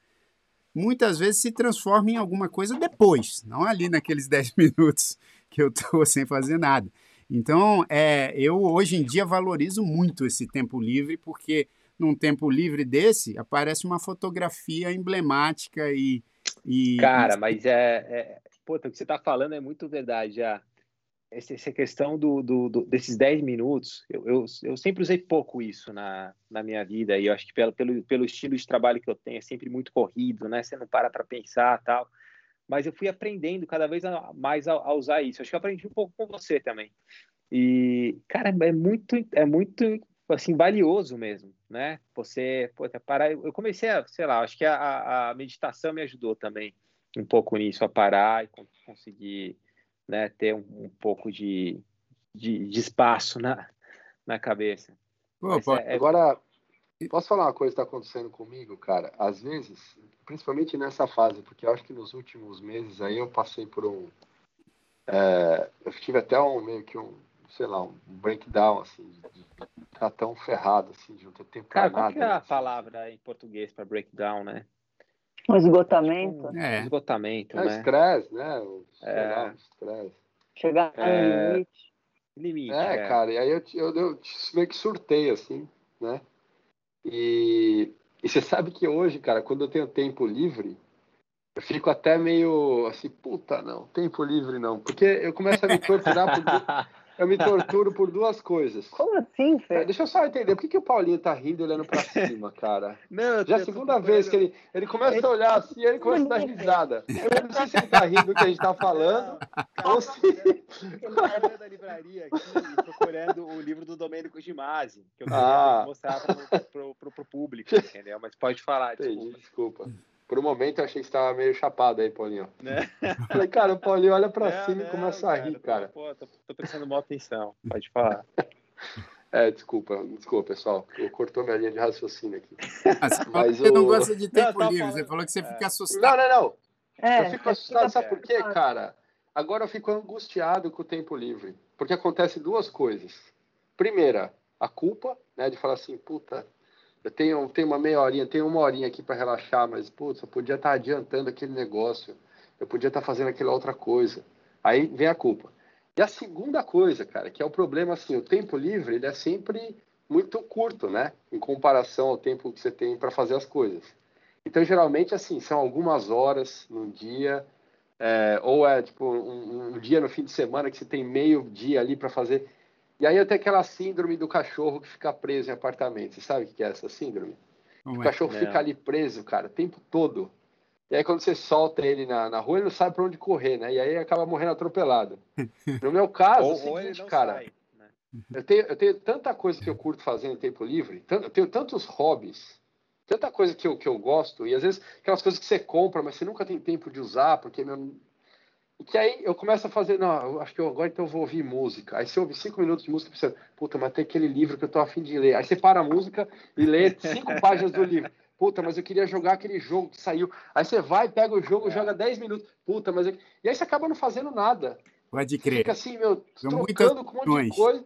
muitas 0.75 1.19
vezes 1.19 1.43
se 1.43 1.53
transformam 1.53 2.11
em 2.11 2.17
alguma 2.17 2.49
coisa 2.49 2.79
depois, 2.79 3.43
não 3.45 3.65
ali 3.65 3.89
naqueles 3.89 4.27
10 4.29 4.55
minutos 4.57 5.19
que 5.51 5.63
eu 5.63 5.69
estou 5.69 6.05
sem 6.07 6.27
fazer 6.27 6.59
nada. 6.59 6.91
Então, 7.31 7.85
é, 7.91 8.33
eu 8.37 8.63
hoje 8.63 8.97
em 8.97 9.05
dia 9.05 9.25
valorizo 9.25 9.83
muito 9.83 10.25
esse 10.25 10.47
tempo 10.47 10.81
livre, 10.81 11.19
porque 11.19 11.69
num 11.99 12.15
tempo 12.15 12.51
livre 12.51 12.85
desse 12.85 13.37
aparece 13.37 13.87
uma 13.87 13.99
fotografia 13.99 14.93
emblemática 14.93 15.93
e. 15.93 16.23
e 16.65 16.97
Cara, 16.99 17.37
mas 17.37 17.67
é. 17.67 18.07
é... 18.09 18.39
Puta, 18.65 18.89
o 18.89 18.91
que 18.91 18.97
você 18.97 19.05
está 19.05 19.19
falando 19.19 19.55
é 19.55 19.61
muito 19.61 19.89
verdade 19.89 20.35
já 20.35 20.63
essa 21.31 21.70
questão 21.70 22.18
do, 22.18 22.43
do, 22.43 22.68
do, 22.68 22.87
desses 22.87 23.16
10 23.16 23.43
minutos, 23.43 24.05
eu, 24.09 24.26
eu, 24.26 24.45
eu, 24.62 24.76
sempre 24.76 25.03
usei 25.03 25.18
pouco 25.18 25.61
isso 25.61 25.93
na, 25.93 26.35
na 26.51 26.62
minha 26.62 26.85
vida, 26.85 27.18
e 27.18 27.26
eu 27.26 27.35
acho 27.35 27.47
que 27.47 27.53
pelo, 27.53 27.72
pelo, 27.72 28.03
pelo 28.05 28.24
estilo 28.24 28.57
de 28.57 28.66
trabalho 28.66 29.01
que 29.01 29.11
eu 29.11 29.14
tenho, 29.14 29.39
é 29.39 29.43
sempre 29.43 29.68
muito 29.68 29.93
corrido, 29.93 30.49
né? 30.49 30.62
Você 30.62 30.76
não 30.76 30.87
para 30.87 31.11
para 31.11 31.24
pensar 31.24 31.83
tal. 31.83 32.09
Mas 32.66 32.87
eu 32.87 32.93
fui 32.93 33.09
aprendendo 33.09 33.66
cada 33.66 33.87
vez 33.87 34.03
mais 34.35 34.68
a, 34.68 34.72
a, 34.72 34.95
usar 34.95 35.22
isso. 35.22 35.41
Acho 35.41 35.51
que 35.51 35.55
eu 35.57 35.59
aprendi 35.59 35.87
um 35.87 35.91
pouco 35.91 36.12
com 36.16 36.26
você 36.26 36.61
também. 36.61 36.93
E, 37.51 38.18
cara, 38.29 38.51
é 38.51 38.72
muito, 38.72 39.16
é 39.33 39.45
muito, 39.45 39.85
assim, 40.29 40.55
valioso 40.55 41.16
mesmo, 41.16 41.55
né? 41.68 42.01
Você, 42.14 42.70
pô, 42.74 42.89
parar. 43.01 43.33
Eu 43.33 43.53
comecei 43.53 43.89
a, 43.89 44.07
sei 44.07 44.26
lá, 44.26 44.41
acho 44.41 44.57
que 44.57 44.64
a, 44.64 45.31
a 45.31 45.35
meditação 45.35 45.93
me 45.93 46.03
ajudou 46.03 46.37
também 46.37 46.74
um 47.16 47.24
pouco 47.24 47.57
nisso, 47.57 47.85
a 47.85 47.89
parar 47.89 48.45
e 48.45 48.51
conseguir 48.85 49.57
né, 50.09 50.31
ter 50.31 50.55
um, 50.55 50.65
um 50.85 50.91
pouco 51.01 51.31
de, 51.31 51.81
de, 52.35 52.67
de, 52.67 52.81
espaço 52.81 53.39
na, 53.39 53.69
na 54.27 54.39
cabeça. 54.39 54.97
Pô, 55.39 55.77
é, 55.77 55.93
é... 55.93 55.95
Agora, 55.95 56.41
posso 57.11 57.29
falar 57.29 57.47
uma 57.47 57.53
coisa 57.53 57.75
que 57.75 57.81
está 57.81 57.89
acontecendo 57.89 58.31
comigo, 58.31 58.77
cara? 58.77 59.13
Às 59.19 59.43
vezes, 59.43 59.97
principalmente 60.25 60.77
nessa 60.77 61.07
fase, 61.07 61.43
porque 61.43 61.67
eu 61.67 61.73
acho 61.73 61.85
que 61.85 61.93
nos 61.93 62.15
últimos 62.15 62.61
meses 62.61 63.01
aí 63.03 63.19
eu 63.19 63.29
passei 63.29 63.67
por 63.67 63.85
um. 63.85 64.09
É, 65.07 65.71
eu 65.85 65.93
tive 65.93 66.19
até 66.19 66.41
um 66.41 66.61
meio 66.63 66.83
que 66.83 66.97
um, 66.97 67.15
sei 67.51 67.67
lá, 67.67 67.83
um 67.83 67.95
breakdown, 68.07 68.81
assim, 68.81 69.09
de, 69.11 69.21
de 69.21 69.47
estar 69.93 70.11
tão 70.11 70.35
ferrado, 70.35 70.91
assim, 70.91 71.15
de 71.15 71.25
não 71.25 71.33
ter 71.33 71.45
tempo 71.45 71.69
Cara, 71.69 71.91
qual 71.91 72.13
que 72.13 72.19
é 72.19 72.25
a 72.25 72.37
assim. 72.37 72.49
palavra 72.49 73.11
em 73.11 73.19
português 73.19 73.73
para 73.73 73.85
breakdown, 73.85 74.45
né? 74.45 74.67
Um 75.49 75.57
esgotamento. 75.57 76.57
É. 76.57 76.82
Esgotamento, 76.82 77.59
é, 77.59 77.64
né? 77.64 77.76
Estresse, 77.76 78.34
né? 78.34 78.62
É. 79.03 79.53
Estresse. 79.57 80.16
Chegar 80.55 80.92
no 80.96 81.03
é... 81.03 81.53
limite. 81.53 81.88
Limite, 82.36 82.72
é, 82.72 82.94
é, 82.94 83.09
cara, 83.09 83.32
e 83.32 83.38
aí 83.38 83.51
eu, 83.51 83.62
eu, 83.74 83.96
eu 83.96 84.20
meio 84.55 84.68
que 84.68 84.76
surtei, 84.76 85.28
assim, 85.28 85.68
né? 86.01 86.20
E, 87.05 87.92
e 88.22 88.28
você 88.28 88.40
sabe 88.40 88.70
que 88.70 88.86
hoje, 88.86 89.18
cara, 89.18 89.42
quando 89.42 89.64
eu 89.64 89.68
tenho 89.68 89.88
tempo 89.88 90.24
livre, 90.24 90.76
eu 91.57 91.62
fico 91.62 91.90
até 91.90 92.16
meio 92.16 92.86
assim, 92.86 93.09
puta, 93.09 93.61
não, 93.62 93.88
tempo 93.88 94.22
livre 94.22 94.61
não. 94.61 94.78
Porque 94.78 95.05
eu 95.05 95.32
começo 95.32 95.64
a 95.64 95.68
me 95.68 95.78
torturar 95.82 96.32
por, 96.32 96.44
eu 97.19 97.27
me 97.27 97.37
torturo 97.37 97.93
por 97.93 98.11
duas 98.11 98.41
coisas. 98.41 98.87
Como 98.89 99.19
assim, 99.19 99.59
Fê? 99.59 99.75
É, 99.75 99.85
deixa 99.85 100.05
eu 100.05 100.07
só 100.07 100.25
entender, 100.25 100.55
por 100.55 100.62
que, 100.62 100.69
que 100.69 100.79
o 100.79 100.83
Paulinho 100.83 101.19
tá 101.19 101.35
rindo 101.35 101.64
olhando 101.64 101.85
pra 101.85 102.01
cima, 102.01 102.53
cara? 102.53 102.99
Não, 103.11 103.45
Já 103.45 103.59
é 103.59 103.61
a 103.61 103.64
segunda 103.64 103.99
vez 103.99 104.29
que 104.29 104.37
ele, 104.37 104.55
ele 104.73 104.87
começa 104.87 105.27
a 105.27 105.31
olhar 105.31 105.55
assim, 105.57 105.85
ele 105.85 105.99
começa 105.99 106.25
a 106.25 106.29
dar 106.29 106.39
risada. 106.39 107.05
Eu 107.09 107.43
não 107.43 107.53
sei 107.53 107.66
se 107.66 107.77
ele 107.77 107.87
tá 107.87 108.05
rindo 108.05 108.25
do 108.25 108.35
que 108.35 108.45
a 108.45 108.47
gente 108.47 108.59
tá 108.59 108.75
falando, 108.75 109.39
não, 109.85 109.95
ou 109.95 110.01
se... 110.01 110.21
Eu 111.03 111.59
da 111.59 111.66
livraria 111.66 112.27
aqui, 112.27 112.83
procurando 112.85 113.47
o 113.47 113.61
livro 113.61 113.85
do 113.85 113.97
Domênico 113.97 114.41
Gimasi, 114.41 115.05
que 115.16 115.25
eu 115.25 115.27
queria 115.27 115.43
ah. 115.43 115.85
mostrar 115.87 116.21
pro, 116.21 116.37
pro, 116.61 116.95
pro, 116.95 117.11
pro, 117.11 117.25
público, 117.25 117.75
entendeu? 117.75 118.19
Mas 118.21 118.35
pode 118.37 118.62
falar, 118.62 118.95
desculpa. 118.95 119.23
Entendi, 119.23 119.41
desculpa. 119.41 119.91
Por 120.29 120.39
um 120.39 120.43
momento 120.43 120.79
eu 120.79 120.85
achei 120.85 121.01
que 121.01 121.07
você 121.07 121.09
estava 121.09 121.35
meio 121.35 121.55
chapado 121.55 122.03
aí, 122.03 122.11
Paulinho. 122.11 122.49
Né? 122.62 122.89
Falei, 123.33 123.49
cara, 123.49 123.72
o 123.72 123.79
Paulinho 123.79 124.12
olha 124.12 124.29
para 124.29 124.49
é, 124.49 124.64
cima 124.66 124.83
e 124.83 124.91
começa 124.91 125.31
a 125.31 125.35
rir, 125.35 125.59
cara. 125.59 125.89
Pô, 125.89 126.14
tô, 126.14 126.29
tô 126.47 126.55
prestando 126.55 126.87
maior 126.87 127.01
atenção, 127.01 127.55
pode 127.68 127.91
falar. 127.91 128.24
É, 129.31 129.51
desculpa, 129.51 130.03
desculpa, 130.16 130.49
pessoal. 130.49 130.89
Eu 130.97 131.11
cortou 131.11 131.45
minha 131.45 131.57
linha 131.59 131.70
de 131.70 131.79
raciocínio 131.79 132.39
aqui. 132.39 132.57
Mas, 132.99 133.26
Mas 133.26 133.59
você 133.59 133.68
o... 133.68 133.74
não 133.74 133.85
gosta 133.85 134.16
de 134.16 134.26
tempo 134.26 134.59
não, 134.59 134.70
livre, 134.70 134.79
falando... 134.79 134.95
você 134.95 135.05
falou 135.05 135.24
que 135.26 135.33
você 135.33 135.41
é. 135.41 135.45
fica 135.45 135.66
assustado. 135.66 136.16
Não, 136.16 136.29
não, 136.29 136.43
não. 136.43 136.55
É, 136.97 137.26
eu 137.26 137.31
fico 137.33 137.51
assustado, 137.51 137.91
sabe 137.91 138.09
por 138.09 138.20
quê, 138.20 138.43
cara? 138.43 138.97
Agora 139.35 139.64
eu 139.64 139.68
fico 139.68 139.91
angustiado 139.91 140.70
com 140.70 140.81
o 140.81 140.85
tempo 140.85 141.14
livre, 141.14 141.55
porque 141.76 141.93
acontece 141.93 142.41
duas 142.41 142.70
coisas. 142.70 143.14
Primeira, 143.76 144.33
a 144.59 144.66
culpa, 144.66 145.16
né, 145.37 145.51
de 145.51 145.57
falar 145.59 145.74
assim, 145.74 145.97
puta, 145.99 146.47
eu 147.09 147.11
tenho, 147.11 147.49
tenho 147.49 147.67
uma 147.67 147.79
meia 147.79 148.01
horinha, 148.01 148.27
tenho 148.27 148.47
uma 148.47 148.61
horinha 148.61 148.87
aqui 148.87 149.03
para 149.03 149.15
relaxar, 149.15 149.67
mas, 149.67 149.89
putz, 149.89 150.21
eu 150.21 150.29
podia 150.29 150.57
estar 150.57 150.71
tá 150.71 150.75
adiantando 150.75 151.31
aquele 151.31 151.53
negócio, 151.53 152.15
eu 152.61 152.67
podia 152.67 152.89
estar 152.89 153.01
tá 153.01 153.07
fazendo 153.07 153.29
aquela 153.29 153.51
outra 153.51 153.73
coisa. 153.73 154.23
Aí 154.63 154.87
vem 154.87 155.07
a 155.07 155.15
culpa. 155.15 155.51
E 155.97 156.03
a 156.03 156.07
segunda 156.07 156.63
coisa, 156.63 157.07
cara, 157.07 157.31
que 157.31 157.43
é 157.43 157.47
o 157.47 157.51
problema, 157.51 157.95
assim, 157.95 158.15
o 158.15 158.21
tempo 158.21 158.59
livre, 158.59 158.97
ele 158.97 159.07
é 159.07 159.13
sempre 159.13 159.75
muito 160.09 160.39
curto, 160.43 160.91
né, 160.91 161.13
em 161.33 161.39
comparação 161.39 162.09
ao 162.09 162.19
tempo 162.19 162.53
que 162.53 162.61
você 162.61 162.71
tem 162.71 162.97
para 162.97 163.11
fazer 163.11 163.35
as 163.35 163.47
coisas. 163.47 163.83
Então, 164.45 164.63
geralmente, 164.63 165.15
assim, 165.15 165.41
são 165.41 165.59
algumas 165.59 166.11
horas 166.11 166.67
no 166.69 166.91
dia, 166.91 167.45
é, 167.99 168.39
ou 168.43 168.69
é, 168.69 168.83
tipo, 168.83 169.05
um, 169.05 169.75
um 169.75 169.79
dia 169.79 170.01
no 170.01 170.11
fim 170.11 170.25
de 170.25 170.31
semana 170.31 170.71
que 170.71 170.77
você 170.77 170.85
tem 170.85 171.03
meio 171.03 171.43
dia 171.43 171.81
ali 171.81 171.97
para 171.97 172.11
fazer 172.11 172.47
e 173.01 173.07
aí 173.07 173.16
eu 173.16 173.26
tenho 173.26 173.40
aquela 173.40 173.62
síndrome 173.62 174.16
do 174.16 174.26
cachorro 174.26 174.80
que 174.80 174.88
fica 174.88 175.12
preso 175.12 175.51
em 175.51 175.53
apartamento. 175.53 176.14
Você 176.14 176.20
sabe 176.20 176.44
o 176.44 176.49
que 176.49 176.62
é 176.62 176.68
essa 176.68 176.88
síndrome? 176.88 177.36
o 177.84 178.01
cachorro 178.01 178.32
fica 178.32 178.59
ali 178.59 178.74
preso, 178.74 179.24
cara, 179.24 179.46
o 179.46 179.51
tempo 179.51 179.80
todo. 179.90 180.30
E 180.90 180.96
aí 180.96 181.05
quando 181.05 181.20
você 181.20 181.34
solta 181.34 181.86
ele 181.86 182.07
na, 182.07 182.28
na 182.28 182.40
rua, 182.40 182.59
ele 182.59 182.64
não 182.64 182.70
sabe 182.70 182.94
para 182.94 183.05
onde 183.05 183.16
correr, 183.16 183.57
né? 183.59 183.72
E 183.72 183.80
aí 183.80 183.96
acaba 183.96 184.26
morrendo 184.26 184.53
atropelado. 184.53 185.18
No 185.82 185.92
meu 185.92 186.09
caso, 186.09 186.46
ou, 186.46 186.53
é 186.53 186.55
o 186.55 186.84
seguinte, 186.94 187.05
cara, 187.09 187.34
sai, 187.34 187.53
né? 187.78 187.88
eu, 188.34 188.42
tenho, 188.42 188.62
eu 188.62 188.76
tenho 188.76 188.94
tanta 188.94 189.34
coisa 189.34 189.61
que 189.61 189.70
eu 189.70 189.76
curto 189.76 190.03
fazer 190.03 190.28
em 190.28 190.36
tempo 190.36 190.64
livre, 190.64 191.05
eu 191.09 191.30
tenho 191.30 191.46
tantos 191.46 191.84
hobbies, 191.84 192.59
tanta 193.07 193.30
coisa 193.30 193.55
que 193.55 193.66
eu, 193.66 193.76
que 193.76 193.86
eu 193.86 193.99
gosto, 193.99 194.46
e 194.46 194.55
às 194.55 194.62
vezes 194.62 194.82
aquelas 194.99 195.22
coisas 195.22 195.38
que 195.38 195.46
você 195.46 195.59
compra, 195.59 196.03
mas 196.03 196.16
você 196.16 196.24
nunca 196.24 196.44
tem 196.44 196.59
tempo 196.59 196.90
de 196.90 197.01
usar, 197.01 197.38
porque 197.38 197.64
meu, 197.64 197.94
que 198.85 198.97
aí 198.97 199.20
eu 199.22 199.35
começo 199.35 199.66
a 199.66 199.70
fazer, 199.70 199.99
não, 199.99 200.35
eu 200.35 200.41
acho 200.41 200.55
que 200.55 200.61
eu, 200.61 200.68
agora 200.68 200.89
então 200.89 201.05
eu 201.05 201.11
vou 201.11 201.22
ouvir 201.22 201.43
música. 201.43 201.99
Aí 201.99 202.07
você 202.07 202.20
ouve 202.20 202.35
cinco 202.35 202.61
minutos 202.61 202.85
de 202.85 202.91
música, 202.91 203.14
você, 203.14 203.35
puta, 203.57 203.76
mas 203.76 203.93
tem 203.93 204.03
aquele 204.03 204.29
livro 204.29 204.57
que 204.57 204.64
eu 204.64 204.68
tô 204.68 204.79
afim 204.79 205.03
de 205.03 205.18
ler. 205.18 205.35
Aí 205.35 205.45
você 205.45 205.57
para 205.57 205.81
a 205.81 205.85
música 205.85 206.29
e 206.57 206.64
lê 206.64 206.97
cinco 207.01 207.33
páginas 207.41 207.72
do 207.72 207.83
livro. 207.83 208.11
Puta, 208.39 208.62
mas 208.62 208.76
eu 208.76 208.85
queria 208.85 209.05
jogar 209.05 209.33
aquele 209.33 209.59
jogo 209.59 209.89
que 209.89 210.01
saiu. 210.01 210.31
Aí 210.55 210.64
você 210.64 210.81
vai, 210.81 211.09
pega 211.09 211.35
o 211.35 211.43
jogo, 211.43 211.68
é. 211.68 211.70
joga 211.72 211.93
dez 211.93 212.18
minutos. 212.18 212.47
Puta, 212.64 212.93
mas. 212.93 213.09
Eu... 213.09 213.18
E 213.43 213.49
aí 213.49 213.55
você 213.55 213.64
acaba 213.64 213.89
não 213.89 213.97
fazendo 213.97 214.31
nada. 214.31 214.79
Pode 215.11 215.39
crer. 215.39 215.59
Fica 215.59 215.72
assim, 215.72 215.99
meu, 215.99 216.24
trocando 216.41 217.03
com 217.03 217.18
um 217.18 217.26
monte 217.26 217.51
de 217.51 217.57
coisa. 217.57 217.85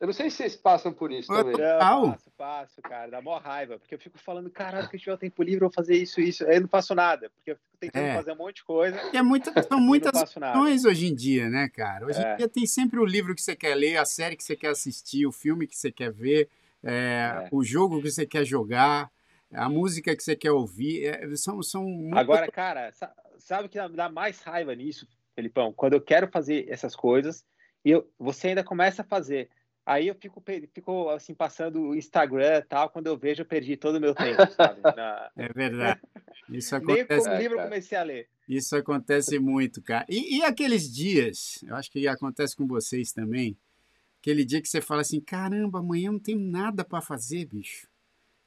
Eu 0.00 0.08
não 0.08 0.12
sei 0.12 0.28
se 0.28 0.36
vocês 0.36 0.56
passam 0.56 0.92
por 0.92 1.12
isso 1.12 1.32
eu 1.32 1.44
também. 1.44 1.60
Eu 1.60 1.78
passo, 1.78 2.30
passo, 2.36 2.82
cara. 2.82 3.10
Dá 3.10 3.22
mó 3.22 3.38
raiva. 3.38 3.78
Porque 3.78 3.94
eu 3.94 3.98
fico 3.98 4.18
falando, 4.18 4.50
caralho, 4.50 4.88
que 4.88 4.96
eu 4.96 5.00
tiver 5.00 5.16
tempo 5.16 5.42
livre, 5.42 5.64
eu 5.64 5.68
vou 5.68 5.74
fazer 5.74 5.96
isso, 5.96 6.20
isso. 6.20 6.44
Aí 6.46 6.56
eu 6.56 6.62
não 6.62 6.68
faço 6.68 6.94
nada. 6.94 7.30
Porque 7.30 7.52
eu 7.52 7.56
fico 7.56 7.76
tentando 7.78 8.06
é. 8.06 8.14
fazer 8.14 8.32
um 8.32 8.36
monte 8.36 8.56
de 8.56 8.64
coisa. 8.64 9.00
E 9.12 9.16
é 9.16 9.22
muito, 9.22 9.50
são 9.68 9.80
muitas 9.80 10.20
opções 10.20 10.84
hoje 10.84 11.06
em 11.06 11.14
dia, 11.14 11.48
né, 11.48 11.68
cara? 11.68 12.06
Hoje 12.06 12.20
é. 12.20 12.34
em 12.34 12.36
dia 12.36 12.48
tem 12.48 12.66
sempre 12.66 12.98
o 12.98 13.04
livro 13.04 13.34
que 13.34 13.42
você 13.42 13.54
quer 13.54 13.74
ler, 13.74 13.96
a 13.96 14.04
série 14.04 14.36
que 14.36 14.44
você 14.44 14.56
quer 14.56 14.68
assistir, 14.68 15.26
o 15.26 15.32
filme 15.32 15.66
que 15.66 15.76
você 15.76 15.92
quer 15.92 16.12
ver, 16.12 16.48
é, 16.82 17.44
é. 17.44 17.48
o 17.52 17.62
jogo 17.62 18.02
que 18.02 18.10
você 18.10 18.26
quer 18.26 18.44
jogar, 18.44 19.10
a 19.52 19.68
música 19.68 20.14
que 20.14 20.22
você 20.22 20.34
quer 20.34 20.50
ouvir. 20.50 21.06
É, 21.06 21.36
são, 21.36 21.62
são 21.62 21.84
muito... 21.84 22.18
Agora, 22.18 22.50
cara, 22.50 22.92
sabe 23.38 23.66
o 23.66 23.68
que 23.70 23.78
dá 23.88 24.08
mais 24.08 24.42
raiva 24.42 24.74
nisso, 24.74 25.06
Felipão? 25.34 25.72
Quando 25.72 25.94
eu 25.94 26.00
quero 26.00 26.28
fazer 26.28 26.66
essas 26.68 26.96
coisas 26.96 27.44
e 27.84 27.90
eu, 27.90 28.06
você 28.18 28.48
ainda 28.48 28.64
começa 28.64 29.02
a 29.02 29.04
fazer 29.04 29.48
Aí 29.86 30.08
eu 30.08 30.14
fico, 30.14 30.42
fico 30.72 31.10
assim, 31.10 31.34
passando 31.34 31.88
o 31.88 31.94
Instagram 31.94 32.58
e 32.58 32.62
tal, 32.62 32.88
quando 32.88 33.06
eu 33.06 33.18
vejo, 33.18 33.42
eu 33.42 33.46
perdi 33.46 33.76
todo 33.76 33.96
o 33.96 34.00
meu 34.00 34.14
tempo, 34.14 34.50
sabe? 34.52 34.80
Na... 34.96 35.30
É 35.36 35.52
verdade. 35.52 36.00
Isso 36.48 36.74
acontece. 36.76 37.28
Nem 37.28 37.36
o 37.36 37.40
livro 37.40 37.58
eu 37.58 37.64
comecei 37.64 37.98
a 37.98 38.02
ler. 38.02 38.28
Isso 38.48 38.74
acontece 38.76 39.38
muito, 39.38 39.82
cara. 39.82 40.06
E, 40.08 40.38
e, 40.38 40.42
aqueles 40.42 40.90
dias, 40.90 41.62
eu 41.66 41.74
acho 41.74 41.90
que 41.90 42.08
acontece 42.08 42.56
com 42.56 42.66
vocês 42.66 43.12
também, 43.12 43.58
aquele 44.20 44.44
dia 44.44 44.62
que 44.62 44.68
você 44.68 44.80
fala 44.80 45.02
assim, 45.02 45.20
caramba, 45.20 45.80
amanhã 45.80 46.10
não 46.12 46.18
tem 46.18 46.36
nada 46.36 46.82
para 46.82 47.02
fazer, 47.02 47.44
bicho. 47.44 47.86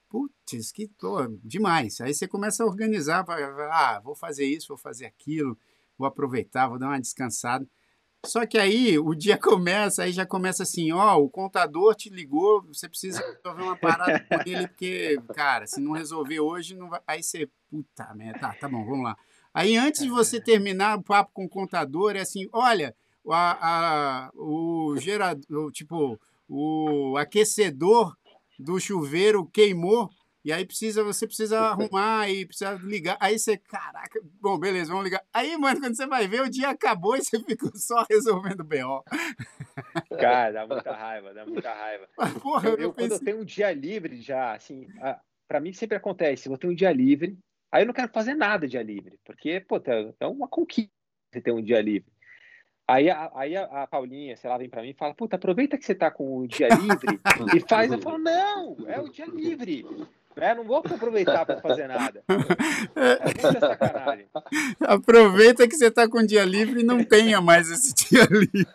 Putz, 0.10 0.72
que 0.72 0.88
tô, 0.88 1.28
demais. 1.44 2.02
Aí 2.02 2.14
você 2.14 2.28
começa 2.28 2.64
a 2.64 2.66
organizar, 2.66 3.24
ah, 3.28 4.00
vou 4.04 4.16
fazer 4.16 4.46
isso, 4.46 4.70
vou 4.70 4.78
fazer 4.78 5.06
aquilo, 5.06 5.58
vou 5.98 6.08
aproveitar, 6.08 6.68
vou 6.68 6.80
dar 6.80 6.88
uma 6.88 7.00
descansada. 7.00 7.68
Só 8.26 8.46
que 8.46 8.58
aí 8.58 8.98
o 8.98 9.14
dia 9.14 9.38
começa, 9.40 10.04
aí 10.04 10.12
já 10.12 10.26
começa 10.26 10.64
assim, 10.64 10.92
ó, 10.92 11.18
o 11.18 11.30
contador 11.30 11.96
te 11.96 12.10
ligou, 12.10 12.64
você 12.64 12.90
precisa 12.90 13.20
resolver 13.20 13.64
uma 13.64 13.78
parada 13.78 14.20
com 14.20 14.50
ele, 14.50 14.68
porque, 14.68 15.18
cara, 15.34 15.66
se 15.68 15.80
não 15.80 15.92
resolver 15.92 16.40
hoje, 16.40 16.76
não 16.76 16.90
vai. 16.90 17.02
Aí 17.08 17.24
você, 17.24 17.50
puta 17.70 18.14
merda, 18.14 18.40
tá, 18.40 18.54
tá 18.54 18.70
bom, 18.70 18.84
vamos 18.86 19.04
lá. 19.04 19.18
Aí 19.54 19.76
antes 19.76 20.02
de 20.02 20.10
você 20.10 20.40
terminar 20.40 20.98
o 20.98 21.04
papo 21.04 21.32
com 21.34 21.46
o 21.46 21.50
contador, 21.50 22.16
é 22.16 22.20
assim, 22.20 22.48
olha, 22.52 22.96
a, 23.30 24.28
a, 24.28 24.32
o 24.36 24.96
gerador, 24.98 25.72
tipo, 25.72 26.20
o 26.48 27.18
aquecedor 27.18 28.16
do 28.60 28.80
chuveiro 28.80 29.46
queimou, 29.46 30.10
e 30.44 30.52
aí 30.52 30.66
precisa, 30.66 31.04
você 31.04 31.28
precisa 31.28 31.60
arrumar 31.60 32.30
e 32.30 32.46
precisa 32.46 32.74
ligar. 32.84 33.18
Aí 33.20 33.38
você, 33.38 33.58
caraca, 33.58 34.20
bom, 34.40 34.58
beleza, 34.58 34.92
vamos 34.92 35.06
ligar. 35.06 35.24
Aí, 35.34 35.58
mano, 35.58 35.80
quando 35.80 35.96
você 35.96 36.08
vai 36.08 36.28
ver, 36.28 36.42
o 36.42 36.50
dia 36.50 36.70
acabou 36.70 37.16
e 37.16 37.24
você 37.24 37.40
ficou 37.44 37.72
só 37.76 38.06
resolvendo 38.10 38.62
o 38.62 38.64
BO. 38.64 39.04
Cara, 40.18 40.52
dá 40.52 40.68
muita 40.68 40.96
raiva, 40.96 41.34
dá 41.34 41.46
muita 41.46 41.74
raiva. 41.74 42.08
Porra, 42.42 42.70
eu, 42.70 42.78
eu, 42.78 42.94
pensei... 42.94 43.10
Quando 43.10 43.20
eu 43.20 43.26
tenho 43.26 43.42
um 43.42 43.46
dia 43.46 43.74
livre 43.74 44.22
já, 44.22 44.54
assim, 44.54 44.88
para 45.48 45.60
mim 45.60 45.74
sempre 45.74 45.98
acontece, 45.98 46.50
eu 46.50 46.58
tenho 46.58 46.74
um 46.74 46.76
dia 46.76 46.92
livre, 46.92 47.38
aí 47.72 47.84
eu 47.84 47.88
não 47.88 47.94
quero 47.94 48.12
fazer 48.12 48.34
nada 48.34 48.68
dia 48.68 48.84
livre, 48.84 49.20
porque, 49.26 49.60
pô, 49.60 49.80
tá, 49.80 49.94
é 50.20 50.28
uma 50.28 50.48
conquista 50.48 50.92
você 51.32 51.42
ter 51.42 51.52
um 51.52 51.62
dia 51.62 51.82
livre. 51.82 52.12
Aí, 52.88 53.10
a, 53.10 53.30
aí 53.36 53.56
a, 53.58 53.84
a, 53.84 53.88
Paulinha, 53.88 54.38
sei 54.38 54.50
lá, 54.50 54.58
vem 54.58 54.70
para 54.70 54.82
mim 54.82 54.92
e 54.92 54.94
fala: 54.94 55.14
Puta, 55.14 55.36
aproveita 55.36 55.78
que 55.78 55.86
você 55.86 55.94
tá 55.94 56.10
com 56.10 56.38
o 56.38 56.48
dia 56.48 56.70
livre 56.70 57.20
e 57.54 57.60
faz. 57.60 57.92
Eu 57.92 58.00
falo: 58.00 58.18
Não, 58.18 58.78
é 58.88 59.00
o 59.00 59.10
dia 59.10 59.26
livre. 59.26 59.86
Né? 60.38 60.54
Não 60.54 60.64
vou 60.64 60.78
aproveitar 60.78 61.46
para 61.46 61.60
fazer 61.60 61.88
nada. 61.88 62.24
É 62.96 63.60
sacanagem. 63.60 64.28
Aproveita 64.80 65.68
que 65.68 65.76
você 65.76 65.88
está 65.88 66.08
com 66.08 66.24
dia 66.24 66.46
livre 66.46 66.82
e 66.82 66.84
não 66.84 67.04
tenha 67.04 67.42
mais 67.42 67.72
esse 67.72 67.94
dia 67.94 68.24
livre. 68.26 68.68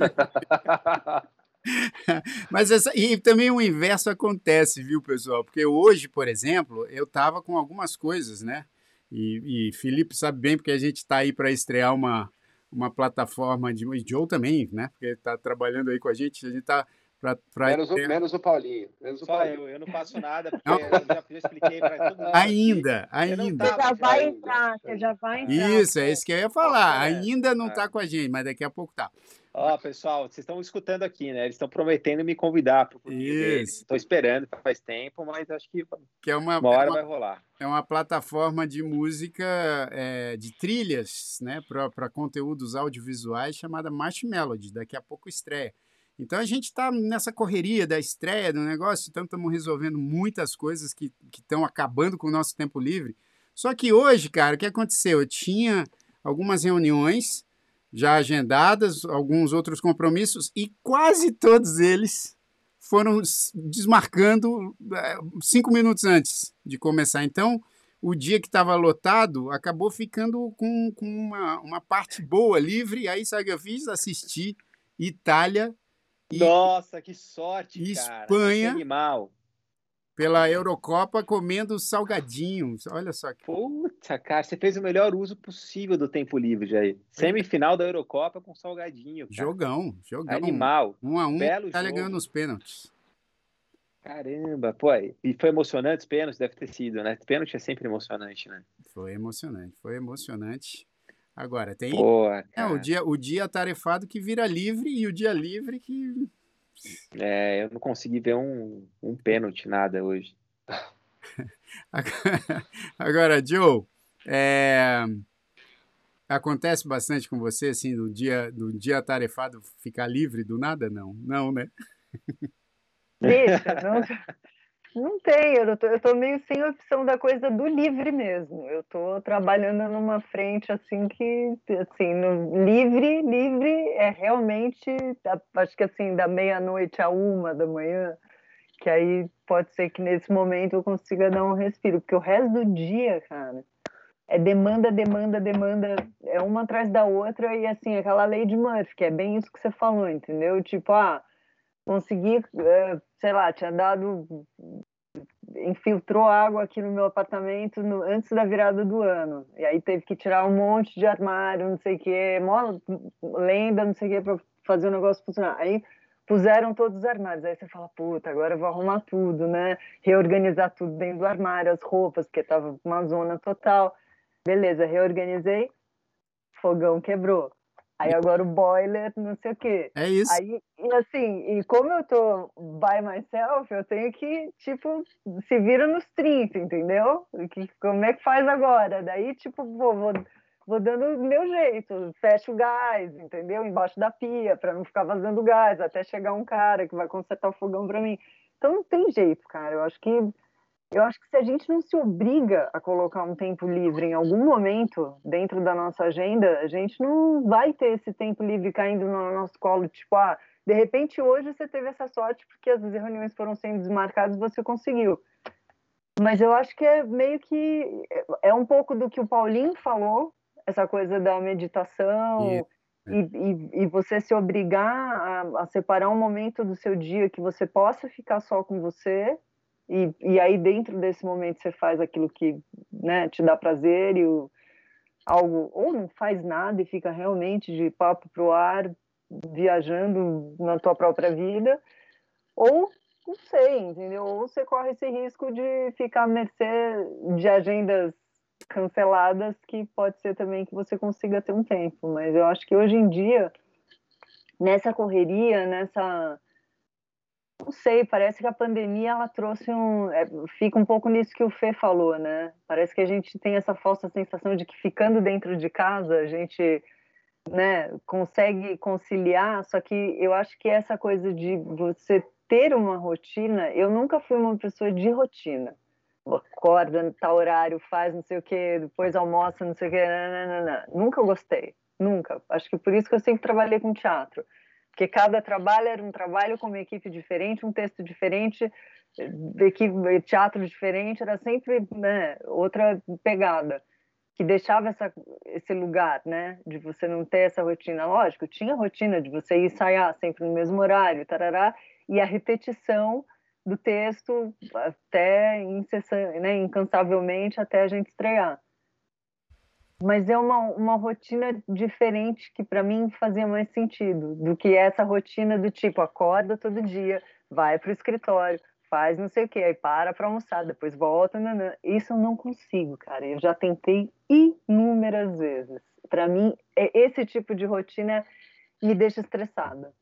Mas 2.51 2.73
essa, 2.73 2.91
e 2.97 3.17
também 3.17 3.51
o 3.51 3.61
inverso 3.61 4.11
acontece, 4.11 4.83
viu, 4.83 5.01
pessoal? 5.01 5.45
Porque 5.45 5.65
hoje, 5.65 6.09
por 6.09 6.27
exemplo, 6.27 6.85
eu 6.87 7.05
estava 7.05 7.41
com 7.41 7.57
algumas 7.57 7.95
coisas, 7.95 8.43
né? 8.43 8.65
E, 9.11 9.69
e 9.69 9.73
Felipe 9.73 10.17
sabe 10.17 10.41
bem, 10.41 10.57
porque 10.57 10.73
a 10.73 10.79
gente 10.79 10.97
está 10.97 11.19
aí 11.19 11.33
para 11.33 11.53
estrear 11.53 11.95
uma, 11.95 12.29
uma 12.73 12.91
plataforma 12.91 13.73
de. 13.73 13.85
E 13.95 14.05
Joe 14.05 14.27
também, 14.27 14.69
né? 14.73 14.89
Porque 14.89 15.07
está 15.07 15.39
trabalhando 15.39 15.91
aí 15.91 16.01
com 16.01 16.09
a 16.09 16.15
gente. 16.15 16.45
A 16.45 16.49
gente 16.49 16.61
está 16.61 16.87
Pra, 17.23 17.39
pra 17.55 17.67
menos, 17.69 17.89
o, 17.89 17.95
menos 17.95 18.35
o 18.35 18.41
Paulinho. 18.41 18.89
Menos 19.01 19.23
o 19.23 19.25
Só 19.25 19.39
Paulinho. 19.39 19.61
eu, 19.61 19.69
eu 19.69 19.79
não 19.79 19.87
faço 19.87 20.21
nada, 20.21 20.51
porque 20.61 20.69
não. 20.69 20.81
eu 20.81 20.91
já, 20.91 21.25
já 21.31 21.39
expliquei 21.39 21.79
para 21.79 22.11
todo 22.11 22.19
mundo. 22.19 22.35
Ainda, 22.35 23.09
ainda. 23.13 23.65
Você 23.65 23.77
já 23.81 23.93
vai 23.93 24.25
entrar, 24.25 24.81
você 24.81 24.99
já 24.99 25.13
vai 25.13 25.43
entrar. 25.43 25.71
Isso, 25.71 26.01
é 26.01 26.11
isso 26.11 26.25
que 26.27 26.33
eu 26.33 26.39
ia 26.39 26.51
falar. 26.51 27.09
É. 27.09 27.15
Ainda 27.15 27.55
não 27.55 27.69
está 27.69 27.85
é. 27.85 27.89
com 27.89 28.01
a 28.01 28.05
gente, 28.05 28.29
mas 28.29 28.45
daqui 28.45 28.65
a 28.65 28.71
pouco 28.71 28.93
tá. 28.93 29.09
Ó, 29.55 29.73
oh, 29.73 29.79
pessoal, 29.79 30.23
vocês 30.23 30.39
estão 30.39 30.61
escutando 30.61 31.05
aqui, 31.05 31.33
né? 31.33 31.45
Eles 31.45 31.55
estão 31.55 31.69
prometendo 31.69 32.25
me 32.25 32.35
convidar 32.35 32.89
para 32.89 32.99
o 32.99 33.13
Estou 33.13 33.97
esperando 33.97 34.49
faz 34.61 34.81
tempo, 34.81 35.25
mas 35.25 35.49
acho 35.49 35.71
que, 35.71 35.87
que 36.23 36.31
é 36.31 36.37
uma, 36.37 36.59
uma 36.59 36.71
hora 36.71 36.87
é 36.87 36.91
uma, 36.91 36.95
vai 36.95 37.05
rolar. 37.05 37.45
É 37.61 37.67
uma 37.67 37.83
plataforma 37.85 38.67
de 38.67 38.83
música, 38.83 39.45
é, 39.93 40.37
de 40.37 40.57
trilhas, 40.57 41.39
né? 41.41 41.61
Para 41.69 42.11
conteúdos 42.11 42.75
audiovisuais 42.75 43.55
chamada 43.55 43.93
March 43.93 44.25
Melody. 44.25 44.73
Daqui 44.73 44.97
a 44.97 45.03
pouco 45.03 45.29
estreia. 45.29 45.73
Então 46.23 46.39
a 46.39 46.45
gente 46.45 46.65
está 46.65 46.91
nessa 46.91 47.33
correria 47.33 47.87
da 47.87 47.99
estreia 47.99 48.53
do 48.53 48.61
negócio, 48.61 49.09
então 49.11 49.25
estamos 49.25 49.51
resolvendo 49.51 49.99
muitas 49.99 50.55
coisas 50.55 50.95
que 50.95 51.13
estão 51.37 51.65
acabando 51.65 52.17
com 52.17 52.29
o 52.29 52.31
nosso 52.31 52.57
tempo 52.57 52.81
livre. 52.81 53.17
Só 53.55 53.75
que 53.75 53.93
hoje, 53.93 54.31
cara, 54.31 54.55
o 54.55 54.59
que 54.59 54.67
aconteceu? 54.67 55.21
Eu 55.21 55.27
tinha 55.27 55.85
algumas 56.23 56.65
reuniões 56.65 57.45
já 57.93 58.15
agendadas, 58.15 59.05
alguns 59.05 59.53
outros 59.53 59.81
compromissos, 59.81 60.51
e 60.57 60.73
quase 60.83 61.31
todos 61.31 61.79
eles 61.79 62.35
foram 62.79 63.21
desmarcando 63.55 64.75
é, 64.95 65.19
cinco 65.43 65.71
minutos 65.71 66.05
antes 66.05 66.55
de 66.65 66.79
começar. 66.79 67.25
Então, 67.25 67.63
o 68.01 68.15
dia 68.15 68.41
que 68.41 68.49
estava 68.49 68.75
lotado 68.75 69.51
acabou 69.51 69.91
ficando 69.91 70.53
com, 70.57 70.93
com 70.97 71.07
uma, 71.07 71.61
uma 71.61 71.81
parte 71.81 72.23
boa, 72.23 72.59
livre. 72.59 73.07
Aí, 73.09 73.27
sabe 73.27 73.43
o 73.43 73.45
que 73.47 73.53
eu 73.53 73.59
fiz? 73.59 73.87
Assisti 73.87 74.57
Itália 74.99 75.75
e 76.33 76.39
Nossa, 76.39 77.03
que 77.03 77.15
sorte, 77.15 77.83
Espanha, 77.83 78.69
cara. 78.69 78.75
animal. 78.75 79.31
Pela 80.17 80.49
Eurocopa 80.51 81.23
comendo 81.23 81.79
salgadinhos. 81.79 82.87
Olha 82.87 83.13
só. 83.13 83.33
Que... 83.35 83.45
Puta, 83.45 84.19
cara, 84.19 84.43
você 84.43 84.57
fez 84.57 84.77
o 84.77 84.83
melhor 84.83 85.15
uso 85.15 85.37
possível 85.37 85.97
do 85.97 86.09
tempo 86.09 86.39
livre, 86.39 86.67
Jair. 86.67 86.99
Semifinal 87.11 87.77
da 87.77 87.85
Eurocopa 87.85 88.41
com 88.41 88.55
salgadinho. 88.55 89.27
Cara. 89.27 89.47
Jogão, 89.47 89.97
jogão. 90.05 90.37
Animal. 90.37 90.97
Um 91.03 91.19
a 91.19 91.27
um, 91.27 91.39
Belo 91.39 91.69
Itália 91.69 91.89
jogo. 91.89 91.99
ganhando 91.99 92.17
os 92.17 92.27
pênaltis. 92.27 92.93
Caramba, 94.03 94.73
pô, 94.73 94.93
e 94.95 95.37
foi 95.39 95.51
emocionante 95.51 96.01
os 96.01 96.07
pênaltis, 96.07 96.39
deve 96.39 96.57
ter 96.57 96.67
sido, 96.67 97.03
né? 97.05 97.17
Pênalti 97.25 97.55
é 97.55 97.59
sempre 97.59 97.87
emocionante, 97.87 98.49
né? 98.49 98.65
Foi 98.93 99.13
emocionante, 99.13 99.77
foi 99.81 99.95
emocionante. 99.95 100.87
Agora, 101.35 101.75
tem 101.75 101.93
Boa, 101.93 102.45
é, 102.55 102.67
o, 102.67 102.79
dia, 102.79 103.03
o 103.03 103.17
dia 103.17 103.49
tarefado 103.49 104.07
que 104.07 104.21
vira 104.21 104.47
livre 104.47 104.91
e 104.91 105.07
o 105.07 105.13
dia 105.13 105.33
livre 105.33 105.81
que. 105.81 106.29
É, 107.19 107.65
eu 107.65 107.71
não 107.71 107.81
consegui 107.81 108.21
ver 108.21 108.35
um, 108.35 108.87
um 109.03 109.17
pênalti, 109.17 109.67
nada 109.67 110.05
hoje. 110.05 110.37
agora, 111.91 112.67
agora, 112.99 113.47
Joe, 113.47 113.85
é, 114.27 115.05
acontece 116.29 116.87
bastante 116.87 117.29
com 117.29 117.39
você, 117.39 117.69
assim, 117.69 117.97
do 117.97 118.13
dia, 118.13 118.51
do 118.53 118.73
dia 118.73 119.01
tarefado 119.01 119.63
ficar 119.79 120.07
livre 120.07 120.45
do 120.45 120.59
nada? 120.59 120.91
Não, 120.91 121.15
não, 121.15 121.51
né? 121.51 121.71
Deixa, 123.21 123.81
não, 123.83 124.03
não 124.95 125.19
tem, 125.21 125.55
eu 125.55 125.77
tô, 125.77 125.87
eu 125.87 126.01
tô 126.01 126.15
meio 126.15 126.41
sem 126.47 126.63
opção 126.63 127.05
da 127.05 127.17
coisa 127.19 127.51
do 127.51 127.67
livre 127.67 128.13
mesmo. 128.13 128.67
Eu 128.69 128.83
tô 128.85 129.21
trabalhando 129.23 129.91
numa 129.91 130.21
frente 130.21 130.71
assim 130.71 131.09
que, 131.09 131.55
assim, 131.81 132.15
no, 132.15 132.65
livre, 132.65 133.23
livre 133.23 133.89
é 133.97 134.11
realmente, 134.11 134.85
acho 135.57 135.77
que 135.77 135.85
assim, 135.85 136.15
da 136.15 136.29
meia-noite 136.29 137.01
a 137.01 137.09
uma 137.09 137.55
da 137.55 137.67
manhã, 137.67 138.17
que 138.81 138.91
aí 138.91 139.27
pode 139.47 139.75
ser 139.75 139.91
que 139.91 140.03
nesse 140.03 140.31
momento 140.33 140.75
eu 140.75 140.83
consiga 140.83 141.31
dar 141.31 141.45
um 141.45 141.55
respiro, 141.55 142.01
porque 142.01 142.15
o 142.15 142.19
resto 142.19 142.53
do 142.53 142.65
dia, 142.65 143.21
cara, 143.29 143.65
é 144.29 144.39
demanda, 144.39 144.91
demanda, 144.91 145.41
demanda, 145.41 145.97
é 146.25 146.41
uma 146.41 146.63
atrás 146.63 146.91
da 146.91 147.05
outra 147.05 147.55
e 147.55 147.67
assim, 147.67 147.97
aquela 147.97 148.25
lei 148.25 148.47
de 148.47 148.57
Murphy, 148.57 148.97
que 148.97 149.05
é 149.05 149.11
bem 149.11 149.37
isso 149.37 149.51
que 149.53 149.61
você 149.61 149.71
falou, 149.71 150.09
entendeu? 150.09 150.63
Tipo, 150.63 150.93
ah, 150.93 151.23
consegui, 151.85 152.37
eh, 152.59 153.01
sei 153.19 153.33
lá, 153.33 153.53
tinha 153.53 153.73
dado 153.73 154.27
infiltrou 155.57 156.25
água 156.25 156.63
aqui 156.63 156.81
no 156.81 156.91
meu 156.91 157.05
apartamento 157.05 157.83
no, 157.83 158.03
antes 158.03 158.31
da 158.31 158.45
virada 158.45 158.85
do 158.85 159.03
ano. 159.03 159.47
E 159.57 159.65
aí 159.65 159.81
teve 159.81 160.03
que 160.03 160.17
tirar 160.17 160.47
um 160.47 160.57
monte 160.57 160.99
de 160.99 161.07
armário, 161.07 161.69
não 161.69 161.77
sei 161.79 161.97
o 161.97 161.99
quê, 161.99 162.41
mó 162.41 162.79
lenda, 163.23 163.85
não 163.85 163.95
sei 163.95 164.09
o 164.09 164.11
quê, 164.11 164.21
para 164.21 164.39
fazer 164.67 164.89
o 164.89 164.91
negócio 164.91 165.25
funcionar. 165.25 165.57
Aí 165.59 165.83
puseram 166.27 166.73
todos 166.75 166.99
os 166.99 167.05
armários. 167.05 167.45
Aí 167.45 167.55
você 167.57 167.67
fala, 167.69 167.89
puta, 167.95 168.31
agora 168.31 168.55
eu 168.55 168.59
vou 168.59 168.69
arrumar 168.69 169.01
tudo, 169.01 169.47
né? 169.47 169.77
Reorganizar 170.03 170.71
tudo 170.71 170.97
dentro 170.97 171.19
do 171.19 171.27
armário, 171.27 171.73
as 171.73 171.83
roupas, 171.83 172.27
porque 172.27 172.43
tava 172.43 172.79
uma 172.85 173.05
zona 173.05 173.39
total. 173.39 173.95
Beleza, 174.47 174.87
reorganizei, 174.87 175.71
fogão 176.61 177.01
quebrou. 177.01 177.53
Aí 178.03 178.15
agora 178.15 178.43
o 178.43 178.47
boiler, 178.47 179.13
não 179.17 179.37
sei 179.37 179.53
o 179.53 179.57
quê. 179.57 179.93
É 179.95 180.09
isso. 180.09 180.33
Aí, 180.33 180.61
e 180.79 180.95
assim, 180.95 181.59
e 181.59 181.65
como 181.65 181.91
eu 181.93 182.03
tô 182.05 182.51
by 182.57 183.01
myself, 183.01 183.73
eu 183.73 183.85
tenho 183.85 184.11
que, 184.13 184.51
tipo, 184.59 185.05
se 185.47 185.59
vira 185.61 185.87
nos 185.87 186.05
30, 186.17 186.59
entendeu? 186.59 187.25
Que, 187.51 187.69
como 187.81 188.05
é 188.05 188.13
que 188.13 188.23
faz 188.23 188.47
agora? 188.49 189.03
Daí, 189.03 189.37
tipo, 189.37 189.65
vou, 189.65 189.95
vou, 189.95 190.13
vou 190.67 190.81
dando 190.81 191.21
o 191.21 191.25
meu 191.25 191.47
jeito, 191.47 192.13
fecho 192.21 192.53
o 192.53 192.57
gás, 192.57 193.17
entendeu? 193.17 193.65
Embaixo 193.65 193.99
da 194.01 194.11
pia, 194.11 194.57
para 194.57 194.75
não 194.75 194.85
ficar 194.85 195.05
vazando 195.05 195.43
gás, 195.43 195.81
até 195.81 196.03
chegar 196.03 196.33
um 196.33 196.45
cara 196.45 196.89
que 196.89 196.97
vai 196.97 197.07
consertar 197.07 197.51
o 197.51 197.53
fogão 197.53 197.87
para 197.87 198.01
mim. 198.01 198.19
Então 198.59 198.73
não 198.73 198.85
tem 198.85 199.13
jeito, 199.13 199.47
cara. 199.49 199.77
Eu 199.77 199.83
acho 199.85 200.01
que 200.01 200.11
eu 200.93 201.03
acho 201.05 201.19
que 201.19 201.29
se 201.29 201.37
a 201.37 201.43
gente 201.43 201.69
não 201.69 201.81
se 201.81 201.97
obriga 201.97 202.69
a 202.73 202.81
colocar 202.81 203.23
um 203.25 203.35
tempo 203.35 203.67
livre 203.67 204.07
em 204.07 204.13
algum 204.13 204.45
momento 204.45 205.17
dentro 205.25 205.63
da 205.63 205.75
nossa 205.75 206.05
agenda, 206.05 206.59
a 206.61 206.67
gente 206.67 207.01
não 207.01 207.45
vai 207.45 207.73
ter 207.73 207.93
esse 207.93 208.13
tempo 208.13 208.43
livre 208.43 208.73
caindo 208.73 209.07
no 209.07 209.33
nosso 209.33 209.59
colo, 209.59 209.89
tipo, 209.89 210.15
ah, 210.17 210.39
de 210.67 210.75
repente 210.75 211.21
hoje 211.21 211.53
você 211.53 211.67
teve 211.67 211.89
essa 211.89 212.07
sorte 212.09 212.47
porque 212.47 212.71
as 212.71 212.83
reuniões 212.83 213.35
foram 213.35 213.55
sendo 213.55 213.79
desmarcadas 213.79 214.37
e 214.37 214.41
você 214.41 214.63
conseguiu. 214.63 215.19
Mas 216.21 216.41
eu 216.41 216.53
acho 216.53 216.77
que 216.77 216.85
é 216.85 217.03
meio 217.03 217.41
que 217.41 218.07
é 218.43 218.53
um 218.53 218.67
pouco 218.67 218.95
do 218.95 219.09
que 219.09 219.21
o 219.21 219.27
Paulinho 219.27 219.75
falou, 219.77 220.33
essa 220.67 220.87
coisa 220.87 221.19
da 221.19 221.41
meditação 221.41 222.47
yeah. 222.47 222.69
e, 223.09 223.19
e, 223.19 223.83
e, 223.83 223.87
você 223.87 224.21
se 224.21 224.33
obrigar 224.33 224.87
a, 224.87 225.63
a 225.63 225.67
separar 225.67 226.09
um 226.09 226.19
momento 226.19 226.65
do 226.65 226.77
seu 226.77 226.95
dia 226.95 227.31
que 227.31 227.41
você 227.41 227.67
possa 227.67 228.09
ficar 228.09 228.41
só 228.41 228.63
com 228.63 228.81
você 228.81 229.37
e, 229.89 230.15
e 230.21 230.41
aí 230.41 230.57
dentro 230.59 230.99
desse 230.99 231.25
momento 231.25 231.61
você 231.61 231.73
faz 231.73 232.01
aquilo 232.01 232.29
que 232.29 232.59
né, 232.93 233.29
te 233.29 233.43
dá 233.43 233.57
prazer 233.57 234.17
e 234.17 234.27
o, 234.27 234.51
algo 235.27 235.71
ou 235.73 235.93
não 235.93 236.09
faz 236.09 236.43
nada 236.45 236.81
e 236.83 236.87
fica 236.87 237.11
realmente 237.11 237.75
de 237.75 237.91
papo 237.91 238.29
pro 238.31 238.53
ar 238.53 238.91
viajando 239.53 240.55
na 240.59 240.79
tua 240.79 240.95
própria 240.95 241.35
vida 241.35 241.81
ou 242.55 242.91
não 243.27 243.35
sei, 243.37 243.79
entendeu? 243.79 244.25
Ou 244.25 244.41
você 244.41 244.65
corre 244.65 244.91
esse 244.91 245.09
risco 245.09 245.53
de 245.53 245.93
ficar 245.97 246.25
à 246.25 246.27
mercê 246.27 246.65
de 247.37 247.49
agendas 247.49 248.13
canceladas 248.69 249.57
que 249.67 249.87
pode 249.97 250.21
ser 250.21 250.35
também 250.35 250.65
que 250.65 250.75
você 250.75 250.99
consiga 250.99 251.41
ter 251.41 251.53
um 251.53 251.65
tempo, 251.65 252.09
mas 252.09 252.35
eu 252.35 252.45
acho 252.47 252.67
que 252.67 252.77
hoje 252.77 252.97
em 252.97 253.09
dia 253.09 253.53
nessa 254.59 254.93
correria, 254.93 255.67
nessa 255.67 256.39
não 257.65 257.71
sei, 257.71 258.05
parece 258.05 258.39
que 258.39 258.47
a 258.47 258.53
pandemia 258.53 259.11
ela 259.11 259.29
trouxe 259.29 259.71
um. 259.71 260.11
É, 260.11 260.27
fica 260.59 260.79
um 260.79 260.85
pouco 260.85 261.09
nisso 261.09 261.33
que 261.33 261.45
o 261.45 261.51
Fê 261.51 261.73
falou, 261.73 262.19
né? 262.19 262.53
Parece 262.67 262.95
que 262.95 263.01
a 263.01 263.07
gente 263.07 263.39
tem 263.39 263.55
essa 263.55 263.75
falsa 263.75 264.09
sensação 264.09 264.57
de 264.57 264.65
que 264.65 264.77
ficando 264.79 265.21
dentro 265.21 265.57
de 265.57 265.71
casa 265.71 266.17
a 266.17 266.27
gente 266.27 266.83
né, 267.49 267.91
consegue 268.05 268.77
conciliar, 268.79 269.65
só 269.65 269.81
que 269.81 269.95
eu 269.95 270.33
acho 270.33 270.59
que 270.59 270.69
essa 270.69 270.99
coisa 270.99 271.33
de 271.33 271.57
você 271.57 272.25
ter 272.49 272.75
uma 272.75 272.97
rotina, 272.97 273.71
eu 273.71 273.91
nunca 273.91 274.21
fui 274.21 274.37
uma 274.37 274.57
pessoa 274.57 274.91
de 274.93 275.11
rotina. 275.11 275.75
Acorda, 276.27 277.15
tá 277.21 277.33
horário, 277.33 277.81
faz 277.91 278.15
não 278.15 278.23
sei 278.23 278.39
o 278.39 278.43
que, 278.43 278.79
depois 278.81 279.17
almoça, 279.17 279.65
não 279.65 279.75
sei 279.75 279.89
o 279.89 279.91
que, 279.91 280.05
não. 280.07 281.03
nunca 281.05 281.23
gostei, 281.23 281.75
nunca. 281.99 282.41
Acho 282.49 282.69
que 282.71 282.79
por 282.79 282.95
isso 282.95 283.09
que 283.09 283.15
eu 283.15 283.21
sempre 283.21 283.43
trabalhei 283.43 283.81
com 283.81 283.93
teatro 283.93 284.45
porque 284.93 285.09
cada 285.09 285.41
trabalho 285.41 285.89
era 285.89 286.03
um 286.03 286.13
trabalho 286.13 286.59
com 286.59 286.69
uma 286.69 286.79
equipe 286.79 287.09
diferente, 287.09 287.65
um 287.65 287.73
texto 287.73 288.03
diferente, 288.05 288.71
equipe, 289.59 290.21
teatro 290.21 290.65
diferente, 290.65 291.23
era 291.23 291.39
sempre 291.39 291.87
né, 291.97 292.37
outra 292.45 293.03
pegada 293.25 293.83
que 294.35 294.45
deixava 294.45 294.89
essa, 294.89 295.13
esse 295.47 295.75
lugar, 295.75 296.23
né, 296.25 296.59
de 296.67 296.79
você 296.79 297.09
não 297.09 297.25
ter 297.25 297.41
essa 297.41 297.63
rotina. 297.63 298.07
Lógico, 298.07 298.47
tinha 298.47 298.75
rotina 298.75 299.21
de 299.21 299.31
você 299.31 299.57
ensaiar 299.57 300.15
sempre 300.21 300.45
no 300.47 300.55
mesmo 300.55 300.81
horário, 300.81 301.27
tarará, 301.27 301.75
e 302.09 302.21
a 302.21 302.25
repetição 302.25 303.25
do 303.65 303.77
texto 303.77 304.55
até 304.75 305.65
né, 306.41 306.57
incansavelmente 306.57 307.61
até 307.61 307.83
a 307.83 307.89
gente 307.89 308.09
estrear 308.09 308.61
mas 310.03 310.29
é 310.29 310.37
uma, 310.37 310.59
uma 310.71 310.97
rotina 310.97 311.63
diferente 311.69 312.53
que 312.55 312.65
para 312.65 312.83
mim 312.83 313.11
fazia 313.19 313.47
mais 313.47 313.71
sentido 313.71 314.35
do 314.35 314.57
que 314.57 314.75
essa 314.75 315.05
rotina 315.05 315.59
do 315.59 315.71
tipo 315.71 316.01
acorda 316.01 316.59
todo 316.59 316.83
dia, 316.83 317.23
vai 317.49 317.79
para 317.79 317.91
o 317.91 317.93
escritório, 317.93 318.61
faz 318.91 319.19
não 319.19 319.29
sei 319.29 319.45
o 319.45 319.49
que, 319.49 319.63
aí 319.63 319.75
para 319.75 320.13
para 320.13 320.27
almoçar, 320.27 320.67
depois 320.67 320.95
volta, 320.95 321.39
nanã. 321.39 321.73
isso 321.83 322.13
eu 322.13 322.19
não 322.19 322.37
consigo, 322.37 322.97
cara. 322.99 323.25
Eu 323.27 323.41
já 323.41 323.55
tentei 323.55 324.13
inúmeras 324.29 325.39
vezes. 325.39 325.81
Para 326.11 326.29
mim, 326.29 326.55
é 326.77 326.91
esse 326.99 327.25
tipo 327.25 327.55
de 327.55 327.65
rotina 327.65 328.27
me 328.83 328.95
deixa 328.95 329.21
estressada. 329.21 329.95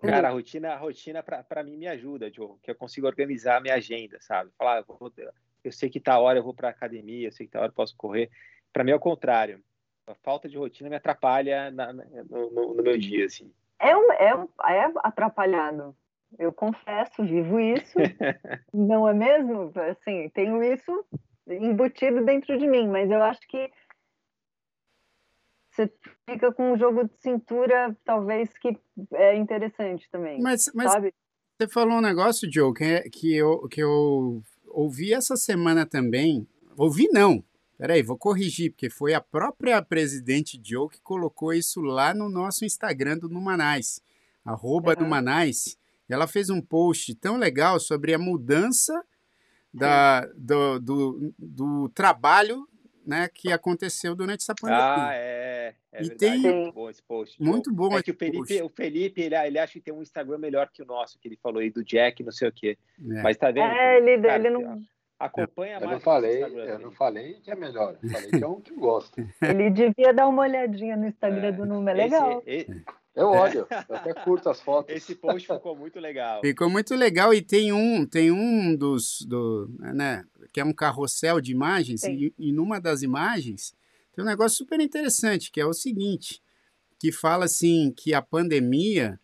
Cara, 0.00 0.28
a 0.28 0.30
rotina, 0.30 0.72
a 0.74 0.76
rotina 0.76 1.22
para 1.22 1.64
mim 1.64 1.76
me 1.76 1.88
ajuda, 1.88 2.32
Joe, 2.32 2.56
que 2.62 2.70
eu 2.70 2.74
consigo 2.76 3.06
organizar 3.08 3.56
a 3.56 3.60
minha 3.60 3.74
agenda, 3.74 4.18
sabe? 4.20 4.52
Falar, 4.56 4.78
eu, 4.78 4.84
vou, 4.86 5.12
eu 5.64 5.72
sei 5.72 5.90
que 5.90 5.98
tá 5.98 6.16
hora 6.20 6.38
eu 6.38 6.44
vou 6.44 6.54
para 6.54 6.68
academia, 6.68 7.26
eu 7.26 7.32
sei 7.32 7.46
que 7.46 7.52
tá 7.52 7.58
hora 7.58 7.70
eu 7.70 7.74
posso 7.74 7.96
correr. 7.96 8.30
Para 8.72 8.84
mim 8.84 8.92
é 8.92 8.96
o 8.96 9.00
contrário. 9.00 9.62
A 10.06 10.14
falta 10.14 10.48
de 10.48 10.56
rotina 10.56 10.88
me 10.88 10.96
atrapalha 10.96 11.70
na, 11.70 11.92
na, 11.92 12.04
no, 12.28 12.74
no, 12.74 12.82
meu 12.82 12.98
dia, 12.98 13.26
assim. 13.26 13.52
É, 13.78 13.96
um, 13.96 14.12
é, 14.12 14.34
um, 14.34 14.48
é 14.68 14.92
atrapalhado. 15.02 15.94
Eu 16.38 16.52
confesso, 16.52 17.22
vivo 17.22 17.60
isso. 17.60 17.98
não 18.72 19.08
é 19.08 19.14
mesmo? 19.14 19.72
Assim, 19.90 20.28
tenho 20.30 20.62
isso 20.62 21.04
embutido 21.46 22.24
dentro 22.24 22.56
de 22.58 22.66
mim, 22.66 22.88
mas 22.88 23.10
eu 23.10 23.22
acho 23.22 23.40
que 23.48 23.70
você 25.70 25.90
fica 26.28 26.52
com 26.52 26.72
um 26.72 26.78
jogo 26.78 27.04
de 27.04 27.16
cintura, 27.20 27.96
talvez 28.04 28.50
que 28.58 28.78
é 29.14 29.34
interessante 29.34 30.08
também. 30.10 30.40
Mas, 30.40 30.70
mas 30.74 30.92
sabe? 30.92 31.14
você 31.58 31.68
falou 31.68 31.98
um 31.98 32.02
negócio, 32.02 32.50
Joe, 32.52 32.74
que, 32.74 32.84
é, 32.84 33.02
que, 33.08 33.34
eu, 33.34 33.68
que 33.68 33.82
eu 33.82 34.42
ouvi 34.68 35.14
essa 35.14 35.36
semana 35.36 35.86
também. 35.86 36.46
Ouvi 36.76 37.08
não, 37.10 37.42
Peraí, 37.82 38.00
vou 38.00 38.16
corrigir, 38.16 38.70
porque 38.70 38.88
foi 38.88 39.12
a 39.12 39.20
própria 39.20 39.82
presidente 39.82 40.56
Joe 40.64 40.88
que 40.88 41.00
colocou 41.02 41.52
isso 41.52 41.80
lá 41.80 42.14
no 42.14 42.28
nosso 42.28 42.64
Instagram 42.64 43.18
do 43.18 43.28
Numanais, 43.28 44.00
arroba 44.44 44.94
uhum. 44.94 45.02
Numanais. 45.02 45.76
Ela 46.08 46.28
fez 46.28 46.48
um 46.48 46.60
post 46.60 47.12
tão 47.16 47.36
legal 47.36 47.80
sobre 47.80 48.14
a 48.14 48.18
mudança 48.20 49.04
da, 49.74 50.24
do, 50.36 50.78
do, 50.78 51.34
do, 51.36 51.88
trabalho 51.88 52.68
né, 53.04 53.28
que 53.28 53.50
aconteceu 53.50 54.14
durante 54.14 54.42
essa 54.42 54.54
pandemia. 54.54 55.08
Ah, 55.08 55.14
é. 55.14 55.74
é 55.90 56.02
e 56.04 56.06
verdade. 56.06 56.18
tem 56.18 56.38
muito 56.38 56.72
bom 56.74 56.88
esse 56.88 57.02
post. 57.02 57.42
Muito 57.42 57.72
bom. 57.72 57.98
É 57.98 58.02
que 58.04 58.12
o 58.12 58.16
Felipe, 58.16 58.62
o 58.62 58.68
Felipe 58.68 59.22
ele, 59.22 59.34
ele 59.34 59.58
acha 59.58 59.72
que 59.72 59.80
tem 59.80 59.92
um 59.92 60.02
Instagram 60.02 60.38
melhor 60.38 60.70
que 60.72 60.84
o 60.84 60.86
nosso, 60.86 61.18
que 61.18 61.26
ele 61.26 61.36
falou 61.36 61.58
aí 61.58 61.68
do 61.68 61.82
Jack, 61.82 62.22
não 62.22 62.30
sei 62.30 62.46
o 62.46 62.52
quê. 62.52 62.78
É. 63.00 63.22
Mas 63.22 63.36
tá 63.36 63.50
vendo? 63.50 63.72
É, 63.72 63.96
ele, 63.98 64.22
cara, 64.22 64.38
ele 64.38 64.50
não 64.50 64.80
Acompanha 65.22 65.76
eu 65.76 65.80
mais. 65.80 65.92
Não 65.92 66.00
falei, 66.00 66.42
eu 66.42 66.78
não 66.80 66.90
falei 66.90 67.34
que 67.34 67.50
é 67.50 67.54
melhor. 67.54 67.96
Eu 68.02 68.10
falei 68.10 68.30
que 68.30 68.42
é 68.42 68.46
um 68.46 68.60
que 68.60 68.74
gosta. 68.74 69.24
Ele 69.40 69.70
devia 69.70 70.12
dar 70.12 70.26
uma 70.26 70.42
olhadinha 70.42 70.96
no 70.96 71.06
Instagram 71.06 71.46
é, 71.46 71.52
do 71.52 71.64
Nuno, 71.64 71.88
é 71.88 71.94
legal. 71.94 72.42
Esse, 72.44 72.84
eu 73.14 73.28
olho, 73.28 73.66
eu 73.88 73.96
até 73.96 74.12
curto 74.14 74.48
as 74.48 74.60
fotos. 74.60 74.94
Esse 74.94 75.14
post 75.14 75.46
ficou 75.46 75.76
muito 75.76 76.00
legal. 76.00 76.40
Ficou 76.40 76.68
muito 76.68 76.94
legal 76.96 77.32
e 77.32 77.40
tem 77.40 77.72
um, 77.72 78.04
tem 78.04 78.32
um 78.32 78.74
dos, 78.74 79.22
do, 79.22 79.70
né, 79.78 80.24
que 80.52 80.60
é 80.60 80.64
um 80.64 80.72
carrossel 80.72 81.40
de 81.40 81.52
imagens 81.52 82.02
e, 82.02 82.34
e 82.36 82.52
numa 82.52 82.80
das 82.80 83.02
imagens 83.02 83.74
tem 84.12 84.24
um 84.24 84.28
negócio 84.28 84.58
super 84.58 84.80
interessante 84.80 85.52
que 85.52 85.60
é 85.60 85.66
o 85.66 85.72
seguinte, 85.72 86.42
que 86.98 87.12
fala 87.12 87.44
assim 87.44 87.92
que 87.96 88.12
a 88.12 88.22
pandemia 88.22 89.20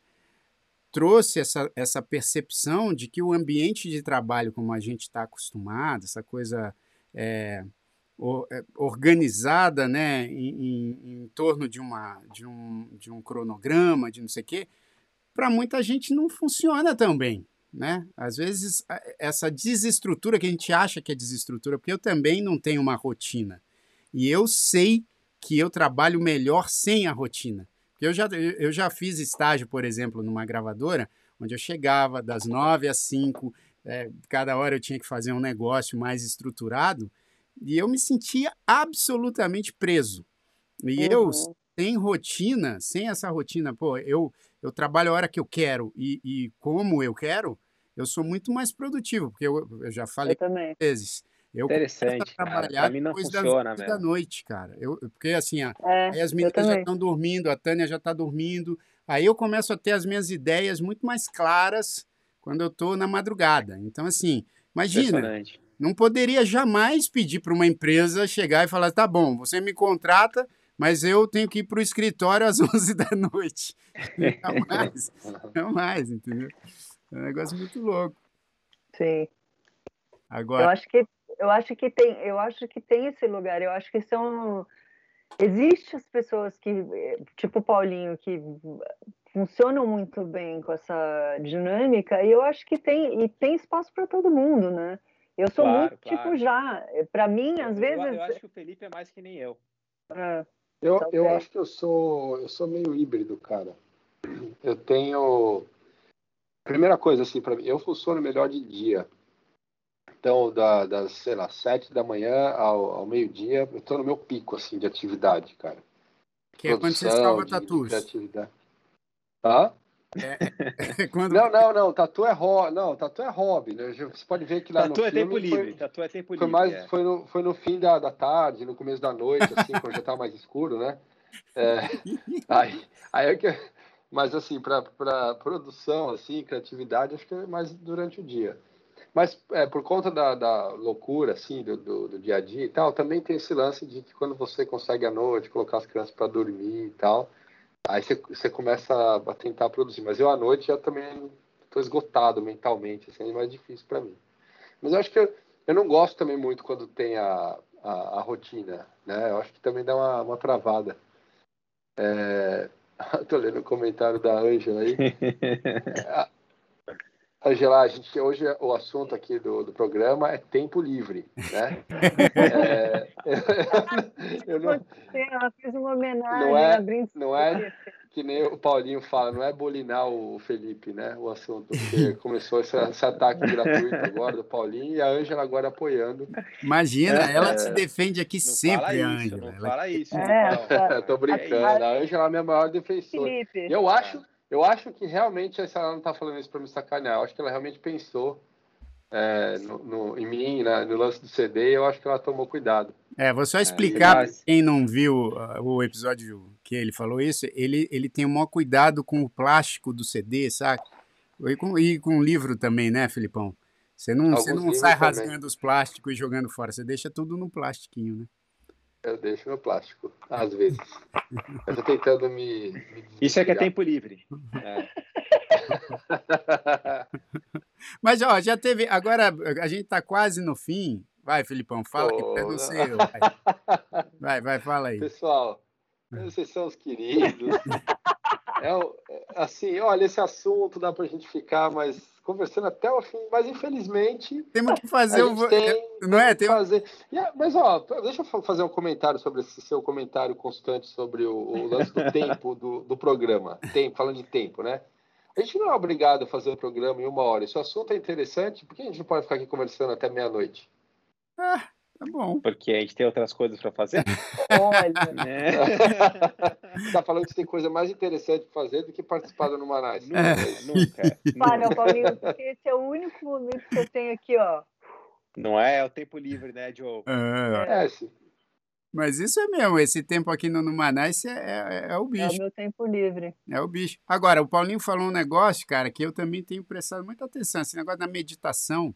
trouxe 0.99 1.39
essa, 1.39 1.71
essa 1.77 2.03
percepção 2.03 2.93
de 2.93 3.07
que 3.07 3.23
o 3.23 3.33
ambiente 3.33 3.89
de 3.89 4.03
trabalho 4.03 4.53
como 4.53 4.73
a 4.73 4.81
gente 4.81 5.03
está 5.03 5.23
acostumado, 5.23 6.03
essa 6.03 6.25
coisa 6.25 6.75
é, 7.15 7.65
organizada 8.75 9.87
né, 9.87 10.27
em, 10.27 10.49
em, 10.49 11.23
em, 11.23 11.29
torno 11.37 11.69
de, 11.69 11.79
uma, 11.79 12.21
de, 12.35 12.45
um, 12.45 12.89
de 12.99 13.13
um 13.13 13.23
cronograma, 13.23 14.11
de 14.11 14.21
não 14.21 14.27
sei 14.27 14.43
o 14.43 14.47
quê, 14.47 14.67
para 15.33 15.49
muita 15.49 15.81
gente 15.85 16.13
não 16.13 16.29
funciona 16.29 16.97
também. 16.97 17.47
Né? 17.73 18.05
Às 18.17 18.37
vezes, 18.37 18.85
essa 19.21 19.49
desestrutura 19.49 20.37
que 20.37 20.49
a 20.49 20.51
gente 20.51 20.73
acha 20.73 21.01
que 21.01 21.13
é 21.13 21.15
desestrutura, 21.15 21.79
porque 21.79 21.93
eu 21.93 21.99
também 21.99 22.43
não 22.43 22.59
tenho 22.59 22.81
uma 22.81 22.97
rotina. 22.97 23.63
E 24.13 24.29
eu 24.29 24.49
sei 24.49 25.05
que 25.41 25.57
eu 25.57 25.71
trabalho 25.71 26.21
melhor 26.21 26.69
sem 26.69 27.07
a 27.07 27.13
rotina. 27.13 27.69
Eu 28.01 28.13
já, 28.13 28.27
eu 28.59 28.71
já 28.73 28.89
fiz 28.91 29.19
estágio, 29.19 29.67
por 29.67 29.85
exemplo, 29.85 30.23
numa 30.23 30.45
gravadora, 30.45 31.09
onde 31.41 31.55
eu 31.55 31.59
chegava 31.59 32.23
das 32.23 32.45
nove 32.45 32.89
às 32.89 32.99
cinco, 33.01 33.53
é, 33.85 34.11
cada 34.29 34.57
hora 34.57 34.77
eu 34.77 34.81
tinha 34.81 34.99
que 34.99 35.07
fazer 35.07 35.33
um 35.33 35.41
negócio 35.41 35.99
mais 35.99 36.25
estruturado, 36.25 37.11
e 37.61 37.77
eu 37.77 37.89
me 37.89 37.99
sentia 37.99 38.53
absolutamente 38.67 39.73
preso. 39.73 40.25
E 40.85 41.07
uhum. 41.07 41.13
eu, 41.13 41.31
sem 41.79 41.97
rotina, 41.97 42.79
sem 42.81 43.09
essa 43.09 43.29
rotina, 43.31 43.75
pô, 43.75 43.99
eu, 43.99 44.33
eu 44.63 44.71
trabalho 44.71 45.11
a 45.11 45.15
hora 45.15 45.29
que 45.29 45.41
eu 45.41 45.45
quero 45.45 45.93
e, 45.97 46.21
e 46.25 46.53
como 46.61 47.03
eu 47.03 47.15
quero, 47.15 47.59
eu 47.97 48.07
sou 48.07 48.23
muito 48.23 48.53
mais 48.53 48.71
produtivo, 48.71 49.31
porque 49.31 49.47
eu, 49.47 49.67
eu 49.83 49.91
já 49.91 50.07
falei 50.07 50.35
eu 50.35 50.37
vezes. 50.79 51.25
Eu 51.55 51.67
Interessante. 51.67 52.35
trabalhar 52.37 52.83
cara, 52.83 53.01
não 53.01 53.13
depois 53.13 53.27
funciona 53.27 53.75
das, 53.75 53.87
da 53.87 53.99
noite, 53.99 54.45
cara. 54.45 54.77
Eu, 54.79 54.97
porque 54.99 55.31
assim, 55.31 55.63
é, 55.63 55.73
aí 55.85 56.21
as 56.21 56.33
meninas 56.33 56.67
já 56.67 56.79
estão 56.79 56.97
dormindo, 56.97 57.51
a 57.51 57.57
Tânia 57.57 57.87
já 57.87 57.97
está 57.97 58.13
dormindo. 58.13 58.79
Aí 59.07 59.25
eu 59.25 59.35
começo 59.35 59.73
a 59.73 59.77
ter 59.77 59.93
as 59.93 60.05
minhas 60.05 60.31
ideias 60.31 60.81
muito 60.81 61.07
mais 61.07 61.27
claras 61.27 62.07
quando 62.41 62.61
eu 62.61 62.69
estou 62.69 62.97
na 62.97 63.07
madrugada. 63.07 63.79
Então, 63.83 64.05
assim, 64.05 64.45
imagina, 64.75 65.43
não 65.79 65.95
poderia 65.95 66.45
jamais 66.45 67.09
pedir 67.09 67.41
para 67.41 67.55
uma 67.55 67.67
empresa 67.67 68.27
chegar 68.27 68.65
e 68.65 68.69
falar: 68.69 68.93
tá 68.93 69.07
bom, 69.07 69.37
você 69.37 69.61
me 69.61 69.73
contrata, 69.73 70.47
mas 70.77 71.03
eu 71.03 71.27
tenho 71.27 71.49
que 71.49 71.61
ir 71.61 71.65
para 71.65 71.79
o 71.79 71.83
escritório 71.83 72.47
às 72.47 72.61
11 72.61 72.95
da 72.95 73.09
noite. 73.17 73.75
Não 74.45 74.67
mais, 74.69 75.13
não 75.55 75.73
mais, 75.73 76.09
entendeu? 76.09 76.49
É 77.13 77.17
um 77.17 77.23
negócio 77.23 77.59
muito 77.59 77.81
louco. 77.81 78.17
Sim. 78.97 79.27
Agora... 80.31 80.67
Eu 80.67 80.69
acho 80.69 80.89
que 80.89 81.05
eu 81.39 81.51
acho 81.51 81.75
que 81.77 81.91
tem, 81.91 82.13
eu 82.21 82.39
acho 82.39 82.67
que 82.69 82.81
tem 82.81 83.07
esse 83.07 83.27
lugar. 83.27 83.63
Eu 83.63 83.71
acho 83.71 83.91
que 83.91 84.01
são 84.01 84.67
Existem 85.41 85.99
as 85.99 86.07
pessoas 86.07 86.57
que, 86.57 86.73
tipo 87.37 87.61
o 87.61 87.63
Paulinho, 87.63 88.19
que 88.19 88.41
funcionam 89.33 89.87
muito 89.87 90.25
bem 90.25 90.61
com 90.63 90.73
essa 90.73 91.39
dinâmica, 91.41 92.23
e 92.25 92.31
eu 92.31 92.43
acho 92.43 92.67
que 92.67 92.77
tem, 92.77 93.23
e 93.23 93.29
tem 93.29 93.55
espaço 93.55 93.93
para 93.93 94.07
todo 94.07 94.31
mundo, 94.31 94.71
né? 94.71 94.99
Eu 95.37 95.49
sou 95.51 95.65
claro, 95.65 95.79
muito 95.81 95.93
tipo, 95.99 96.09
claro. 96.09 96.31
tipo 96.31 96.37
já. 96.37 96.87
Para 97.13 97.29
mim, 97.29 97.61
às 97.61 97.77
eu, 97.77 97.81
vezes. 97.81 98.17
Eu, 98.17 98.23
acho 98.23 98.41
que 98.41 98.47
o 98.47 98.49
Felipe 98.49 98.85
é 98.85 98.89
mais 98.93 99.11
que 99.11 99.23
nem 99.23 99.37
eu. 99.37 99.57
É, 100.13 100.45
eu, 100.83 100.99
eu 101.13 101.29
acho 101.29 101.49
que 101.49 101.59
eu 101.59 101.67
sou, 101.67 102.39
eu 102.39 102.49
sou 102.49 102.67
meio 102.67 102.93
híbrido, 102.93 103.37
cara. 103.37 103.77
Eu 104.65 104.75
tenho. 104.75 105.65
Primeira 106.65 106.99
coisa, 106.99 107.23
assim, 107.23 107.41
para 107.41 107.55
mim, 107.55 107.65
eu 107.65 107.79
funciono 107.79 108.21
melhor 108.21 108.49
de 108.49 108.61
dia. 108.61 109.07
Então, 110.19 110.53
da, 110.53 110.87
das, 110.87 111.13
sei 111.13 111.35
lá, 111.35 111.49
sete 111.49 111.93
da 111.93 112.03
manhã 112.03 112.51
ao, 112.51 112.93
ao 112.93 113.07
meio-dia, 113.07 113.69
eu 113.73 113.81
tô 113.81 113.99
no 113.99 114.05
meu 114.05 114.17
pico, 114.17 114.57
assim, 114.57 114.79
de 114.79 114.87
atividade, 114.87 115.55
cara. 115.55 115.79
Que 116.57 116.69
é 116.69 116.77
quando 116.77 116.95
você 116.95 117.11
salva 117.11 117.47
tatus. 117.47 117.93
Tá? 119.41 119.73
É, 120.17 121.07
quando... 121.09 121.33
Não, 121.33 121.51
não, 121.51 121.73
não. 121.73 121.93
Tatu 121.93 122.25
é 122.25 122.33
hobby. 122.33 122.75
Não, 122.75 122.97
tatu 122.97 123.23
é 123.23 123.31
hobby. 123.31 123.75
Né? 123.75 123.93
Você 123.93 124.25
pode 124.27 124.45
ver 124.45 124.63
que 124.63 124.73
lá 124.73 124.83
tatu 124.89 125.01
no 125.01 125.07
é 125.07 125.11
filme 125.11 125.25
tempo 125.25 125.39
livre. 125.39 125.65
Foi, 125.65 125.75
tatu 125.75 126.03
é 126.03 126.09
tempo 126.09 126.29
foi 126.29 126.37
livre. 126.37 126.51
Mais, 126.51 126.73
é. 126.73 126.89
foi, 126.89 127.03
no, 127.03 127.27
foi 127.27 127.43
no 127.43 127.55
fim 127.55 127.79
da, 127.79 127.99
da 127.99 128.11
tarde, 128.11 128.65
no 128.65 128.75
começo 128.75 129.01
da 129.01 129.13
noite, 129.13 129.53
assim, 129.57 129.73
quando 129.81 129.93
já 129.93 130.01
estava 130.01 130.19
mais 130.19 130.35
escuro, 130.35 130.79
né? 130.79 130.99
É, 131.55 131.81
aí, 132.49 132.85
aí 133.13 133.27
é 133.29 133.37
que, 133.37 133.47
mas 134.11 134.35
assim, 134.35 134.61
para 134.61 135.35
produção, 135.35 136.11
assim, 136.11 136.43
criatividade, 136.43 137.15
acho 137.15 137.27
que 137.27 137.35
é 137.35 137.47
mais 137.47 137.73
durante 137.73 138.21
o 138.21 138.25
dia. 138.25 138.59
Mas 139.19 139.37
é, 139.51 139.67
por 139.67 139.83
conta 139.83 140.13
da, 140.13 140.37
da 140.37 140.69
loucura, 140.69 141.33
assim, 141.33 141.65
do, 141.65 141.77
do, 141.77 142.07
do, 142.07 142.19
dia 142.21 142.37
a 142.37 142.41
dia 142.41 142.65
e 142.65 142.69
tal, 142.69 142.93
também 142.93 143.21
tem 143.21 143.35
esse 143.35 143.53
lance 143.53 143.85
de 143.85 144.01
que 144.01 144.15
quando 144.15 144.33
você 144.37 144.65
consegue 144.65 145.05
à 145.05 145.11
noite 145.11 145.51
colocar 145.51 145.79
as 145.79 145.87
crianças 145.87 146.15
para 146.15 146.29
dormir 146.29 146.87
e 146.87 146.91
tal, 146.91 147.29
Aí 147.89 148.01
você, 148.03 148.15
você 148.15 148.51
começa 148.51 149.17
a 149.17 149.35
tentar 149.35 149.71
produzir. 149.71 150.03
Mas 150.03 150.21
eu 150.21 150.31
à 150.31 150.37
noite 150.37 150.67
já 150.69 150.77
também 150.77 151.31
estou 151.65 151.83
esgotado 151.83 152.41
mentalmente, 152.41 153.11
assim, 153.11 153.29
é 153.29 153.33
mais 153.33 153.51
difícil 153.51 153.87
para 153.89 154.01
mim. 154.01 154.15
Mas 154.81 154.93
eu 154.93 155.01
acho 155.01 155.11
que 155.11 155.19
eu, 155.19 155.35
eu 155.67 155.75
não 155.75 155.89
gosto 155.89 156.17
também 156.17 156.37
muito 156.37 156.63
quando 156.63 156.87
tem 156.87 157.17
a, 157.17 157.59
a, 157.83 157.93
a 158.19 158.21
rotina, 158.21 158.87
né? 159.05 159.31
Eu 159.31 159.39
acho 159.39 159.53
que 159.53 159.61
também 159.61 159.85
dá 159.85 159.97
uma, 159.97 160.23
uma 160.23 160.37
travada. 160.37 160.97
É... 161.97 162.71
Tô 163.29 163.37
lendo 163.37 163.59
o 163.59 163.65
comentário 163.65 164.21
da 164.21 164.39
Ângela 164.39 164.83
aí. 164.83 164.97
Angela, 167.45 167.83
a 167.83 167.89
gente 167.89 168.19
hoje 168.19 168.45
o 168.61 168.75
assunto 168.75 169.15
aqui 169.15 169.39
do, 169.39 169.63
do 169.63 169.73
programa 169.73 170.31
é 170.31 170.39
tempo 170.39 170.81
livre, 170.81 171.25
né? 171.53 171.85
é, 172.35 173.09
eu 174.47 174.59
não, 174.59 174.73
ela 175.15 175.53
fez 175.61 175.73
uma 175.75 175.95
homenagem, 175.95 176.49
não 176.49 176.57
é, 176.59 177.09
não 177.15 177.37
é 177.37 177.73
que 178.11 178.25
nem 178.25 178.43
o 178.43 178.59
Paulinho 178.59 179.01
fala, 179.01 179.31
não 179.31 179.45
é 179.45 179.53
bolinar 179.53 180.09
o 180.09 180.41
Felipe, 180.41 180.93
né? 180.93 181.15
O 181.17 181.31
assunto, 181.31 181.69
porque 181.69 182.15
começou 182.21 182.61
esse, 182.61 182.77
esse 182.77 183.05
ataque 183.05 183.41
gratuito 183.41 183.95
agora 183.95 184.37
do 184.37 184.43
Paulinho 184.43 184.97
e 184.97 185.01
a 185.01 185.07
Ângela 185.07 185.41
agora 185.41 185.69
apoiando. 185.69 186.29
Imagina, 186.61 187.31
é, 187.31 187.35
ela 187.35 187.57
se 187.57 187.71
defende 187.71 188.21
aqui 188.21 188.39
não 188.39 188.53
sempre, 188.53 189.01
Ângela. 189.01 189.53
Não 189.53 189.59
ela... 189.59 189.69
fala 189.69 189.89
isso. 189.89 190.17
É, 190.17 191.01
tô 191.07 191.17
brincando, 191.17 191.85
a 191.85 191.93
Ângela 191.93 192.25
é 192.25 192.27
a 192.27 192.31
minha 192.31 192.43
maior 192.43 192.69
defensora. 192.69 193.31
Felipe. 193.31 193.73
Eu 193.73 193.89
acho 193.89 194.21
eu 194.51 194.65
acho 194.65 194.93
que 194.93 195.07
realmente 195.07 195.61
ela 195.61 195.91
não 195.91 195.99
está 195.99 196.15
falando 196.15 196.39
isso 196.39 196.49
para 196.49 196.61
me 196.61 196.69
sacanear. 196.69 197.17
Eu 197.17 197.23
acho 197.23 197.35
que 197.35 197.41
ela 197.41 197.51
realmente 197.51 197.79
pensou 197.79 198.43
é, 199.11 199.59
no, 199.59 199.79
no, 199.79 200.19
em 200.19 200.27
mim, 200.27 200.63
no 200.63 200.97
lance 200.97 201.21
do 201.21 201.29
CD, 201.29 201.71
e 201.71 201.75
eu 201.75 201.85
acho 201.85 202.01
que 202.01 202.09
ela 202.09 202.19
tomou 202.19 202.47
cuidado. 202.47 202.95
É, 203.17 203.33
vou 203.33 203.45
só 203.45 203.61
explicar 203.61 204.25
é, 204.25 204.27
para 204.27 204.37
quem 204.47 204.63
não 204.63 204.87
viu 204.87 205.31
uh, 205.31 205.63
o 205.63 205.83
episódio 205.83 206.53
que 206.63 206.75
ele 206.75 206.93
falou 206.93 207.21
isso. 207.21 207.47
Ele, 207.53 207.89
ele 207.91 208.09
tem 208.09 208.25
o 208.25 208.29
maior 208.29 208.47
cuidado 208.47 209.03
com 209.03 209.23
o 209.23 209.29
plástico 209.29 209.93
do 209.93 210.05
CD, 210.05 210.51
sabe? 210.51 210.83
E 211.47 211.57
com, 211.57 211.79
e 211.79 211.99
com 211.99 212.19
o 212.19 212.23
livro 212.23 212.57
também, 212.57 212.91
né, 212.91 213.09
Filipão? 213.09 213.55
Você 213.97 214.15
não, 214.15 214.31
você 214.31 214.53
não 214.53 214.73
sai 214.73 214.95
rasgando 214.95 215.33
também. 215.33 215.47
os 215.47 215.57
plásticos 215.57 216.13
e 216.13 216.17
jogando 216.17 216.49
fora, 216.49 216.71
você 216.71 216.85
deixa 216.85 217.11
tudo 217.11 217.37
no 217.37 217.51
plastiquinho, 217.51 218.15
né? 218.15 218.27
Eu 219.03 219.17
deixo 219.17 219.49
no 219.49 219.57
plástico, 219.57 220.13
às 220.29 220.53
vezes. 220.53 220.79
Eu 221.67 221.77
tô 221.77 221.83
tentando 221.83 222.29
me. 222.29 222.73
me 222.73 223.05
Isso 223.21 223.39
é 223.39 223.45
que 223.45 223.53
é 223.53 223.55
tempo 223.55 223.81
livre. 223.81 224.27
É. 224.63 224.89
Mas, 228.03 228.23
ó, 228.23 228.41
já 228.41 228.57
teve. 228.57 228.87
Agora 228.89 229.29
a 229.63 229.69
gente 229.69 229.85
tá 229.85 230.03
quase 230.03 230.41
no 230.41 230.57
fim. 230.57 231.05
Vai, 231.23 231.45
Filipão, 231.45 231.85
fala 231.85 232.11
oh, 232.13 232.35
que 232.35 232.59
seu. 232.59 232.97
Vai. 232.97 233.21
vai, 234.19 234.41
vai, 234.41 234.59
fala 234.59 234.89
aí. 234.89 234.99
Pessoal, 234.99 235.63
vocês 236.11 236.49
são 236.49 236.67
os 236.67 236.75
queridos. 236.75 237.51
É, 238.63 238.71
assim, 239.37 239.79
olha, 239.81 240.05
esse 240.05 240.21
assunto 240.21 240.79
dá 240.79 240.93
pra 240.93 241.07
gente 241.07 241.29
ficar, 241.29 241.71
mas 241.71 242.01
conversando 242.23 242.67
até 242.67 242.91
o 242.91 243.01
fim, 243.01 243.19
mas 243.33 243.47
infelizmente. 243.47 244.43
Temos 244.53 244.79
que 244.79 244.87
fazer 244.87 245.23
o. 245.23 245.49
Tem, 245.49 245.89
não 246.03 246.19
é? 246.19 246.35
Tem 246.35 246.47
fazer. 246.47 246.85
Mas, 247.35 247.57
ó, 247.57 247.79
deixa 248.03 248.23
eu 248.23 248.43
fazer 248.43 248.63
um 248.63 248.69
comentário 248.69 249.19
sobre 249.19 249.41
esse 249.41 249.63
seu 249.63 249.81
comentário 249.81 250.35
constante 250.35 250.89
sobre 250.89 251.25
o, 251.25 251.35
o 251.35 251.67
lance 251.69 251.93
do 251.93 252.13
tempo 252.13 252.55
do, 252.55 252.81
do 252.81 252.97
programa. 252.97 253.59
Tempo, 253.73 253.97
falando 253.97 254.17
de 254.17 254.25
tempo, 254.25 254.63
né? 254.63 254.83
A 255.35 255.41
gente 255.41 255.57
não 255.57 255.71
é 255.71 255.75
obrigado 255.75 256.25
a 256.25 256.27
fazer 256.27 256.51
o 256.51 256.57
programa 256.57 257.01
em 257.01 257.07
uma 257.07 257.23
hora. 257.23 257.47
Se 257.47 257.57
o 257.57 257.61
assunto 257.61 257.93
é 257.93 257.97
interessante, 257.97 258.67
por 258.67 258.75
que 258.75 258.83
a 258.83 258.87
gente 258.87 258.99
não 258.99 259.07
pode 259.07 259.23
ficar 259.23 259.37
aqui 259.37 259.47
conversando 259.47 259.93
até 259.93 260.11
meia-noite? 260.11 260.69
Ah, 261.39 261.63
Tá 261.99 262.07
bom. 262.07 262.39
Porque 262.41 262.71
a 262.71 262.81
gente 262.81 262.95
tem 262.95 263.05
outras 263.05 263.33
coisas 263.33 263.61
para 263.61 263.73
fazer. 263.73 264.05
Olha. 264.51 265.29
É. 265.29 266.93
tá 266.93 267.03
falando 267.03 267.27
que 267.27 267.35
tem 267.35 267.45
coisa 267.45 267.69
mais 267.69 267.91
interessante 267.91 268.47
para 268.47 268.63
fazer 268.63 268.83
do 268.83 268.93
que 268.93 269.03
participar 269.03 269.49
do 269.49 269.59
Numanais. 269.59 270.09
Nunca, 270.09 270.21
é. 270.21 270.63
nunca. 270.65 271.19
Para, 271.39 271.75
Paulinho, 271.75 272.17
porque 272.17 272.43
esse 272.43 272.69
é 272.69 272.75
o 272.75 272.89
único 272.89 273.25
momento 273.25 273.69
que 273.69 273.79
eu 273.79 273.89
tenho 273.89 274.15
aqui, 274.15 274.37
ó. 274.37 274.63
Não 275.37 275.59
é, 275.59 275.79
é 275.79 275.85
o 275.85 275.91
tempo 275.91 276.19
livre, 276.19 276.53
né, 276.53 276.73
Joe? 276.73 277.03
É, 277.07 277.85
é 277.85 277.89
sim. 277.89 278.11
Mas 278.93 279.19
isso 279.19 279.39
é 279.39 279.47
mesmo, 279.49 279.79
esse 279.79 280.03
tempo 280.03 280.31
aqui 280.31 280.49
no 280.49 280.63
Numanais 280.63 281.25
é, 281.25 281.31
é, 281.31 281.93
é, 281.93 281.99
o 281.99 282.07
bicho. 282.07 282.25
É 282.25 282.29
o 282.29 282.39
meu 282.39 282.51
tempo 282.51 282.87
livre. 282.87 283.35
É 283.51 283.61
o 283.61 283.69
bicho. 283.69 283.99
Agora, 284.07 284.41
o 284.41 284.49
Paulinho 284.49 284.81
falou 284.81 285.09
um 285.09 285.13
negócio, 285.13 285.67
cara, 285.67 285.91
que 285.91 286.03
eu 286.03 286.13
também 286.13 286.43
tenho 286.43 286.65
prestado 286.65 287.05
muita 287.05 287.27
atenção, 287.27 287.61
esse 287.61 287.77
negócio 287.77 287.99
da 287.99 288.07
meditação. 288.07 288.95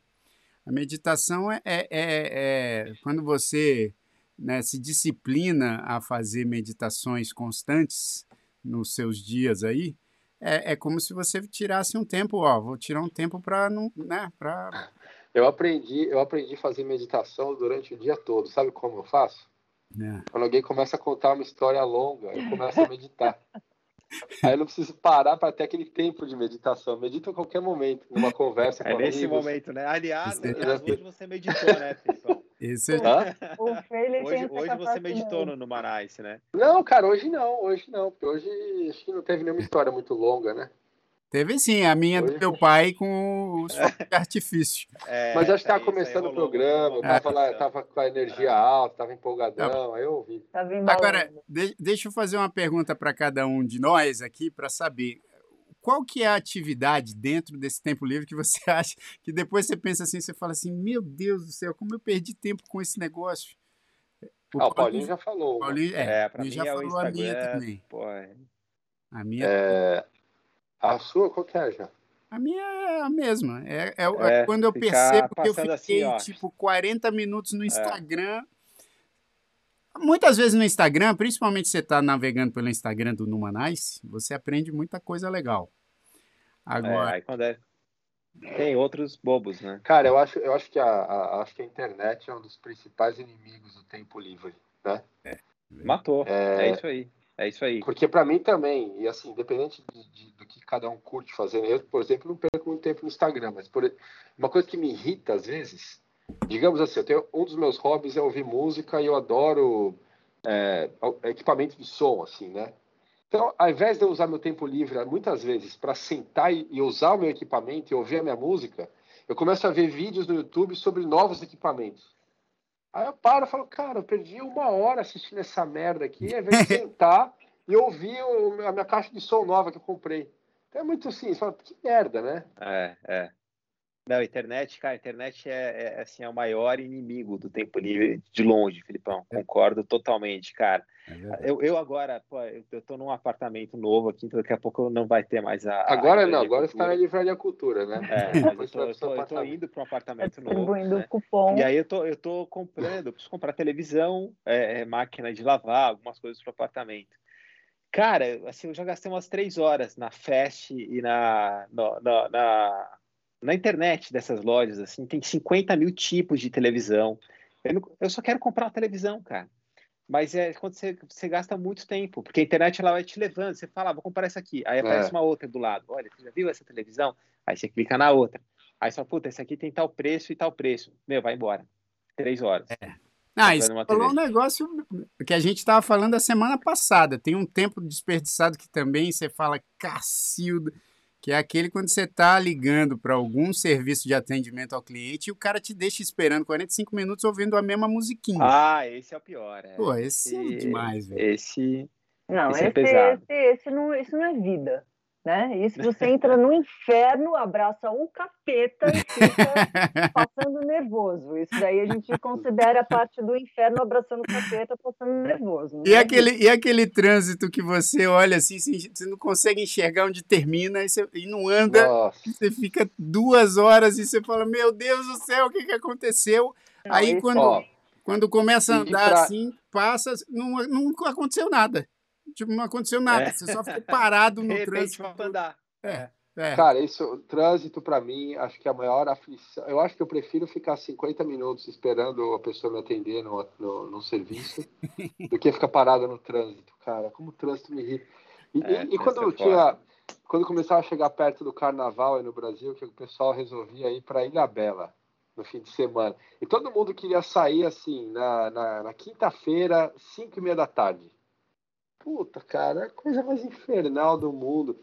A 0.67 0.73
meditação 0.73 1.51
é, 1.51 1.61
é, 1.65 1.89
é, 1.91 2.89
é 2.91 2.93
quando 3.03 3.23
você 3.23 3.95
né, 4.39 4.63
se 4.63 4.79
disciplina 4.79 5.83
a 5.85 6.01
fazer 6.01 6.45
meditações 6.45 7.33
constantes 7.33 8.27
nos 8.65 8.95
seus 8.95 9.19
dias 9.19 9.65
aí, 9.65 9.97
é, 10.41 10.73
é 10.73 10.77
como 10.77 11.01
se 11.01 11.15
você 11.15 11.41
tirasse 11.47 11.97
um 11.97 12.05
tempo, 12.05 12.39
ó, 12.39 12.61
vou 12.61 12.77
tirar 12.77 13.01
um 13.01 13.09
tempo 13.09 13.41
para 13.41 13.71
não, 13.71 13.93
né, 13.97 14.33
para 14.39 14.91
Eu 15.33 15.47
aprendi, 15.47 16.09
eu 16.09 16.19
aprendi 16.19 16.55
a 16.55 16.59
fazer 16.59 16.85
meditação 16.85 17.55
durante 17.55 17.95
o 17.95 17.97
dia 17.99 18.17
todo. 18.17 18.49
Sabe 18.49 18.71
como 18.73 18.99
eu 18.99 19.05
faço? 19.05 19.49
É. 20.01 20.23
Quando 20.31 20.45
alguém 20.45 20.63
começa 20.63 20.97
a 20.97 20.99
contar 20.99 21.35
uma 21.35 21.43
história 21.43 21.83
longa, 21.85 22.29
eu 22.29 22.51
começo 22.51 22.81
a 22.81 22.89
meditar. 22.89 23.39
Aí 24.45 24.53
eu 24.53 24.59
não 24.59 24.67
preciso 24.67 24.95
parar 24.95 25.37
para 25.37 25.53
ter 25.53 25.65
aquele 25.65 25.85
tempo 25.85 26.27
de 26.27 26.37
meditação. 26.37 26.99
Medito 26.99 27.31
a 27.31 27.35
qualquer 27.35 27.61
momento, 27.61 28.07
numa 28.11 28.33
conversa 28.33 28.83
é 28.87 28.93
com 28.93 28.99
nesse 28.99 29.25
amigos. 29.25 29.45
momento, 29.45 29.73
né? 29.73 29.87
Aliás, 29.87 30.41
aliás 30.43 30.83
hoje 30.83 31.03
você 31.03 31.27
meditou, 31.27 31.79
né, 31.79 31.95
Filipão? 31.95 32.43
Isso 32.61 32.93
é... 32.95 33.37
o 33.59 33.71
hoje, 34.25 34.49
hoje 34.51 34.77
você 34.77 35.01
meditou 35.01 35.45
no, 35.45 35.57
no 35.57 35.67
Manais, 35.67 36.17
né? 36.19 36.41
Não, 36.55 36.83
cara, 36.85 37.07
hoje 37.07 37.29
não, 37.29 37.65
hoje 37.65 37.91
não, 37.91 38.11
porque 38.11 38.27
hoje 38.27 38.49
acho 38.89 39.05
que 39.05 39.13
não 39.13 39.23
teve 39.23 39.43
nenhuma 39.43 39.61
história 39.61 39.91
muito 39.91 40.15
longa, 40.15 40.55
né? 40.55 40.71
Teve 41.33 41.59
sim, 41.59 41.87
a 41.87 41.95
minha 41.95 42.21
do 42.21 42.39
meu 42.39 42.53
pai 42.55 42.93
com 42.93 43.65
os 43.65 43.73
fogos 43.75 43.97
de 43.97 44.15
artifício. 44.15 44.87
É, 45.07 45.35
Mas 45.35 45.49
acho 45.49 45.65
que 45.65 45.71
estava 45.71 45.83
começando 45.83 46.27
o 46.27 46.35
programa, 46.35 46.97
eu 46.97 47.01
tava, 47.01 47.31
lá, 47.31 47.55
tava 47.55 47.83
com 47.83 48.01
a 48.01 48.07
energia 48.07 48.51
é. 48.51 48.53
alta, 48.53 48.97
tava 48.99 49.15
empolgadão, 49.15 49.95
aí 49.95 50.03
eu 50.05 50.13
ouvi. 50.13 50.45
Agora, 50.87 51.33
de, 51.49 51.75
deixa 51.81 52.09
eu 52.09 52.13
fazer 52.13 52.37
uma 52.37 52.51
pergunta 52.51 52.95
para 52.95 53.15
cada 53.15 53.47
um 53.47 53.65
de 53.65 53.81
nós 53.81 54.21
aqui 54.21 54.51
para 54.51 54.69
saber. 54.69 55.23
Qual 55.81 56.05
que 56.05 56.23
é 56.23 56.27
a 56.27 56.35
atividade 56.35 57.17
dentro 57.17 57.59
desse 57.59 57.83
tempo 57.83 58.05
livre 58.05 58.27
que 58.27 58.37
você 58.37 58.61
acha 58.71 58.95
que 59.23 59.33
depois 59.33 59.67
você 59.67 59.77
pensa 59.77 60.03
assim, 60.03 60.21
você 60.21 60.35
fala 60.35 60.53
assim, 60.53 60.71
meu 60.71 61.01
Deus 61.01 61.47
do 61.47 61.51
céu, 61.51 61.75
como 61.75 61.95
eu 61.95 61.99
perdi 61.99 62.35
tempo 62.35 62.63
com 62.69 62.81
esse 62.83 63.01
negócio? 63.01 63.57
O, 64.55 64.61
ah, 64.61 64.67
o 64.67 64.75
Paulinho, 64.75 64.75
Paulinho, 64.75 65.07
já 65.07 65.17
falou. 65.17 65.59
Paulinho, 65.61 65.97
é, 65.97 66.31
é 66.31 66.45
já 66.51 66.63
é 66.67 66.75
falou 66.75 66.99
a 66.99 67.11
minha 67.11 67.35
também. 67.35 67.83
Pô, 67.89 68.07
é... 68.07 68.37
A 69.11 69.25
minha. 69.25 69.47
É... 69.47 70.05
A 70.83 70.99
sua, 70.99 71.31
qual 71.31 71.47
que 71.47 71.57
é, 71.57 71.71
já? 71.71 71.89
A 72.29 72.39
minha 72.39 72.63
é 72.63 73.01
a 73.03 73.11
mesma. 73.11 73.63
É, 73.67 73.95
é, 73.97 74.41
é 74.41 74.47
quando 74.47 74.65
eu 74.65 74.73
percebo 74.73 75.35
que 75.35 75.49
eu 75.49 75.53
assim, 75.53 75.79
fiquei, 75.79 76.03
assim, 76.03 76.33
tipo, 76.33 76.51
40 76.51 77.11
minutos 77.13 77.53
no 77.53 77.63
é. 77.63 77.67
Instagram. 77.67 78.43
Muitas 79.99 80.39
vezes 80.39 80.55
no 80.55 80.65
Instagram, 80.65 81.15
principalmente 81.15 81.69
se 81.69 81.73
você 81.73 81.79
está 81.79 82.01
navegando 82.01 82.53
pelo 82.53 82.69
Instagram 82.69 83.15
do 83.15 83.27
Numanais, 83.27 84.01
você 84.03 84.35
aprende 84.35 84.73
muita 84.73 84.99
coisa 84.99 85.29
legal. 85.29 85.71
Agora... 86.65 87.11
É, 87.11 87.15
aí 87.15 87.23
quando 87.23 87.43
é... 87.43 87.59
Tem 88.57 88.75
outros 88.75 89.15
bobos, 89.15 89.61
né? 89.61 89.79
Cara, 89.85 90.09
eu 90.09 90.17
acho, 90.17 90.39
eu 90.39 90.55
acho, 90.55 90.71
que 90.71 90.79
a, 90.79 90.87
a, 90.87 91.43
acho 91.43 91.55
que 91.55 91.61
a 91.61 91.67
internet 91.67 92.31
é 92.31 92.35
um 92.35 92.41
dos 92.41 92.57
principais 92.57 93.19
inimigos 93.19 93.75
do 93.75 93.85
tempo 93.85 94.19
livre, 94.19 94.55
né? 94.83 95.03
É. 95.23 95.37
Matou, 95.71 96.25
é, 96.27 96.69
é 96.69 96.73
isso 96.73 96.87
aí. 96.87 97.11
É 97.37 97.49
isso 97.49 97.65
aí. 97.65 97.81
Porque 97.81 98.07
para 98.07 98.25
mim 98.25 98.39
também, 98.39 99.01
e 99.01 99.09
assim, 99.09 99.31
independente 99.31 99.83
de, 99.93 100.11
de, 100.11 100.33
do 100.33 100.42
que 100.53 100.61
cada 100.61 100.89
um 100.89 100.99
curte 100.99 101.35
fazer, 101.35 101.65
eu, 101.65 101.81
por 101.81 102.03
exemplo, 102.03 102.29
não 102.29 102.37
perco 102.37 102.69
muito 102.69 102.83
tempo 102.83 103.03
no 103.03 103.09
Instagram, 103.09 103.53
mas 103.53 103.69
por, 103.69 103.91
uma 104.39 104.49
coisa 104.49 104.67
que 104.67 104.77
me 104.77 104.91
irrita 104.91 105.35
às 105.35 105.47
vezes, 105.47 106.01
digamos 106.47 106.81
assim, 106.81 107.01
eu 107.01 107.05
tenho 107.05 107.27
um 107.33 107.45
dos 107.45 107.57
meus 107.57 107.77
hobbies 107.79 108.17
é 108.17 108.21
ouvir 108.21 108.45
música 108.45 109.01
e 109.01 109.07
eu 109.07 109.15
adoro 109.15 109.99
é, 110.47 110.91
equipamento 111.25 111.77
de 111.77 111.85
som, 111.85 112.23
assim, 112.23 112.49
né? 112.49 112.73
Então, 113.29 113.55
ao 113.57 113.71
invés 113.71 113.97
de 113.97 114.05
eu 114.05 114.11
usar 114.11 114.27
meu 114.27 114.39
tempo 114.39 114.67
livre 114.67 115.03
muitas 115.07 115.43
vezes 115.43 115.75
para 115.75 115.95
sentar 115.95 116.53
e, 116.53 116.83
usar 116.83 117.15
o 117.15 117.19
meu 117.19 117.31
equipamento 117.31 117.91
e 117.91 117.95
ouvir 117.95 118.21
a 118.21 118.23
minha 118.23 118.37
música, 118.37 118.91
eu 119.27 119.35
começo 119.35 119.67
a 119.67 119.71
ver 119.71 119.89
vídeos 119.89 120.27
no 120.27 120.35
YouTube 120.35 120.77
sobre 120.77 121.07
novos 121.07 121.43
equipamentos. 121.43 122.15
Aí 122.93 123.07
eu 123.07 123.15
paro 123.15 123.47
e 123.47 123.49
falo, 123.49 123.67
cara, 123.67 124.01
eu 124.01 124.03
perdi 124.03 124.43
uma 124.43 124.69
hora 124.69 125.01
assistindo 125.01 125.39
essa 125.39 125.65
merda 125.65 126.05
aqui, 126.05 126.35
ao 126.35 126.41
invés 126.41 126.67
de 126.67 126.75
sentar 126.77 127.35
e 127.67 127.75
ouvir 127.75 128.19
a 128.67 128.73
minha 128.73 128.85
caixa 128.85 129.11
de 129.11 129.21
som 129.21 129.47
nova 129.47 129.71
que 129.71 129.79
eu 129.79 129.83
comprei. 129.83 130.31
Então 130.73 130.81
é 130.81 130.85
muito 130.87 131.07
assim, 131.07 131.35
fala, 131.35 131.53
que 131.53 131.77
merda, 131.85 132.23
né? 132.23 132.45
É, 132.59 132.97
é. 133.07 133.31
Não, 134.09 134.17
a 134.17 134.25
internet, 134.25 134.81
cara, 134.81 134.95
a 134.95 134.97
internet 134.97 135.51
é, 135.51 135.99
é, 135.99 136.01
assim, 136.01 136.25
é 136.25 136.29
o 136.29 136.33
maior 136.33 136.81
inimigo 136.81 137.37
do 137.37 137.51
tempo 137.51 137.79
livre 137.79 138.23
de 138.33 138.43
longe, 138.43 138.81
Filipão. 138.83 139.25
É. 139.31 139.37
Concordo 139.37 139.85
totalmente, 139.85 140.55
cara. 140.55 140.83
É 141.07 141.51
eu, 141.51 141.61
eu 141.61 141.77
agora, 141.77 142.23
pô, 142.27 142.43
eu, 142.43 142.65
eu 142.73 142.81
tô 142.81 142.97
num 142.97 143.11
apartamento 143.11 143.77
novo 143.77 144.09
aqui, 144.09 144.25
então 144.25 144.41
daqui 144.41 144.53
a 144.55 144.59
pouco 144.59 144.89
não 144.89 145.07
vai 145.07 145.23
ter 145.23 145.43
mais 145.43 145.67
a. 145.67 145.93
Agora 145.93 146.23
a 146.23 146.27
não, 146.27 146.41
agora 146.41 146.67
você 146.67 146.77
tá 146.77 146.87
na 146.87 146.95
Livraria 146.95 147.37
Cultura, 147.37 147.85
né? 147.85 148.01
É, 148.11 148.41
mas 148.41 148.59
eu 148.59 148.69
tô, 148.69 148.83
eu 148.85 148.95
tô, 148.95 149.15
eu 149.15 149.27
tô 149.27 149.45
indo 149.45 149.69
para 149.69 149.81
um 149.81 149.85
apartamento 149.85 150.41
novo. 150.41 150.75
Né? 150.75 151.07
Cupom. 151.07 151.59
E 151.59 151.63
aí 151.63 151.77
eu 151.77 151.85
tô, 151.85 152.07
eu 152.07 152.17
tô 152.17 152.47
comprando, 152.47 153.09
eu 153.09 153.13
preciso 153.13 153.31
comprar 153.31 153.53
televisão, 153.53 154.35
é, 154.47 154.81
é 154.81 154.85
máquina 154.87 155.35
de 155.35 155.45
lavar, 155.45 155.91
algumas 155.91 156.19
coisas 156.19 156.43
para 156.43 156.51
o 156.51 156.55
apartamento. 156.55 157.22
Cara, 157.93 158.49
assim, 158.49 158.69
eu 158.69 158.75
já 158.75 158.85
gastei 158.85 159.13
umas 159.13 159.29
três 159.29 159.59
horas 159.59 159.97
na 159.97 160.11
Fast 160.11 160.75
e 160.75 161.03
na, 161.03 161.67
no, 161.71 162.01
na, 162.01 162.29
na 162.31 162.99
na 163.43 163.53
internet 163.53 164.13
dessas 164.13 164.43
lojas, 164.43 164.79
assim, 164.79 165.05
tem 165.05 165.21
50 165.21 165.75
mil 165.77 165.91
tipos 165.91 166.41
de 166.41 166.49
televisão. 166.49 167.19
Eu, 167.65 167.75
não, 167.75 167.83
eu 168.01 168.09
só 168.09 168.23
quero 168.23 168.39
comprar 168.39 168.67
uma 168.67 168.71
televisão, 168.71 169.21
cara. 169.21 169.51
Mas 170.09 170.35
é 170.35 170.53
quando 170.53 170.75
você, 170.75 170.97
você, 171.09 171.29
gasta 171.29 171.57
muito 171.57 171.87
tempo, 171.87 172.23
porque 172.23 172.41
a 172.41 172.43
internet 172.45 172.81
ela 172.81 172.93
vai 172.93 173.03
te 173.03 173.19
levando. 173.19 173.55
Você 173.55 173.67
fala, 173.67 173.91
ah, 173.91 173.93
vou 173.93 174.03
comprar 174.03 174.27
essa 174.27 174.39
aqui. 174.39 174.63
Aí 174.67 174.79
aparece 174.79 175.09
é. 175.09 175.11
uma 175.11 175.23
outra 175.23 175.49
do 175.49 175.59
lado. 175.59 175.87
Olha, 175.89 176.09
você 176.15 176.23
já 176.23 176.31
viu 176.31 176.49
essa 176.49 176.65
televisão? 176.65 177.17
Aí 177.47 177.57
você 177.57 177.69
clica 177.69 177.99
na 177.99 178.11
outra. 178.11 178.41
Aí 178.81 178.91
você 178.91 178.97
fala, 178.97 179.09
puta, 179.09 179.29
essa 179.29 179.43
aqui 179.43 179.57
tem 179.57 179.73
tal 179.73 179.89
preço 179.89 180.33
e 180.33 180.37
tal 180.37 180.53
preço. 180.53 180.93
Meu, 181.07 181.23
vai 181.23 181.35
embora. 181.35 181.67
Três 182.17 182.43
horas. 182.43 182.69
É. 182.71 182.95
Ah, 183.35 183.57
isso 183.57 183.69
falou 183.87 184.11
um 184.11 184.15
negócio 184.15 184.69
que 185.27 185.33
a 185.33 185.41
gente 185.41 185.59
estava 185.59 185.81
falando 185.81 186.15
a 186.15 186.21
semana 186.21 186.59
passada. 186.59 187.19
Tem 187.19 187.35
um 187.35 187.47
tempo 187.47 187.81
desperdiçado 187.81 188.59
que 188.59 188.69
também 188.69 189.11
você 189.11 189.29
fala, 189.29 189.61
cacilda 189.79 190.73
que 191.23 191.31
é 191.31 191.37
aquele 191.37 191.71
quando 191.71 191.89
você 191.89 192.03
está 192.03 192.37
ligando 192.41 192.99
para 192.99 193.15
algum 193.15 193.53
serviço 193.53 194.09
de 194.09 194.13
atendimento 194.13 194.75
ao 194.75 194.83
cliente 194.83 195.29
e 195.29 195.33
o 195.33 195.37
cara 195.37 195.61
te 195.61 195.73
deixa 195.73 196.03
esperando 196.03 196.45
45 196.45 196.97
minutos 196.97 197.23
ouvindo 197.23 197.57
a 197.57 197.63
mesma 197.63 197.87
musiquinha. 197.87 198.41
Ah, 198.43 198.89
esse 198.89 199.15
é 199.15 199.17
o 199.17 199.21
pior. 199.21 199.65
É. 199.65 199.75
Pô, 199.77 199.95
esse, 199.95 200.35
esse 200.35 200.55
é 200.55 200.59
demais, 200.59 201.07
velho. 201.07 201.21
Esse, 201.21 201.89
não, 202.29 202.51
esse, 202.51 202.65
é 202.65 202.67
esse 202.67 202.67
é 202.67 202.71
pesado. 202.71 203.23
Esse, 203.29 203.53
esse, 203.53 203.71
não, 203.71 203.95
isso 203.95 204.17
não 204.17 204.25
é 204.25 204.35
vida 204.35 204.85
né? 205.25 205.65
Isso 205.65 205.81
você 205.83 206.07
entra 206.11 206.37
no 206.37 206.53
inferno, 206.53 207.37
abraça 207.37 207.91
um 207.91 208.07
capeta 208.13 208.87
e 208.89 208.99
fica 208.99 210.11
passando 210.13 210.61
nervoso. 210.61 211.37
Isso 211.37 211.59
daí 211.59 211.81
a 211.81 211.87
gente 211.87 212.17
considera 212.19 212.85
parte 212.85 213.23
do 213.23 213.37
inferno 213.37 213.83
abraçando 213.83 214.21
o 214.21 214.25
capeta, 214.25 214.77
passando 214.77 215.13
nervoso. 215.23 215.83
E, 215.87 215.95
é 215.95 215.99
aquele, 215.99 216.37
e 216.37 216.49
aquele 216.49 216.87
trânsito 216.87 217.51
que 217.51 217.63
você 217.63 218.07
olha 218.07 218.37
assim, 218.37 218.59
você 218.59 219.07
não 219.07 219.17
consegue 219.17 219.63
enxergar 219.63 220.07
onde 220.07 220.25
termina 220.25 220.83
e, 220.83 220.89
você, 220.89 221.09
e 221.15 221.27
não 221.27 221.49
anda, 221.49 222.11
você 222.25 222.51
fica 222.51 222.91
duas 222.99 223.57
horas 223.57 223.99
e 223.99 224.07
você 224.07 224.21
fala, 224.23 224.45
meu 224.45 224.73
Deus 224.73 225.07
do 225.07 225.17
céu, 225.25 225.47
o 225.47 225.51
que, 225.51 225.65
que 225.65 225.73
aconteceu? 225.73 226.55
Não, 226.85 226.95
Aí 226.95 227.21
quando, 227.21 227.65
quando 228.03 228.29
começa 228.29 228.75
a 228.75 228.79
andar 228.79 229.11
pra... 229.11 229.23
assim, 229.23 229.53
passa, 229.71 230.13
não, 230.29 230.57
não 230.67 230.93
aconteceu 231.07 231.49
nada. 231.49 231.87
Tipo, 232.35 232.53
não 232.53 232.65
aconteceu 232.65 233.01
nada. 233.01 233.25
É. 233.25 233.33
Você 233.33 233.53
só 233.53 233.63
ficou 233.63 233.83
parado 233.83 234.43
no 234.45 234.65
trânsito. 234.65 235.05
andar. 235.19 235.57
É. 235.83 236.11
É. 236.35 236.57
Cara, 236.57 236.81
isso, 236.81 237.19
trânsito 237.29 237.83
para 237.83 238.01
mim, 238.01 238.35
acho 238.37 238.59
que 238.59 238.67
é 238.67 238.71
a 238.71 238.75
maior 238.75 239.07
aflição. 239.07 239.65
Eu 239.67 239.79
acho 239.79 239.95
que 239.95 240.03
eu 240.03 240.07
prefiro 240.07 240.47
ficar 240.47 240.79
50 240.79 241.23
minutos 241.25 241.69
esperando 241.69 242.33
a 242.33 242.39
pessoa 242.39 242.73
me 242.73 242.79
atender 242.79 243.23
no, 243.23 243.47
no, 243.59 243.91
no 243.91 244.03
serviço 244.03 244.67
do 245.31 245.39
que 245.39 245.53
ficar 245.53 245.69
parado 245.69 246.09
no 246.09 246.17
trânsito, 246.17 246.73
cara. 246.85 247.11
Como 247.11 247.29
o 247.29 247.33
trânsito 247.33 247.75
me 247.75 247.83
irrita. 247.83 248.07
E, 248.55 248.63
é, 248.63 248.85
e, 248.85 248.95
e 248.95 248.99
quando 248.99 249.23
eu 249.23 249.29
é 249.29 249.33
tinha. 249.33 249.79
Quando 250.27 250.47
começava 250.47 250.81
a 250.81 250.85
chegar 250.85 251.11
perto 251.11 251.45
do 251.45 251.53
carnaval 251.53 252.17
aí 252.17 252.23
no 252.23 252.33
Brasil, 252.33 252.75
que 252.75 252.85
o 252.85 252.93
pessoal 252.93 253.33
resolvia 253.33 253.91
ir 253.91 254.01
para 254.01 254.25
Ilha 254.25 254.47
Bela 254.47 254.93
no 255.37 255.45
fim 255.45 255.61
de 255.61 255.71
semana. 255.71 256.17
E 256.41 256.47
todo 256.47 256.71
mundo 256.71 256.95
queria 256.95 257.23
sair 257.23 257.65
assim, 257.65 258.11
na, 258.11 258.51
na, 258.51 258.83
na 258.83 258.95
quinta-feira, 258.95 259.93
5 260.15 260.39
e 260.39 260.43
meia 260.43 260.57
da 260.57 260.67
tarde. 260.67 261.11
Puta, 262.03 262.41
cara, 262.41 262.81
é 262.81 262.87
a 262.87 262.91
coisa 262.91 263.23
mais 263.23 263.45
infernal 263.45 264.19
do 264.19 264.33
mundo. 264.33 264.79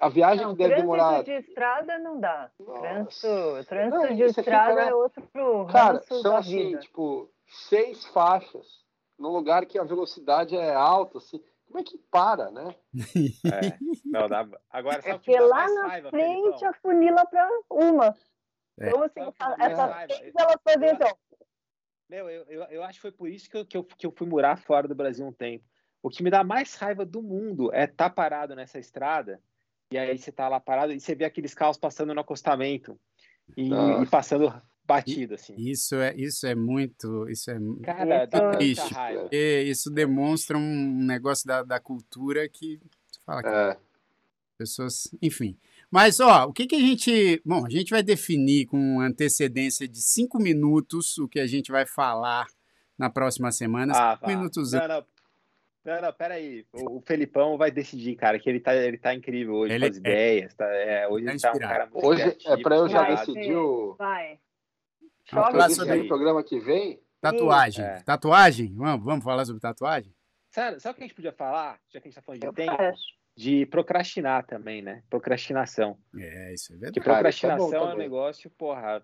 A 0.00 0.08
viagem 0.08 0.46
não, 0.46 0.54
deve 0.54 0.76
demorar. 0.76 1.24
de 1.24 1.32
estrada 1.32 1.98
não 1.98 2.20
dá. 2.20 2.50
Trânsito, 2.56 3.66
trânsito 3.66 4.06
não, 4.06 4.16
de 4.16 4.22
estrada 4.22 4.80
é 4.80 4.94
outro 4.94 5.28
Cara, 5.70 6.00
são 6.02 6.36
assim, 6.36 6.68
vida. 6.68 6.80
tipo, 6.80 7.28
seis 7.68 8.04
faixas 8.06 8.84
num 9.18 9.30
lugar 9.30 9.66
que 9.66 9.78
a 9.78 9.84
velocidade 9.84 10.56
é 10.56 10.72
alta, 10.72 11.18
assim. 11.18 11.42
Como 11.66 11.80
é 11.80 11.82
que 11.82 11.98
para, 12.10 12.50
né? 12.50 12.74
É, 13.44 13.78
não, 14.04 14.28
dá... 14.28 14.46
Agora, 14.70 15.00
é 15.04 15.18
que 15.18 15.38
lá 15.38 15.66
na 15.68 16.10
frente 16.10 16.64
a 16.64 16.72
funila 16.74 17.26
para 17.26 17.48
uma. 17.70 18.14
É. 18.78 18.88
Então, 18.88 19.02
assim, 19.02 19.20
essas 19.58 20.18
três 20.18 20.34
elas 20.36 20.56
fazem 20.62 20.90
então. 20.90 21.16
Meu, 22.08 22.28
eu, 22.28 22.44
eu, 22.44 22.62
eu 22.64 22.84
acho 22.84 22.98
que 22.98 23.02
foi 23.02 23.12
por 23.12 23.28
isso 23.28 23.48
que 23.48 23.56
eu, 23.56 23.64
que, 23.64 23.76
eu, 23.76 23.84
que 23.84 24.06
eu 24.06 24.12
fui 24.12 24.26
morar 24.26 24.58
fora 24.58 24.86
do 24.86 24.94
Brasil 24.94 25.26
um 25.26 25.32
tempo. 25.32 25.64
O 26.02 26.10
que 26.10 26.22
me 26.22 26.30
dá 26.30 26.42
mais 26.42 26.74
raiva 26.74 27.04
do 27.06 27.22
mundo 27.22 27.72
é 27.72 27.84
estar 27.84 28.08
tá 28.08 28.10
parado 28.10 28.56
nessa 28.56 28.78
estrada 28.78 29.40
e 29.90 29.98
aí 29.98 30.18
você 30.18 30.32
tá 30.32 30.48
lá 30.48 30.58
parado 30.58 30.92
e 30.92 30.98
você 30.98 31.14
vê 31.14 31.24
aqueles 31.24 31.54
carros 31.54 31.76
passando 31.76 32.14
no 32.14 32.20
acostamento 32.20 32.98
e, 33.56 33.68
e 33.68 34.06
passando 34.06 34.52
batido, 34.84 35.34
assim. 35.34 35.54
Isso 35.56 35.94
é, 35.96 36.14
isso 36.16 36.46
é 36.46 36.54
muito, 36.54 37.28
isso 37.28 37.50
é 37.50 37.58
Cara, 37.82 38.28
muito 38.32 38.58
triste. 38.58 38.94
Isso 39.30 39.90
demonstra 39.90 40.56
um 40.56 41.04
negócio 41.04 41.46
da, 41.46 41.62
da 41.62 41.78
cultura 41.78 42.48
que 42.48 42.80
fala 43.24 43.42
que 43.42 43.48
é. 43.48 43.76
pessoas, 44.58 45.08
enfim. 45.20 45.56
Mas, 45.90 46.20
ó, 46.20 46.46
o 46.46 46.52
que, 46.52 46.66
que 46.66 46.74
a 46.74 46.80
gente. 46.80 47.42
Bom, 47.44 47.66
a 47.66 47.70
gente 47.70 47.90
vai 47.90 48.02
definir 48.02 48.66
com 48.66 49.00
antecedência 49.00 49.86
de 49.86 50.00
cinco 50.00 50.38
minutos 50.38 51.18
o 51.18 51.28
que 51.28 51.38
a 51.38 51.46
gente 51.46 51.70
vai 51.70 51.84
falar 51.84 52.46
na 52.96 53.10
próxima 53.10 53.52
semana. 53.52 53.92
Ah, 53.94 54.16
cinco 54.16 54.28
minutos. 54.30 54.72
Não, 54.72 54.88
não, 54.88 55.04
não, 55.84 56.00
não, 56.00 56.12
peraí. 56.12 56.64
O, 56.72 56.98
o 56.98 57.00
Felipão 57.00 57.58
vai 57.58 57.70
decidir, 57.70 58.14
cara, 58.16 58.38
que 58.38 58.48
ele 58.48 58.60
tá, 58.60 58.74
ele 58.74 58.98
tá 58.98 59.14
incrível 59.14 59.54
hoje 59.54 59.74
ele, 59.74 59.86
com 59.86 59.90
as 59.90 59.96
é, 59.96 60.00
ideias. 60.00 60.54
Tá, 60.54 60.66
é, 60.66 61.08
hoje 61.08 61.24
tá 61.24 61.30
ele 61.32 61.40
tá 61.40 61.52
um 61.52 61.58
cara 61.58 61.86
muito 61.86 62.06
Hoje 62.06 62.36
é 62.46 62.56
pra 62.62 62.76
eu 62.76 62.88
já 62.88 63.14
decidir 63.14 63.56
o. 63.56 63.94
Vai. 63.96 64.38
Sobre 65.70 66.00
o 66.00 66.08
programa 66.08 66.42
que 66.42 66.60
vem. 66.60 67.00
Tatuagem. 67.20 67.84
É. 67.84 68.00
Tatuagem? 68.02 68.74
Vamos, 68.74 69.04
vamos 69.04 69.24
falar 69.24 69.44
sobre 69.44 69.60
tatuagem? 69.60 70.12
Sabe, 70.50 70.80
sabe 70.80 70.92
o 70.92 70.96
que 70.96 71.04
a 71.04 71.06
gente 71.06 71.16
podia 71.16 71.32
falar, 71.32 71.80
já 71.88 72.00
que 72.00 72.08
a 72.08 72.10
gente 72.10 72.14
tá 72.16 72.22
falando 72.22 72.40
de 72.40 72.46
eu 72.46 72.52
tempo? 72.52 72.76
De 73.34 73.64
procrastinar 73.66 74.44
também, 74.44 74.82
né? 74.82 75.02
Procrastinação. 75.08 75.96
É, 76.14 76.52
isso 76.52 76.72
é 76.72 76.76
verdade. 76.76 76.92
Que 76.92 77.00
procrastinação 77.00 77.70
Cara, 77.70 77.82
é, 77.82 77.86
bom, 77.86 77.92
é 77.92 77.94
um 77.94 77.98
negócio, 77.98 78.50
porra, 78.50 78.96
é, 78.96 79.02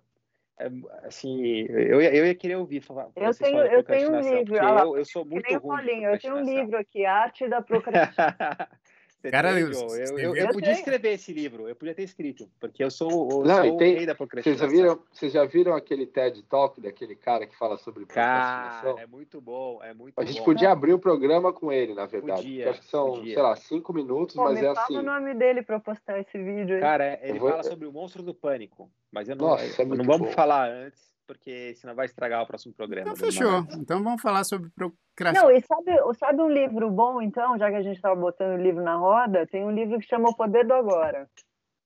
assim, 1.05 1.67
eu, 1.69 2.01
eu 2.01 2.27
ia 2.27 2.35
querer 2.35 2.57
ouvir 2.57 2.81
falar. 2.81 3.09
Eu 3.15 3.35
tenho, 3.35 3.59
eu 3.59 3.85
tenho 3.85 4.13
um 4.13 4.21
livro. 4.21 4.57
Eu, 4.57 4.97
eu 4.99 5.05
sou 5.05 5.25
muito 5.25 5.59
ruim. 5.59 6.05
Eu 6.05 6.19
tenho 6.19 6.37
um 6.37 6.45
livro 6.45 6.77
aqui, 6.77 7.05
Arte 7.05 7.49
da 7.49 7.63
Procrastinação. 7.63 8.67
Cara, 9.31 9.59
eu, 9.59 9.71
eu, 10.17 10.37
eu, 10.37 10.49
podia 10.51 10.73
escrever 10.73 11.15
esse 11.15 11.33
livro, 11.33 11.69
eu 11.69 11.75
podia 11.75 11.93
ter 11.93 12.05
escrito, 12.05 12.49
porque 12.61 12.85
eu 12.85 12.91
sou, 12.91 13.11
eu 13.11 13.45
Não, 13.45 13.65
sou 13.65 13.77
tem, 13.77 13.95
o 13.95 13.97
rei 13.97 14.07
da 14.07 14.15
procrastinação. 14.15 14.69
Vocês 14.69 14.79
já, 14.79 14.83
viram, 14.83 15.03
vocês 15.13 15.33
já 15.33 15.45
viram 15.45 15.75
aquele 15.75 16.07
TED 16.07 16.43
Talk 16.45 16.81
daquele 16.81 17.17
cara 17.17 17.45
que 17.45 17.57
fala 17.57 17.77
sobre 17.79 18.07
procrastinação? 18.07 18.95
Cara, 18.95 19.03
é 19.03 19.07
muito 19.07 19.41
bom, 19.41 19.83
é 19.83 19.93
muito 19.93 20.15
A 20.17 20.25
gente 20.25 20.41
podia 20.45 20.71
abrir 20.71 20.93
o 20.93 21.01
programa 21.01 21.53
com 21.53 21.73
ele, 21.73 21.95
na 21.95 22.07
verdade. 22.07 22.43
Podia, 22.43 22.71
acho 22.71 22.81
que 22.81 22.87
são, 22.87 23.15
podia. 23.15 23.35
sei 23.35 23.43
lá, 23.43 23.57
cinco 23.57 23.93
minutos, 23.93 24.37
Pô, 24.37 24.45
mas 24.45 24.63
é 24.63 24.69
assim. 24.69 24.95
Fala 24.95 25.01
o 25.01 25.03
nome 25.03 25.35
dele 25.35 25.63
para 25.63 25.77
eu 25.77 25.81
postar 25.81 26.21
esse 26.21 26.39
vídeo 26.39 26.77
aí. 26.77 26.81
Cara, 26.81 27.19
ele 27.21 27.41
vou... 27.41 27.51
fala 27.51 27.65
sobre 27.65 27.89
o 27.89 27.93
monstro 27.93 28.23
do 28.23 28.33
pânico, 28.33 28.89
mas 29.11 29.29
eu 29.29 29.35
não, 29.35 29.49
Nossa, 29.49 29.83
eu, 29.83 29.85
é 29.85 29.97
não 29.97 30.05
vamos 30.05 30.29
bom. 30.29 30.33
falar 30.33 30.71
antes 30.71 31.18
porque 31.29 31.75
senão 31.75 31.95
vai 31.95 32.07
estragar 32.07 32.43
o 32.43 32.47
próximo 32.47 32.73
programa. 32.73 33.03
Então 33.03 33.15
fechou. 33.17 33.67
Então 33.79 34.03
vamos 34.03 34.23
falar 34.23 34.43
sobre 34.45 34.71
procrastinação. 34.71 35.51
Não, 35.51 35.57
e 35.57 35.61
sabe, 35.61 36.19
sabe 36.19 36.41
um 36.41 36.51
livro 36.51 36.91
bom, 36.91 37.21
então, 37.21 37.59
já 37.59 37.71
que 37.71 37.77
a 37.77 37.83
gente 37.83 37.97
estava 37.97 38.17
botando 38.17 38.59
o 38.59 38.63
livro 38.63 38.83
na 38.83 38.97
roda? 38.97 39.47
Tem 39.47 39.63
um 39.63 39.71
livro 39.71 39.99
que 39.99 40.07
chama 40.07 40.31
O 40.31 40.35
Poder 40.35 40.67
do 40.67 40.73
Agora. 40.73 41.29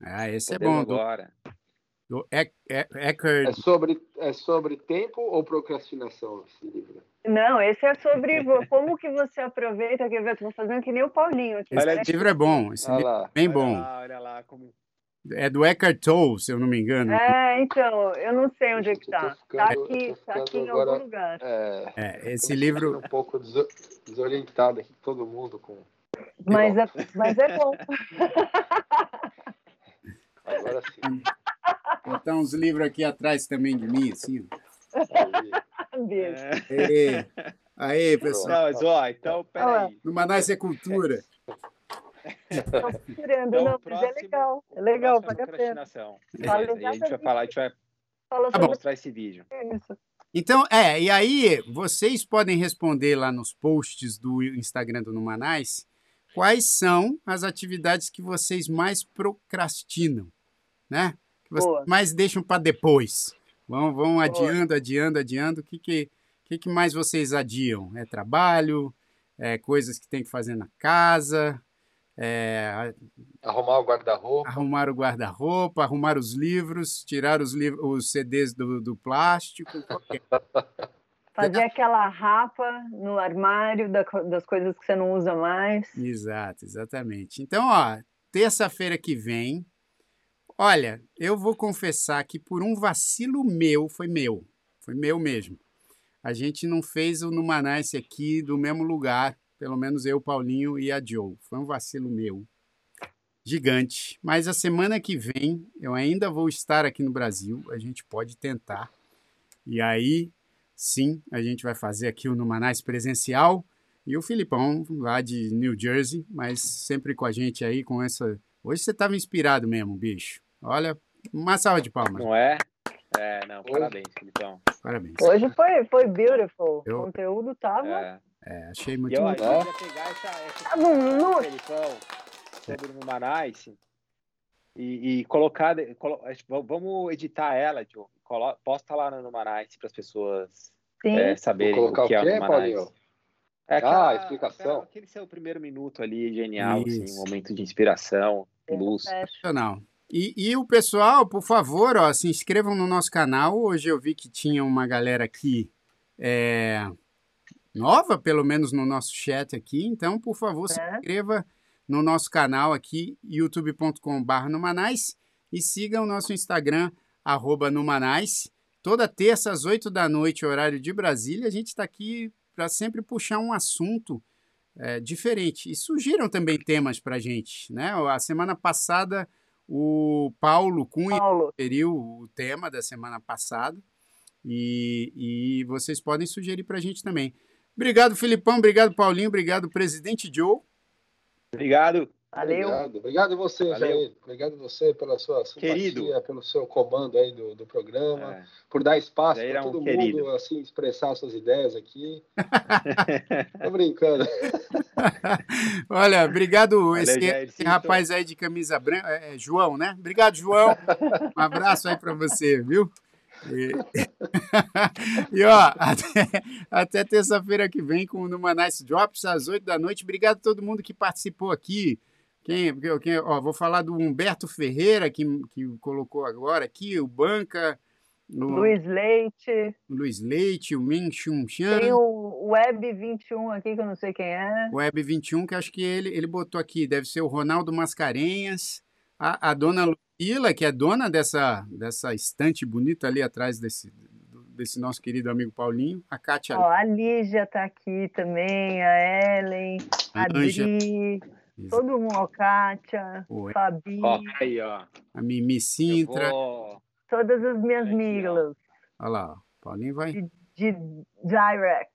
Ah, 0.01 0.29
esse 0.29 0.55
é 0.55 0.59
Poder 0.59 0.71
é 0.71 0.75
bom. 0.75 0.85
Do 0.85 0.95
agora. 0.95 1.33
Do 2.09 2.29
Eckhart. 2.31 3.49
É 3.49 3.53
sobre, 3.53 4.01
é 4.19 4.33
sobre 4.33 4.77
tempo 4.77 5.21
ou 5.21 5.43
procrastinação 5.43 6.45
esse 6.47 6.65
livro? 6.65 7.03
Não, 7.27 7.61
esse 7.61 7.85
é 7.85 7.95
sobre 7.97 8.45
como 8.69 8.97
que 8.97 9.11
você 9.11 9.41
aproveita, 9.41 10.09
que 10.09 10.17
eu 10.17 10.29
estou 10.29 10.53
fazendo 10.53 10.83
que 10.83 10.93
nem 10.93 11.03
o 11.03 11.11
Paulinho 11.11 11.59
aqui. 11.59 11.75
Esse 11.75 12.13
livro 12.13 12.29
é 12.29 12.35
bom, 12.35 12.73
esse 12.73 12.89
livro 12.91 13.09
é 13.09 13.31
bem 13.35 13.51
bom. 13.51 13.73
Olha 13.73 13.81
lá, 13.81 14.01
olha 14.01 14.19
lá 14.19 14.43
como 14.45 14.73
é 15.31 15.49
do 15.49 15.65
Eckhart 15.65 16.01
Tolle, 16.01 16.41
se 16.41 16.53
eu 16.53 16.59
não 16.59 16.67
me 16.67 16.81
engano. 16.81 17.13
É, 17.13 17.63
então, 17.63 18.13
eu 18.15 18.33
não 18.33 18.51
sei 18.59 18.75
onde 18.75 18.91
é 18.91 18.95
que 18.95 19.05
está. 19.05 19.37
Está 19.51 19.65
aqui, 19.65 20.15
tá 20.27 20.35
aqui 20.35 20.59
em 20.59 20.69
agora, 20.69 20.91
algum 20.91 21.05
lugar. 21.05 21.39
É, 21.43 21.93
é 21.97 22.33
esse 22.33 22.55
livro... 22.55 22.99
Um 22.99 23.03
pouco 23.03 23.41
desorientado 24.07 24.81
aqui, 24.81 24.93
todo 25.03 25.27
mundo 25.27 25.59
com... 25.59 25.79
Mas 26.45 26.77
é, 26.77 26.89
mas 27.15 27.39
é 27.39 27.57
bom. 27.57 27.73
Agora 30.45 30.83
sim. 30.83 31.23
Botar 32.05 32.35
uns 32.35 32.53
livros 32.53 32.87
aqui 32.87 33.05
atrás 33.05 33.47
também 33.47 33.77
de 33.77 33.87
mim, 33.87 34.11
assim. 34.13 34.47
Aí, 35.93 36.19
é. 36.99 37.27
aí 37.77 38.19
pessoal. 38.19 38.49
Não, 38.49 38.73
mas, 38.73 38.83
ó, 38.83 39.09
então, 39.09 39.45
peraí. 39.45 39.99
No 40.05 40.13
Manaus 40.13 40.51
é 40.51 40.57
cultura. 40.57 41.23
Estou 42.51 42.81
procurando, 42.81 43.49
então, 43.49 43.65
não, 43.65 43.81
próximo, 43.81 44.09
mas 44.09 44.17
é 44.17 44.23
legal. 44.23 44.65
É 44.75 44.81
legal, 44.81 45.21
vale 45.21 45.43
a 45.43 45.47
pena. 45.47 45.85
Beleza, 46.33 46.81
e 46.81 46.87
a 46.87 46.93
gente 46.93 47.11
vai 47.11 47.19
falar, 47.19 47.41
a 47.41 47.45
gente 47.45 47.55
vai 47.55 47.73
tá 48.29 48.59
mostrar 48.61 48.93
esse 48.93 49.11
vídeo. 49.11 49.45
Isso. 49.75 49.97
Então, 50.35 50.65
é, 50.71 51.01
e 51.01 51.11
aí 51.11 51.63
vocês 51.71 52.25
podem 52.25 52.57
responder 52.57 53.17
lá 53.17 53.31
nos 53.31 53.53
posts 53.53 54.17
do 54.17 54.43
Instagram 54.43 55.03
do 55.03 55.13
Numanais 55.13 55.87
quais 56.35 56.71
são 56.71 57.19
as 57.27 57.43
atividades 57.43 58.09
que 58.09 58.23
vocês 58.23 58.69
mais 58.69 59.05
procrastinam, 59.05 60.29
né? 60.89 61.15
Que 61.45 61.51
vocês 61.51 61.67
Boa. 61.67 61.85
mais 61.87 62.13
deixam 62.15 62.43
para 62.43 62.63
depois. 62.63 63.35
Vão, 63.69 63.95
vão 63.95 64.21
adiando, 64.21 64.75
adiando, 64.75 65.19
adiando. 65.19 65.61
O 65.61 65.65
que, 65.65 65.79
que, 65.79 66.11
que, 66.45 66.59
que 66.59 66.69
mais 66.69 66.93
vocês 66.93 67.33
adiam? 67.33 67.93
É 67.97 68.05
trabalho? 68.05 68.93
É 69.39 69.59
coisas 69.59 69.99
que 69.99 70.09
tem 70.09 70.23
que 70.23 70.31
fazer 70.31 70.57
na 70.57 70.69
casa? 70.79 71.61
É, 72.17 72.95
arrumar 73.43 73.79
o 73.79 73.85
guarda-roupa. 73.85 74.49
Arrumar 74.49 74.89
o 74.91 74.95
guarda-roupa, 74.95 75.83
arrumar 75.83 76.19
os 76.19 76.35
livros, 76.35 77.03
tirar 77.05 77.41
os, 77.41 77.55
livros, 77.55 77.81
os 77.83 78.11
CDs 78.11 78.55
do, 78.55 78.81
do 78.81 78.97
plástico. 78.97 79.71
Fazer 81.35 81.63
aquela 81.63 82.07
rapa 82.09 82.71
no 82.91 83.19
armário 83.19 83.91
da, 83.91 84.03
das 84.03 84.45
coisas 84.45 84.77
que 84.77 84.85
você 84.85 84.95
não 84.95 85.15
usa 85.15 85.35
mais. 85.35 85.89
Exato, 85.97 86.67
exatamente. 86.67 87.43
Então, 87.43 87.67
ó, 87.67 87.99
terça-feira 88.31 88.99
que 88.99 89.17
vem, 89.17 89.65
olha, 90.59 91.03
eu 91.19 91.35
vou 91.39 91.57
confessar 91.57 92.23
que 92.25 92.39
por 92.39 92.63
um 92.63 92.75
vacilo 92.75 93.43
meu, 93.45 93.89
foi 93.89 94.09
meu, 94.09 94.47
foi 94.85 94.95
meu 94.95 95.19
mesmo. 95.19 95.59
A 96.23 96.35
gente 96.35 96.67
não 96.67 96.83
fez 96.83 97.23
o 97.23 97.31
Numanice 97.31 97.97
aqui 97.97 98.43
do 98.43 98.59
mesmo 98.59 98.85
lugar 98.85 99.37
pelo 99.63 99.77
menos 99.77 100.05
eu, 100.05 100.21
Paulinho 100.21 100.77
e 100.77 100.91
a 100.91 101.01
Joe. 101.01 101.37
Foi 101.43 101.57
um 101.57 101.65
vacilo 101.65 102.11
meu. 102.11 102.45
Gigante. 103.45 104.19
Mas 104.21 104.49
a 104.49 104.53
semana 104.53 104.99
que 104.99 105.17
vem 105.17 105.65
eu 105.81 105.95
ainda 105.95 106.29
vou 106.29 106.49
estar 106.49 106.85
aqui 106.85 107.01
no 107.01 107.13
Brasil. 107.13 107.63
A 107.71 107.79
gente 107.79 108.05
pode 108.05 108.37
tentar. 108.37 108.91
E 109.65 109.81
aí, 109.81 110.33
sim, 110.75 111.23
a 111.31 111.41
gente 111.41 111.63
vai 111.63 111.77
fazer 111.77 112.09
aqui 112.09 112.29
o 112.29 112.35
Numanais 112.35 112.83
presencial. 112.83 113.65
E 114.05 114.17
o 114.17 114.23
Filipão, 114.23 114.85
lá 114.91 115.21
de 115.21 115.55
New 115.55 115.79
Jersey, 115.79 116.27
mas 116.29 116.61
sempre 116.61 117.15
com 117.15 117.25
a 117.25 117.31
gente 117.31 117.65
aí, 117.65 117.85
com 117.85 118.03
essa. 118.03 118.37
Hoje 118.65 118.83
você 118.83 118.91
estava 118.91 119.15
inspirado 119.15 119.69
mesmo, 119.69 119.95
bicho. 119.95 120.41
Olha, 120.61 120.99
uma 121.33 121.57
salva 121.57 121.81
de 121.81 121.89
palmas. 121.89 122.21
Não 122.21 122.35
é? 122.35 122.59
É, 123.17 123.47
não, 123.47 123.63
parabéns, 123.63 124.09
Filipão. 124.19 124.61
Parabéns. 124.83 125.15
Hoje 125.23 125.49
foi, 125.55 125.85
foi 125.85 126.09
beautiful. 126.09 126.83
Eu... 126.85 126.99
O 126.99 127.05
conteúdo 127.05 127.55
tava. 127.55 127.89
É. 127.89 128.32
É, 128.45 128.71
achei 128.71 128.97
muito 128.97 129.15
eu, 129.15 129.25
legal. 129.25 129.61
Eu 129.61 129.67
ia 129.67 129.73
pegar 129.75 130.11
essa, 130.11 130.29
essa 130.29 130.69
ah, 130.73 130.77
no, 130.77 131.43
Felipão, 131.43 131.99
sobre 132.65 132.91
o 132.91 132.95
Numanice 132.95 133.79
e, 134.77 135.21
e 135.21 135.25
colocar, 135.27 135.77
colo, 135.97 136.21
vamos 136.49 137.13
editar 137.13 137.55
ela, 137.55 137.87
Joe, 137.89 138.07
colo, 138.25 138.57
posta 138.65 138.95
lá 138.95 139.11
no 139.11 139.23
Numanice 139.23 139.79
para 139.79 139.87
as 139.87 139.93
pessoas 139.93 140.73
é, 141.05 141.37
saberem 141.37 141.79
o 141.79 141.93
que, 141.93 142.01
o 142.01 142.07
que 142.09 142.15
é 142.15 142.21
o 142.21 142.41
Numanice. 142.41 142.93
É 143.69 143.77
aquela, 143.77 144.11
ah, 144.11 144.17
explicação. 144.17 144.67
Aquela, 144.67 144.83
aquele 144.85 145.07
seu 145.07 145.27
primeiro 145.27 145.61
minuto 145.61 146.03
ali, 146.03 146.35
genial, 146.35 146.83
assim, 146.87 147.05
um 147.13 147.25
momento 147.25 147.55
de 147.55 147.63
inspiração, 147.63 148.47
luz. 148.69 149.05
Não. 149.55 149.83
E, 150.11 150.35
e 150.37 150.57
o 150.57 150.67
pessoal, 150.67 151.27
por 151.27 151.43
favor, 151.43 151.97
ó, 151.97 152.13
se 152.13 152.29
inscrevam 152.29 152.75
no 152.75 152.87
nosso 152.87 153.11
canal. 153.11 153.59
Hoje 153.59 153.89
eu 153.89 153.99
vi 153.99 154.15
que 154.15 154.29
tinha 154.29 154.63
uma 154.63 154.87
galera 154.87 155.25
aqui 155.25 155.71
é, 156.19 156.87
nova, 157.75 158.19
pelo 158.19 158.45
menos 158.45 158.73
no 158.73 158.85
nosso 158.85 159.15
chat 159.15 159.57
aqui. 159.57 159.87
Então, 159.87 160.19
por 160.19 160.37
favor, 160.37 160.67
é. 160.71 160.75
se 160.75 160.81
inscreva 160.81 161.45
no 161.89 162.03
nosso 162.03 162.31
canal 162.31 162.73
aqui, 162.73 163.19
youtube.com.br 163.25 164.49
Numanais, 164.49 165.17
e 165.53 165.61
siga 165.61 166.01
o 166.01 166.07
nosso 166.07 166.33
Instagram, 166.33 166.91
arroba 167.25 167.71
Numanais. 167.71 168.51
Toda 168.83 169.07
terça 169.07 169.51
às 169.53 169.65
8 169.65 169.91
da 169.91 170.09
noite, 170.09 170.47
horário 170.47 170.81
de 170.81 170.93
Brasília, 170.93 171.47
a 171.47 171.51
gente 171.51 171.69
está 171.69 171.85
aqui 171.85 172.33
para 172.55 172.69
sempre 172.69 173.03
puxar 173.03 173.39
um 173.39 173.53
assunto 173.53 174.23
é, 174.77 175.01
diferente. 175.01 175.71
E 175.71 175.77
surgiram 175.77 176.29
também 176.29 176.59
temas 176.59 176.99
para 176.99 177.17
a 177.17 177.19
gente. 177.19 177.73
Né? 177.73 177.93
A 178.09 178.19
semana 178.19 178.57
passada, 178.57 179.29
o 179.69 180.33
Paulo 180.41 180.87
Cunha 180.87 181.19
sugeriu 181.19 181.95
o 181.95 182.29
tema 182.35 182.71
da 182.71 182.83
semana 182.83 183.21
passada. 183.21 183.79
E, 184.45 185.13
e 185.15 185.65
vocês 185.65 186.01
podem 186.01 186.27
sugerir 186.27 186.65
para 186.65 186.79
a 186.79 186.81
gente 186.81 187.03
também. 187.03 187.33
Obrigado, 187.77 188.17
Filipão. 188.17 188.59
Obrigado, 188.59 188.95
Paulinho. 188.95 189.29
Obrigado, 189.29 189.69
presidente 189.71 190.31
Joe. 190.33 190.61
Obrigado. 191.55 192.09
Valeu. 192.35 192.67
Obrigado, 192.67 192.97
obrigado 192.97 193.37
você, 193.37 193.65
Valeu. 193.69 193.89
Jair. 193.89 194.13
Obrigado 194.23 194.57
você 194.57 194.95
pela 194.95 195.19
sua 195.19 195.45
simpatia, 195.45 195.75
querido. 195.75 196.23
pelo 196.23 196.43
seu 196.43 196.67
comando 196.67 197.19
aí 197.19 197.31
do, 197.31 197.55
do 197.55 197.67
programa, 197.67 198.37
é. 198.37 198.45
por 198.71 198.83
dar 198.83 198.97
espaço 198.97 199.39
para 199.39 199.61
é 199.61 199.63
todo 199.63 199.79
um 199.79 199.83
mundo 199.83 199.99
querido. 199.99 200.31
assim 200.31 200.59
expressar 200.59 201.15
suas 201.15 201.35
ideias 201.35 201.77
aqui. 201.77 202.23
Tô 203.63 203.71
brincando. 203.71 204.27
Olha, 205.91 206.25
obrigado 206.25 206.79
Valeu, 206.79 206.97
esse, 206.97 207.19
esse 207.19 207.65
rapaz 207.65 208.11
aí 208.11 208.25
de 208.25 208.35
camisa 208.35 208.81
branca, 208.81 209.07
é, 209.11 209.35
é, 209.35 209.39
João, 209.39 209.77
né? 209.77 209.95
Obrigado, 209.99 210.35
João. 210.35 210.75
Um 211.37 211.41
abraço 211.41 211.87
aí 211.87 211.99
para 211.99 212.15
você, 212.15 212.63
viu? 212.63 212.91
E, 213.51 213.73
e 215.33 215.45
ó, 215.45 215.73
até, 215.77 216.43
até 216.71 217.05
terça-feira 217.05 217.69
que 217.69 217.83
vem 217.83 218.07
com 218.07 218.23
o 218.23 218.29
Numa 218.29 218.55
Nice 218.55 218.85
Drops 218.85 219.25
às 219.25 219.49
8 219.49 219.65
da 219.65 219.79
noite. 219.79 220.05
Obrigado 220.05 220.37
a 220.37 220.41
todo 220.41 220.63
mundo 220.63 220.83
que 220.83 220.95
participou 220.95 221.51
aqui. 221.51 221.99
Quem, 222.45 222.79
quem, 223.01 223.19
ó, 223.19 223.41
vou 223.41 223.55
falar 223.55 223.83
do 223.83 223.95
Humberto 223.95 224.49
Ferreira, 224.49 225.09
que, 225.11 225.25
que 225.53 225.67
colocou 225.81 226.27
agora 226.27 226.65
aqui, 226.65 226.99
o 227.01 227.07
Banca. 227.07 227.79
Luiz 228.29 228.85
Leite. 228.85 229.77
Luiz 229.89 230.21
Leite, 230.21 230.75
o 230.75 230.81
Min 230.81 231.11
Chun 231.13 231.47
Chan. 231.47 231.79
Tem 231.79 231.93
o 231.93 232.49
Web 232.49 232.93
21 232.95 233.51
aqui, 233.53 233.75
que 233.75 233.81
eu 233.81 233.87
não 233.87 233.95
sei 233.95 234.13
quem 234.13 234.27
é. 234.27 234.71
Web 234.73 235.03
21, 235.03 235.47
que 235.47 235.55
acho 235.55 235.71
que 235.71 235.83
ele, 235.83 236.09
ele 236.09 236.27
botou 236.27 236.61
aqui, 236.61 236.87
deve 236.87 237.07
ser 237.07 237.21
o 237.21 237.27
Ronaldo 237.27 237.73
Mascarenhas, 237.73 238.83
a, 239.23 239.51
a 239.51 239.55
dona 239.55 239.85
Lucila, 239.85 240.53
que 240.53 240.65
é 240.65 240.73
dona 240.73 241.09
dessa, 241.09 241.65
dessa 241.71 242.13
estante 242.13 242.67
bonita 242.67 243.07
ali 243.07 243.23
atrás 243.23 243.61
desse, 243.61 243.93
desse 244.49 244.81
nosso 244.81 245.01
querido 245.01 245.31
amigo 245.31 245.53
Paulinho, 245.53 246.03
a 246.11 246.19
Kátia. 246.19 246.59
Ó, 246.59 246.69
a 246.69 246.83
Lígia 246.83 247.45
está 247.45 247.65
aqui 247.65 248.11
também, 248.15 248.83
a 248.83 249.39
Ellen, 249.39 249.79
a, 250.13 250.23
a 250.23 250.25
Adri. 250.25 251.21
Todo 251.71 252.01
mundo, 252.01 252.17
ó, 252.17 252.27
Kátia, 252.27 253.25
Oi. 253.29 253.53
Fabi. 253.53 254.01
Ó, 254.03 254.21
aí, 254.41 254.61
ó. 254.61 254.85
A 255.15 255.23
Mimi 255.23 255.61
Sintra. 255.61 256.31
Vou... 256.31 256.83
Todas 257.09 257.45
as 257.45 257.63
minhas 257.63 257.89
miglas. 257.89 258.57
Olha 258.99 259.09
lá, 259.09 259.33
o 259.35 259.43
Paulinho 259.61 259.95
vai. 259.95 260.13
De, 260.13 260.23
de 260.57 260.73
direct. 261.23 261.93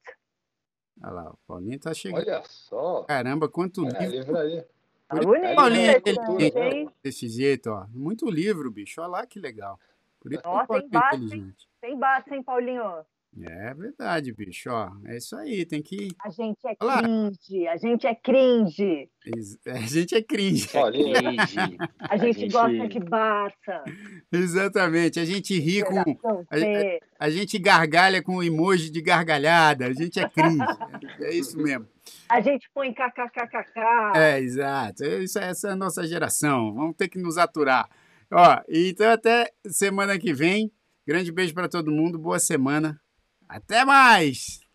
Olha 1.03 1.11
lá, 1.11 1.31
o 1.31 1.37
Paulinho 1.45 1.79
tá 1.79 1.93
chegando. 1.93 2.21
Olha 2.21 2.41
só. 2.45 3.03
Caramba, 3.03 3.49
quanto 3.49 3.85
é, 3.85 4.07
livro. 4.07 4.17
livraria. 4.17 4.67
Por 5.09 5.25
bonito, 5.25 5.55
Paulinho 5.55 5.91
é 5.91 5.97
inteligente 5.97 6.93
desse 7.01 7.29
jeito, 7.29 7.69
ó. 7.69 7.85
Muito 7.93 8.29
livro, 8.29 8.69
bicho. 8.69 9.01
Olha 9.01 9.09
lá 9.09 9.25
que 9.25 9.39
legal. 9.39 9.79
Por 10.19 10.33
isso 10.33 10.41
ó, 10.43 10.65
tem 10.65 10.89
base, 10.89 11.53
tem 11.79 11.97
base, 11.97 12.33
hein, 12.33 12.43
Paulinho? 12.43 13.05
É 13.39 13.73
verdade, 13.73 14.33
bicho. 14.33 14.69
Ó, 14.71 14.89
é 15.05 15.17
isso 15.17 15.35
aí, 15.35 15.65
tem 15.65 15.81
que. 15.81 16.09
A 16.19 16.29
gente 16.29 16.57
é 16.65 16.75
Olá. 16.81 17.01
cringe, 17.03 17.67
a 17.67 17.77
gente 17.77 18.07
é 18.07 18.15
cringe. 18.15 19.09
A 19.67 19.79
gente 19.81 20.15
é 20.15 20.21
cringe. 20.23 20.69
Olha, 20.73 20.99
a, 21.99 22.13
a 22.13 22.17
gente 22.17 22.47
gosta 22.47 22.87
de 22.87 22.99
Barça. 22.99 23.83
Exatamente, 24.31 25.19
a 25.19 25.25
gente 25.25 25.57
ri 25.59 25.83
com. 25.83 25.99
A, 25.99 27.25
a, 27.25 27.29
gente 27.29 27.59
gargalha 27.59 28.23
com 28.23 28.41
emoji 28.41 28.89
de 28.89 29.01
gargalhada, 29.01 29.85
a 29.85 29.93
gente 29.93 30.19
é 30.19 30.27
cringe. 30.27 30.57
é 31.21 31.33
isso 31.33 31.57
mesmo. 31.57 31.87
A 32.29 32.41
gente 32.41 32.69
põe 32.73 32.93
kkkk. 32.93 34.15
É, 34.15 34.39
exato. 34.39 35.03
Isso, 35.03 35.39
essa 35.39 35.69
é 35.69 35.71
a 35.71 35.75
nossa 35.75 36.05
geração. 36.05 36.73
Vamos 36.73 36.95
ter 36.95 37.07
que 37.07 37.17
nos 37.17 37.37
aturar. 37.37 37.89
Ó, 38.31 38.61
então 38.67 39.09
até 39.09 39.49
semana 39.67 40.19
que 40.19 40.33
vem. 40.33 40.71
Grande 41.05 41.31
beijo 41.31 41.53
para 41.53 41.69
todo 41.69 41.91
mundo, 41.91 42.19
boa 42.19 42.39
semana. 42.39 42.99
Até 43.47 43.85
mais! 43.85 44.66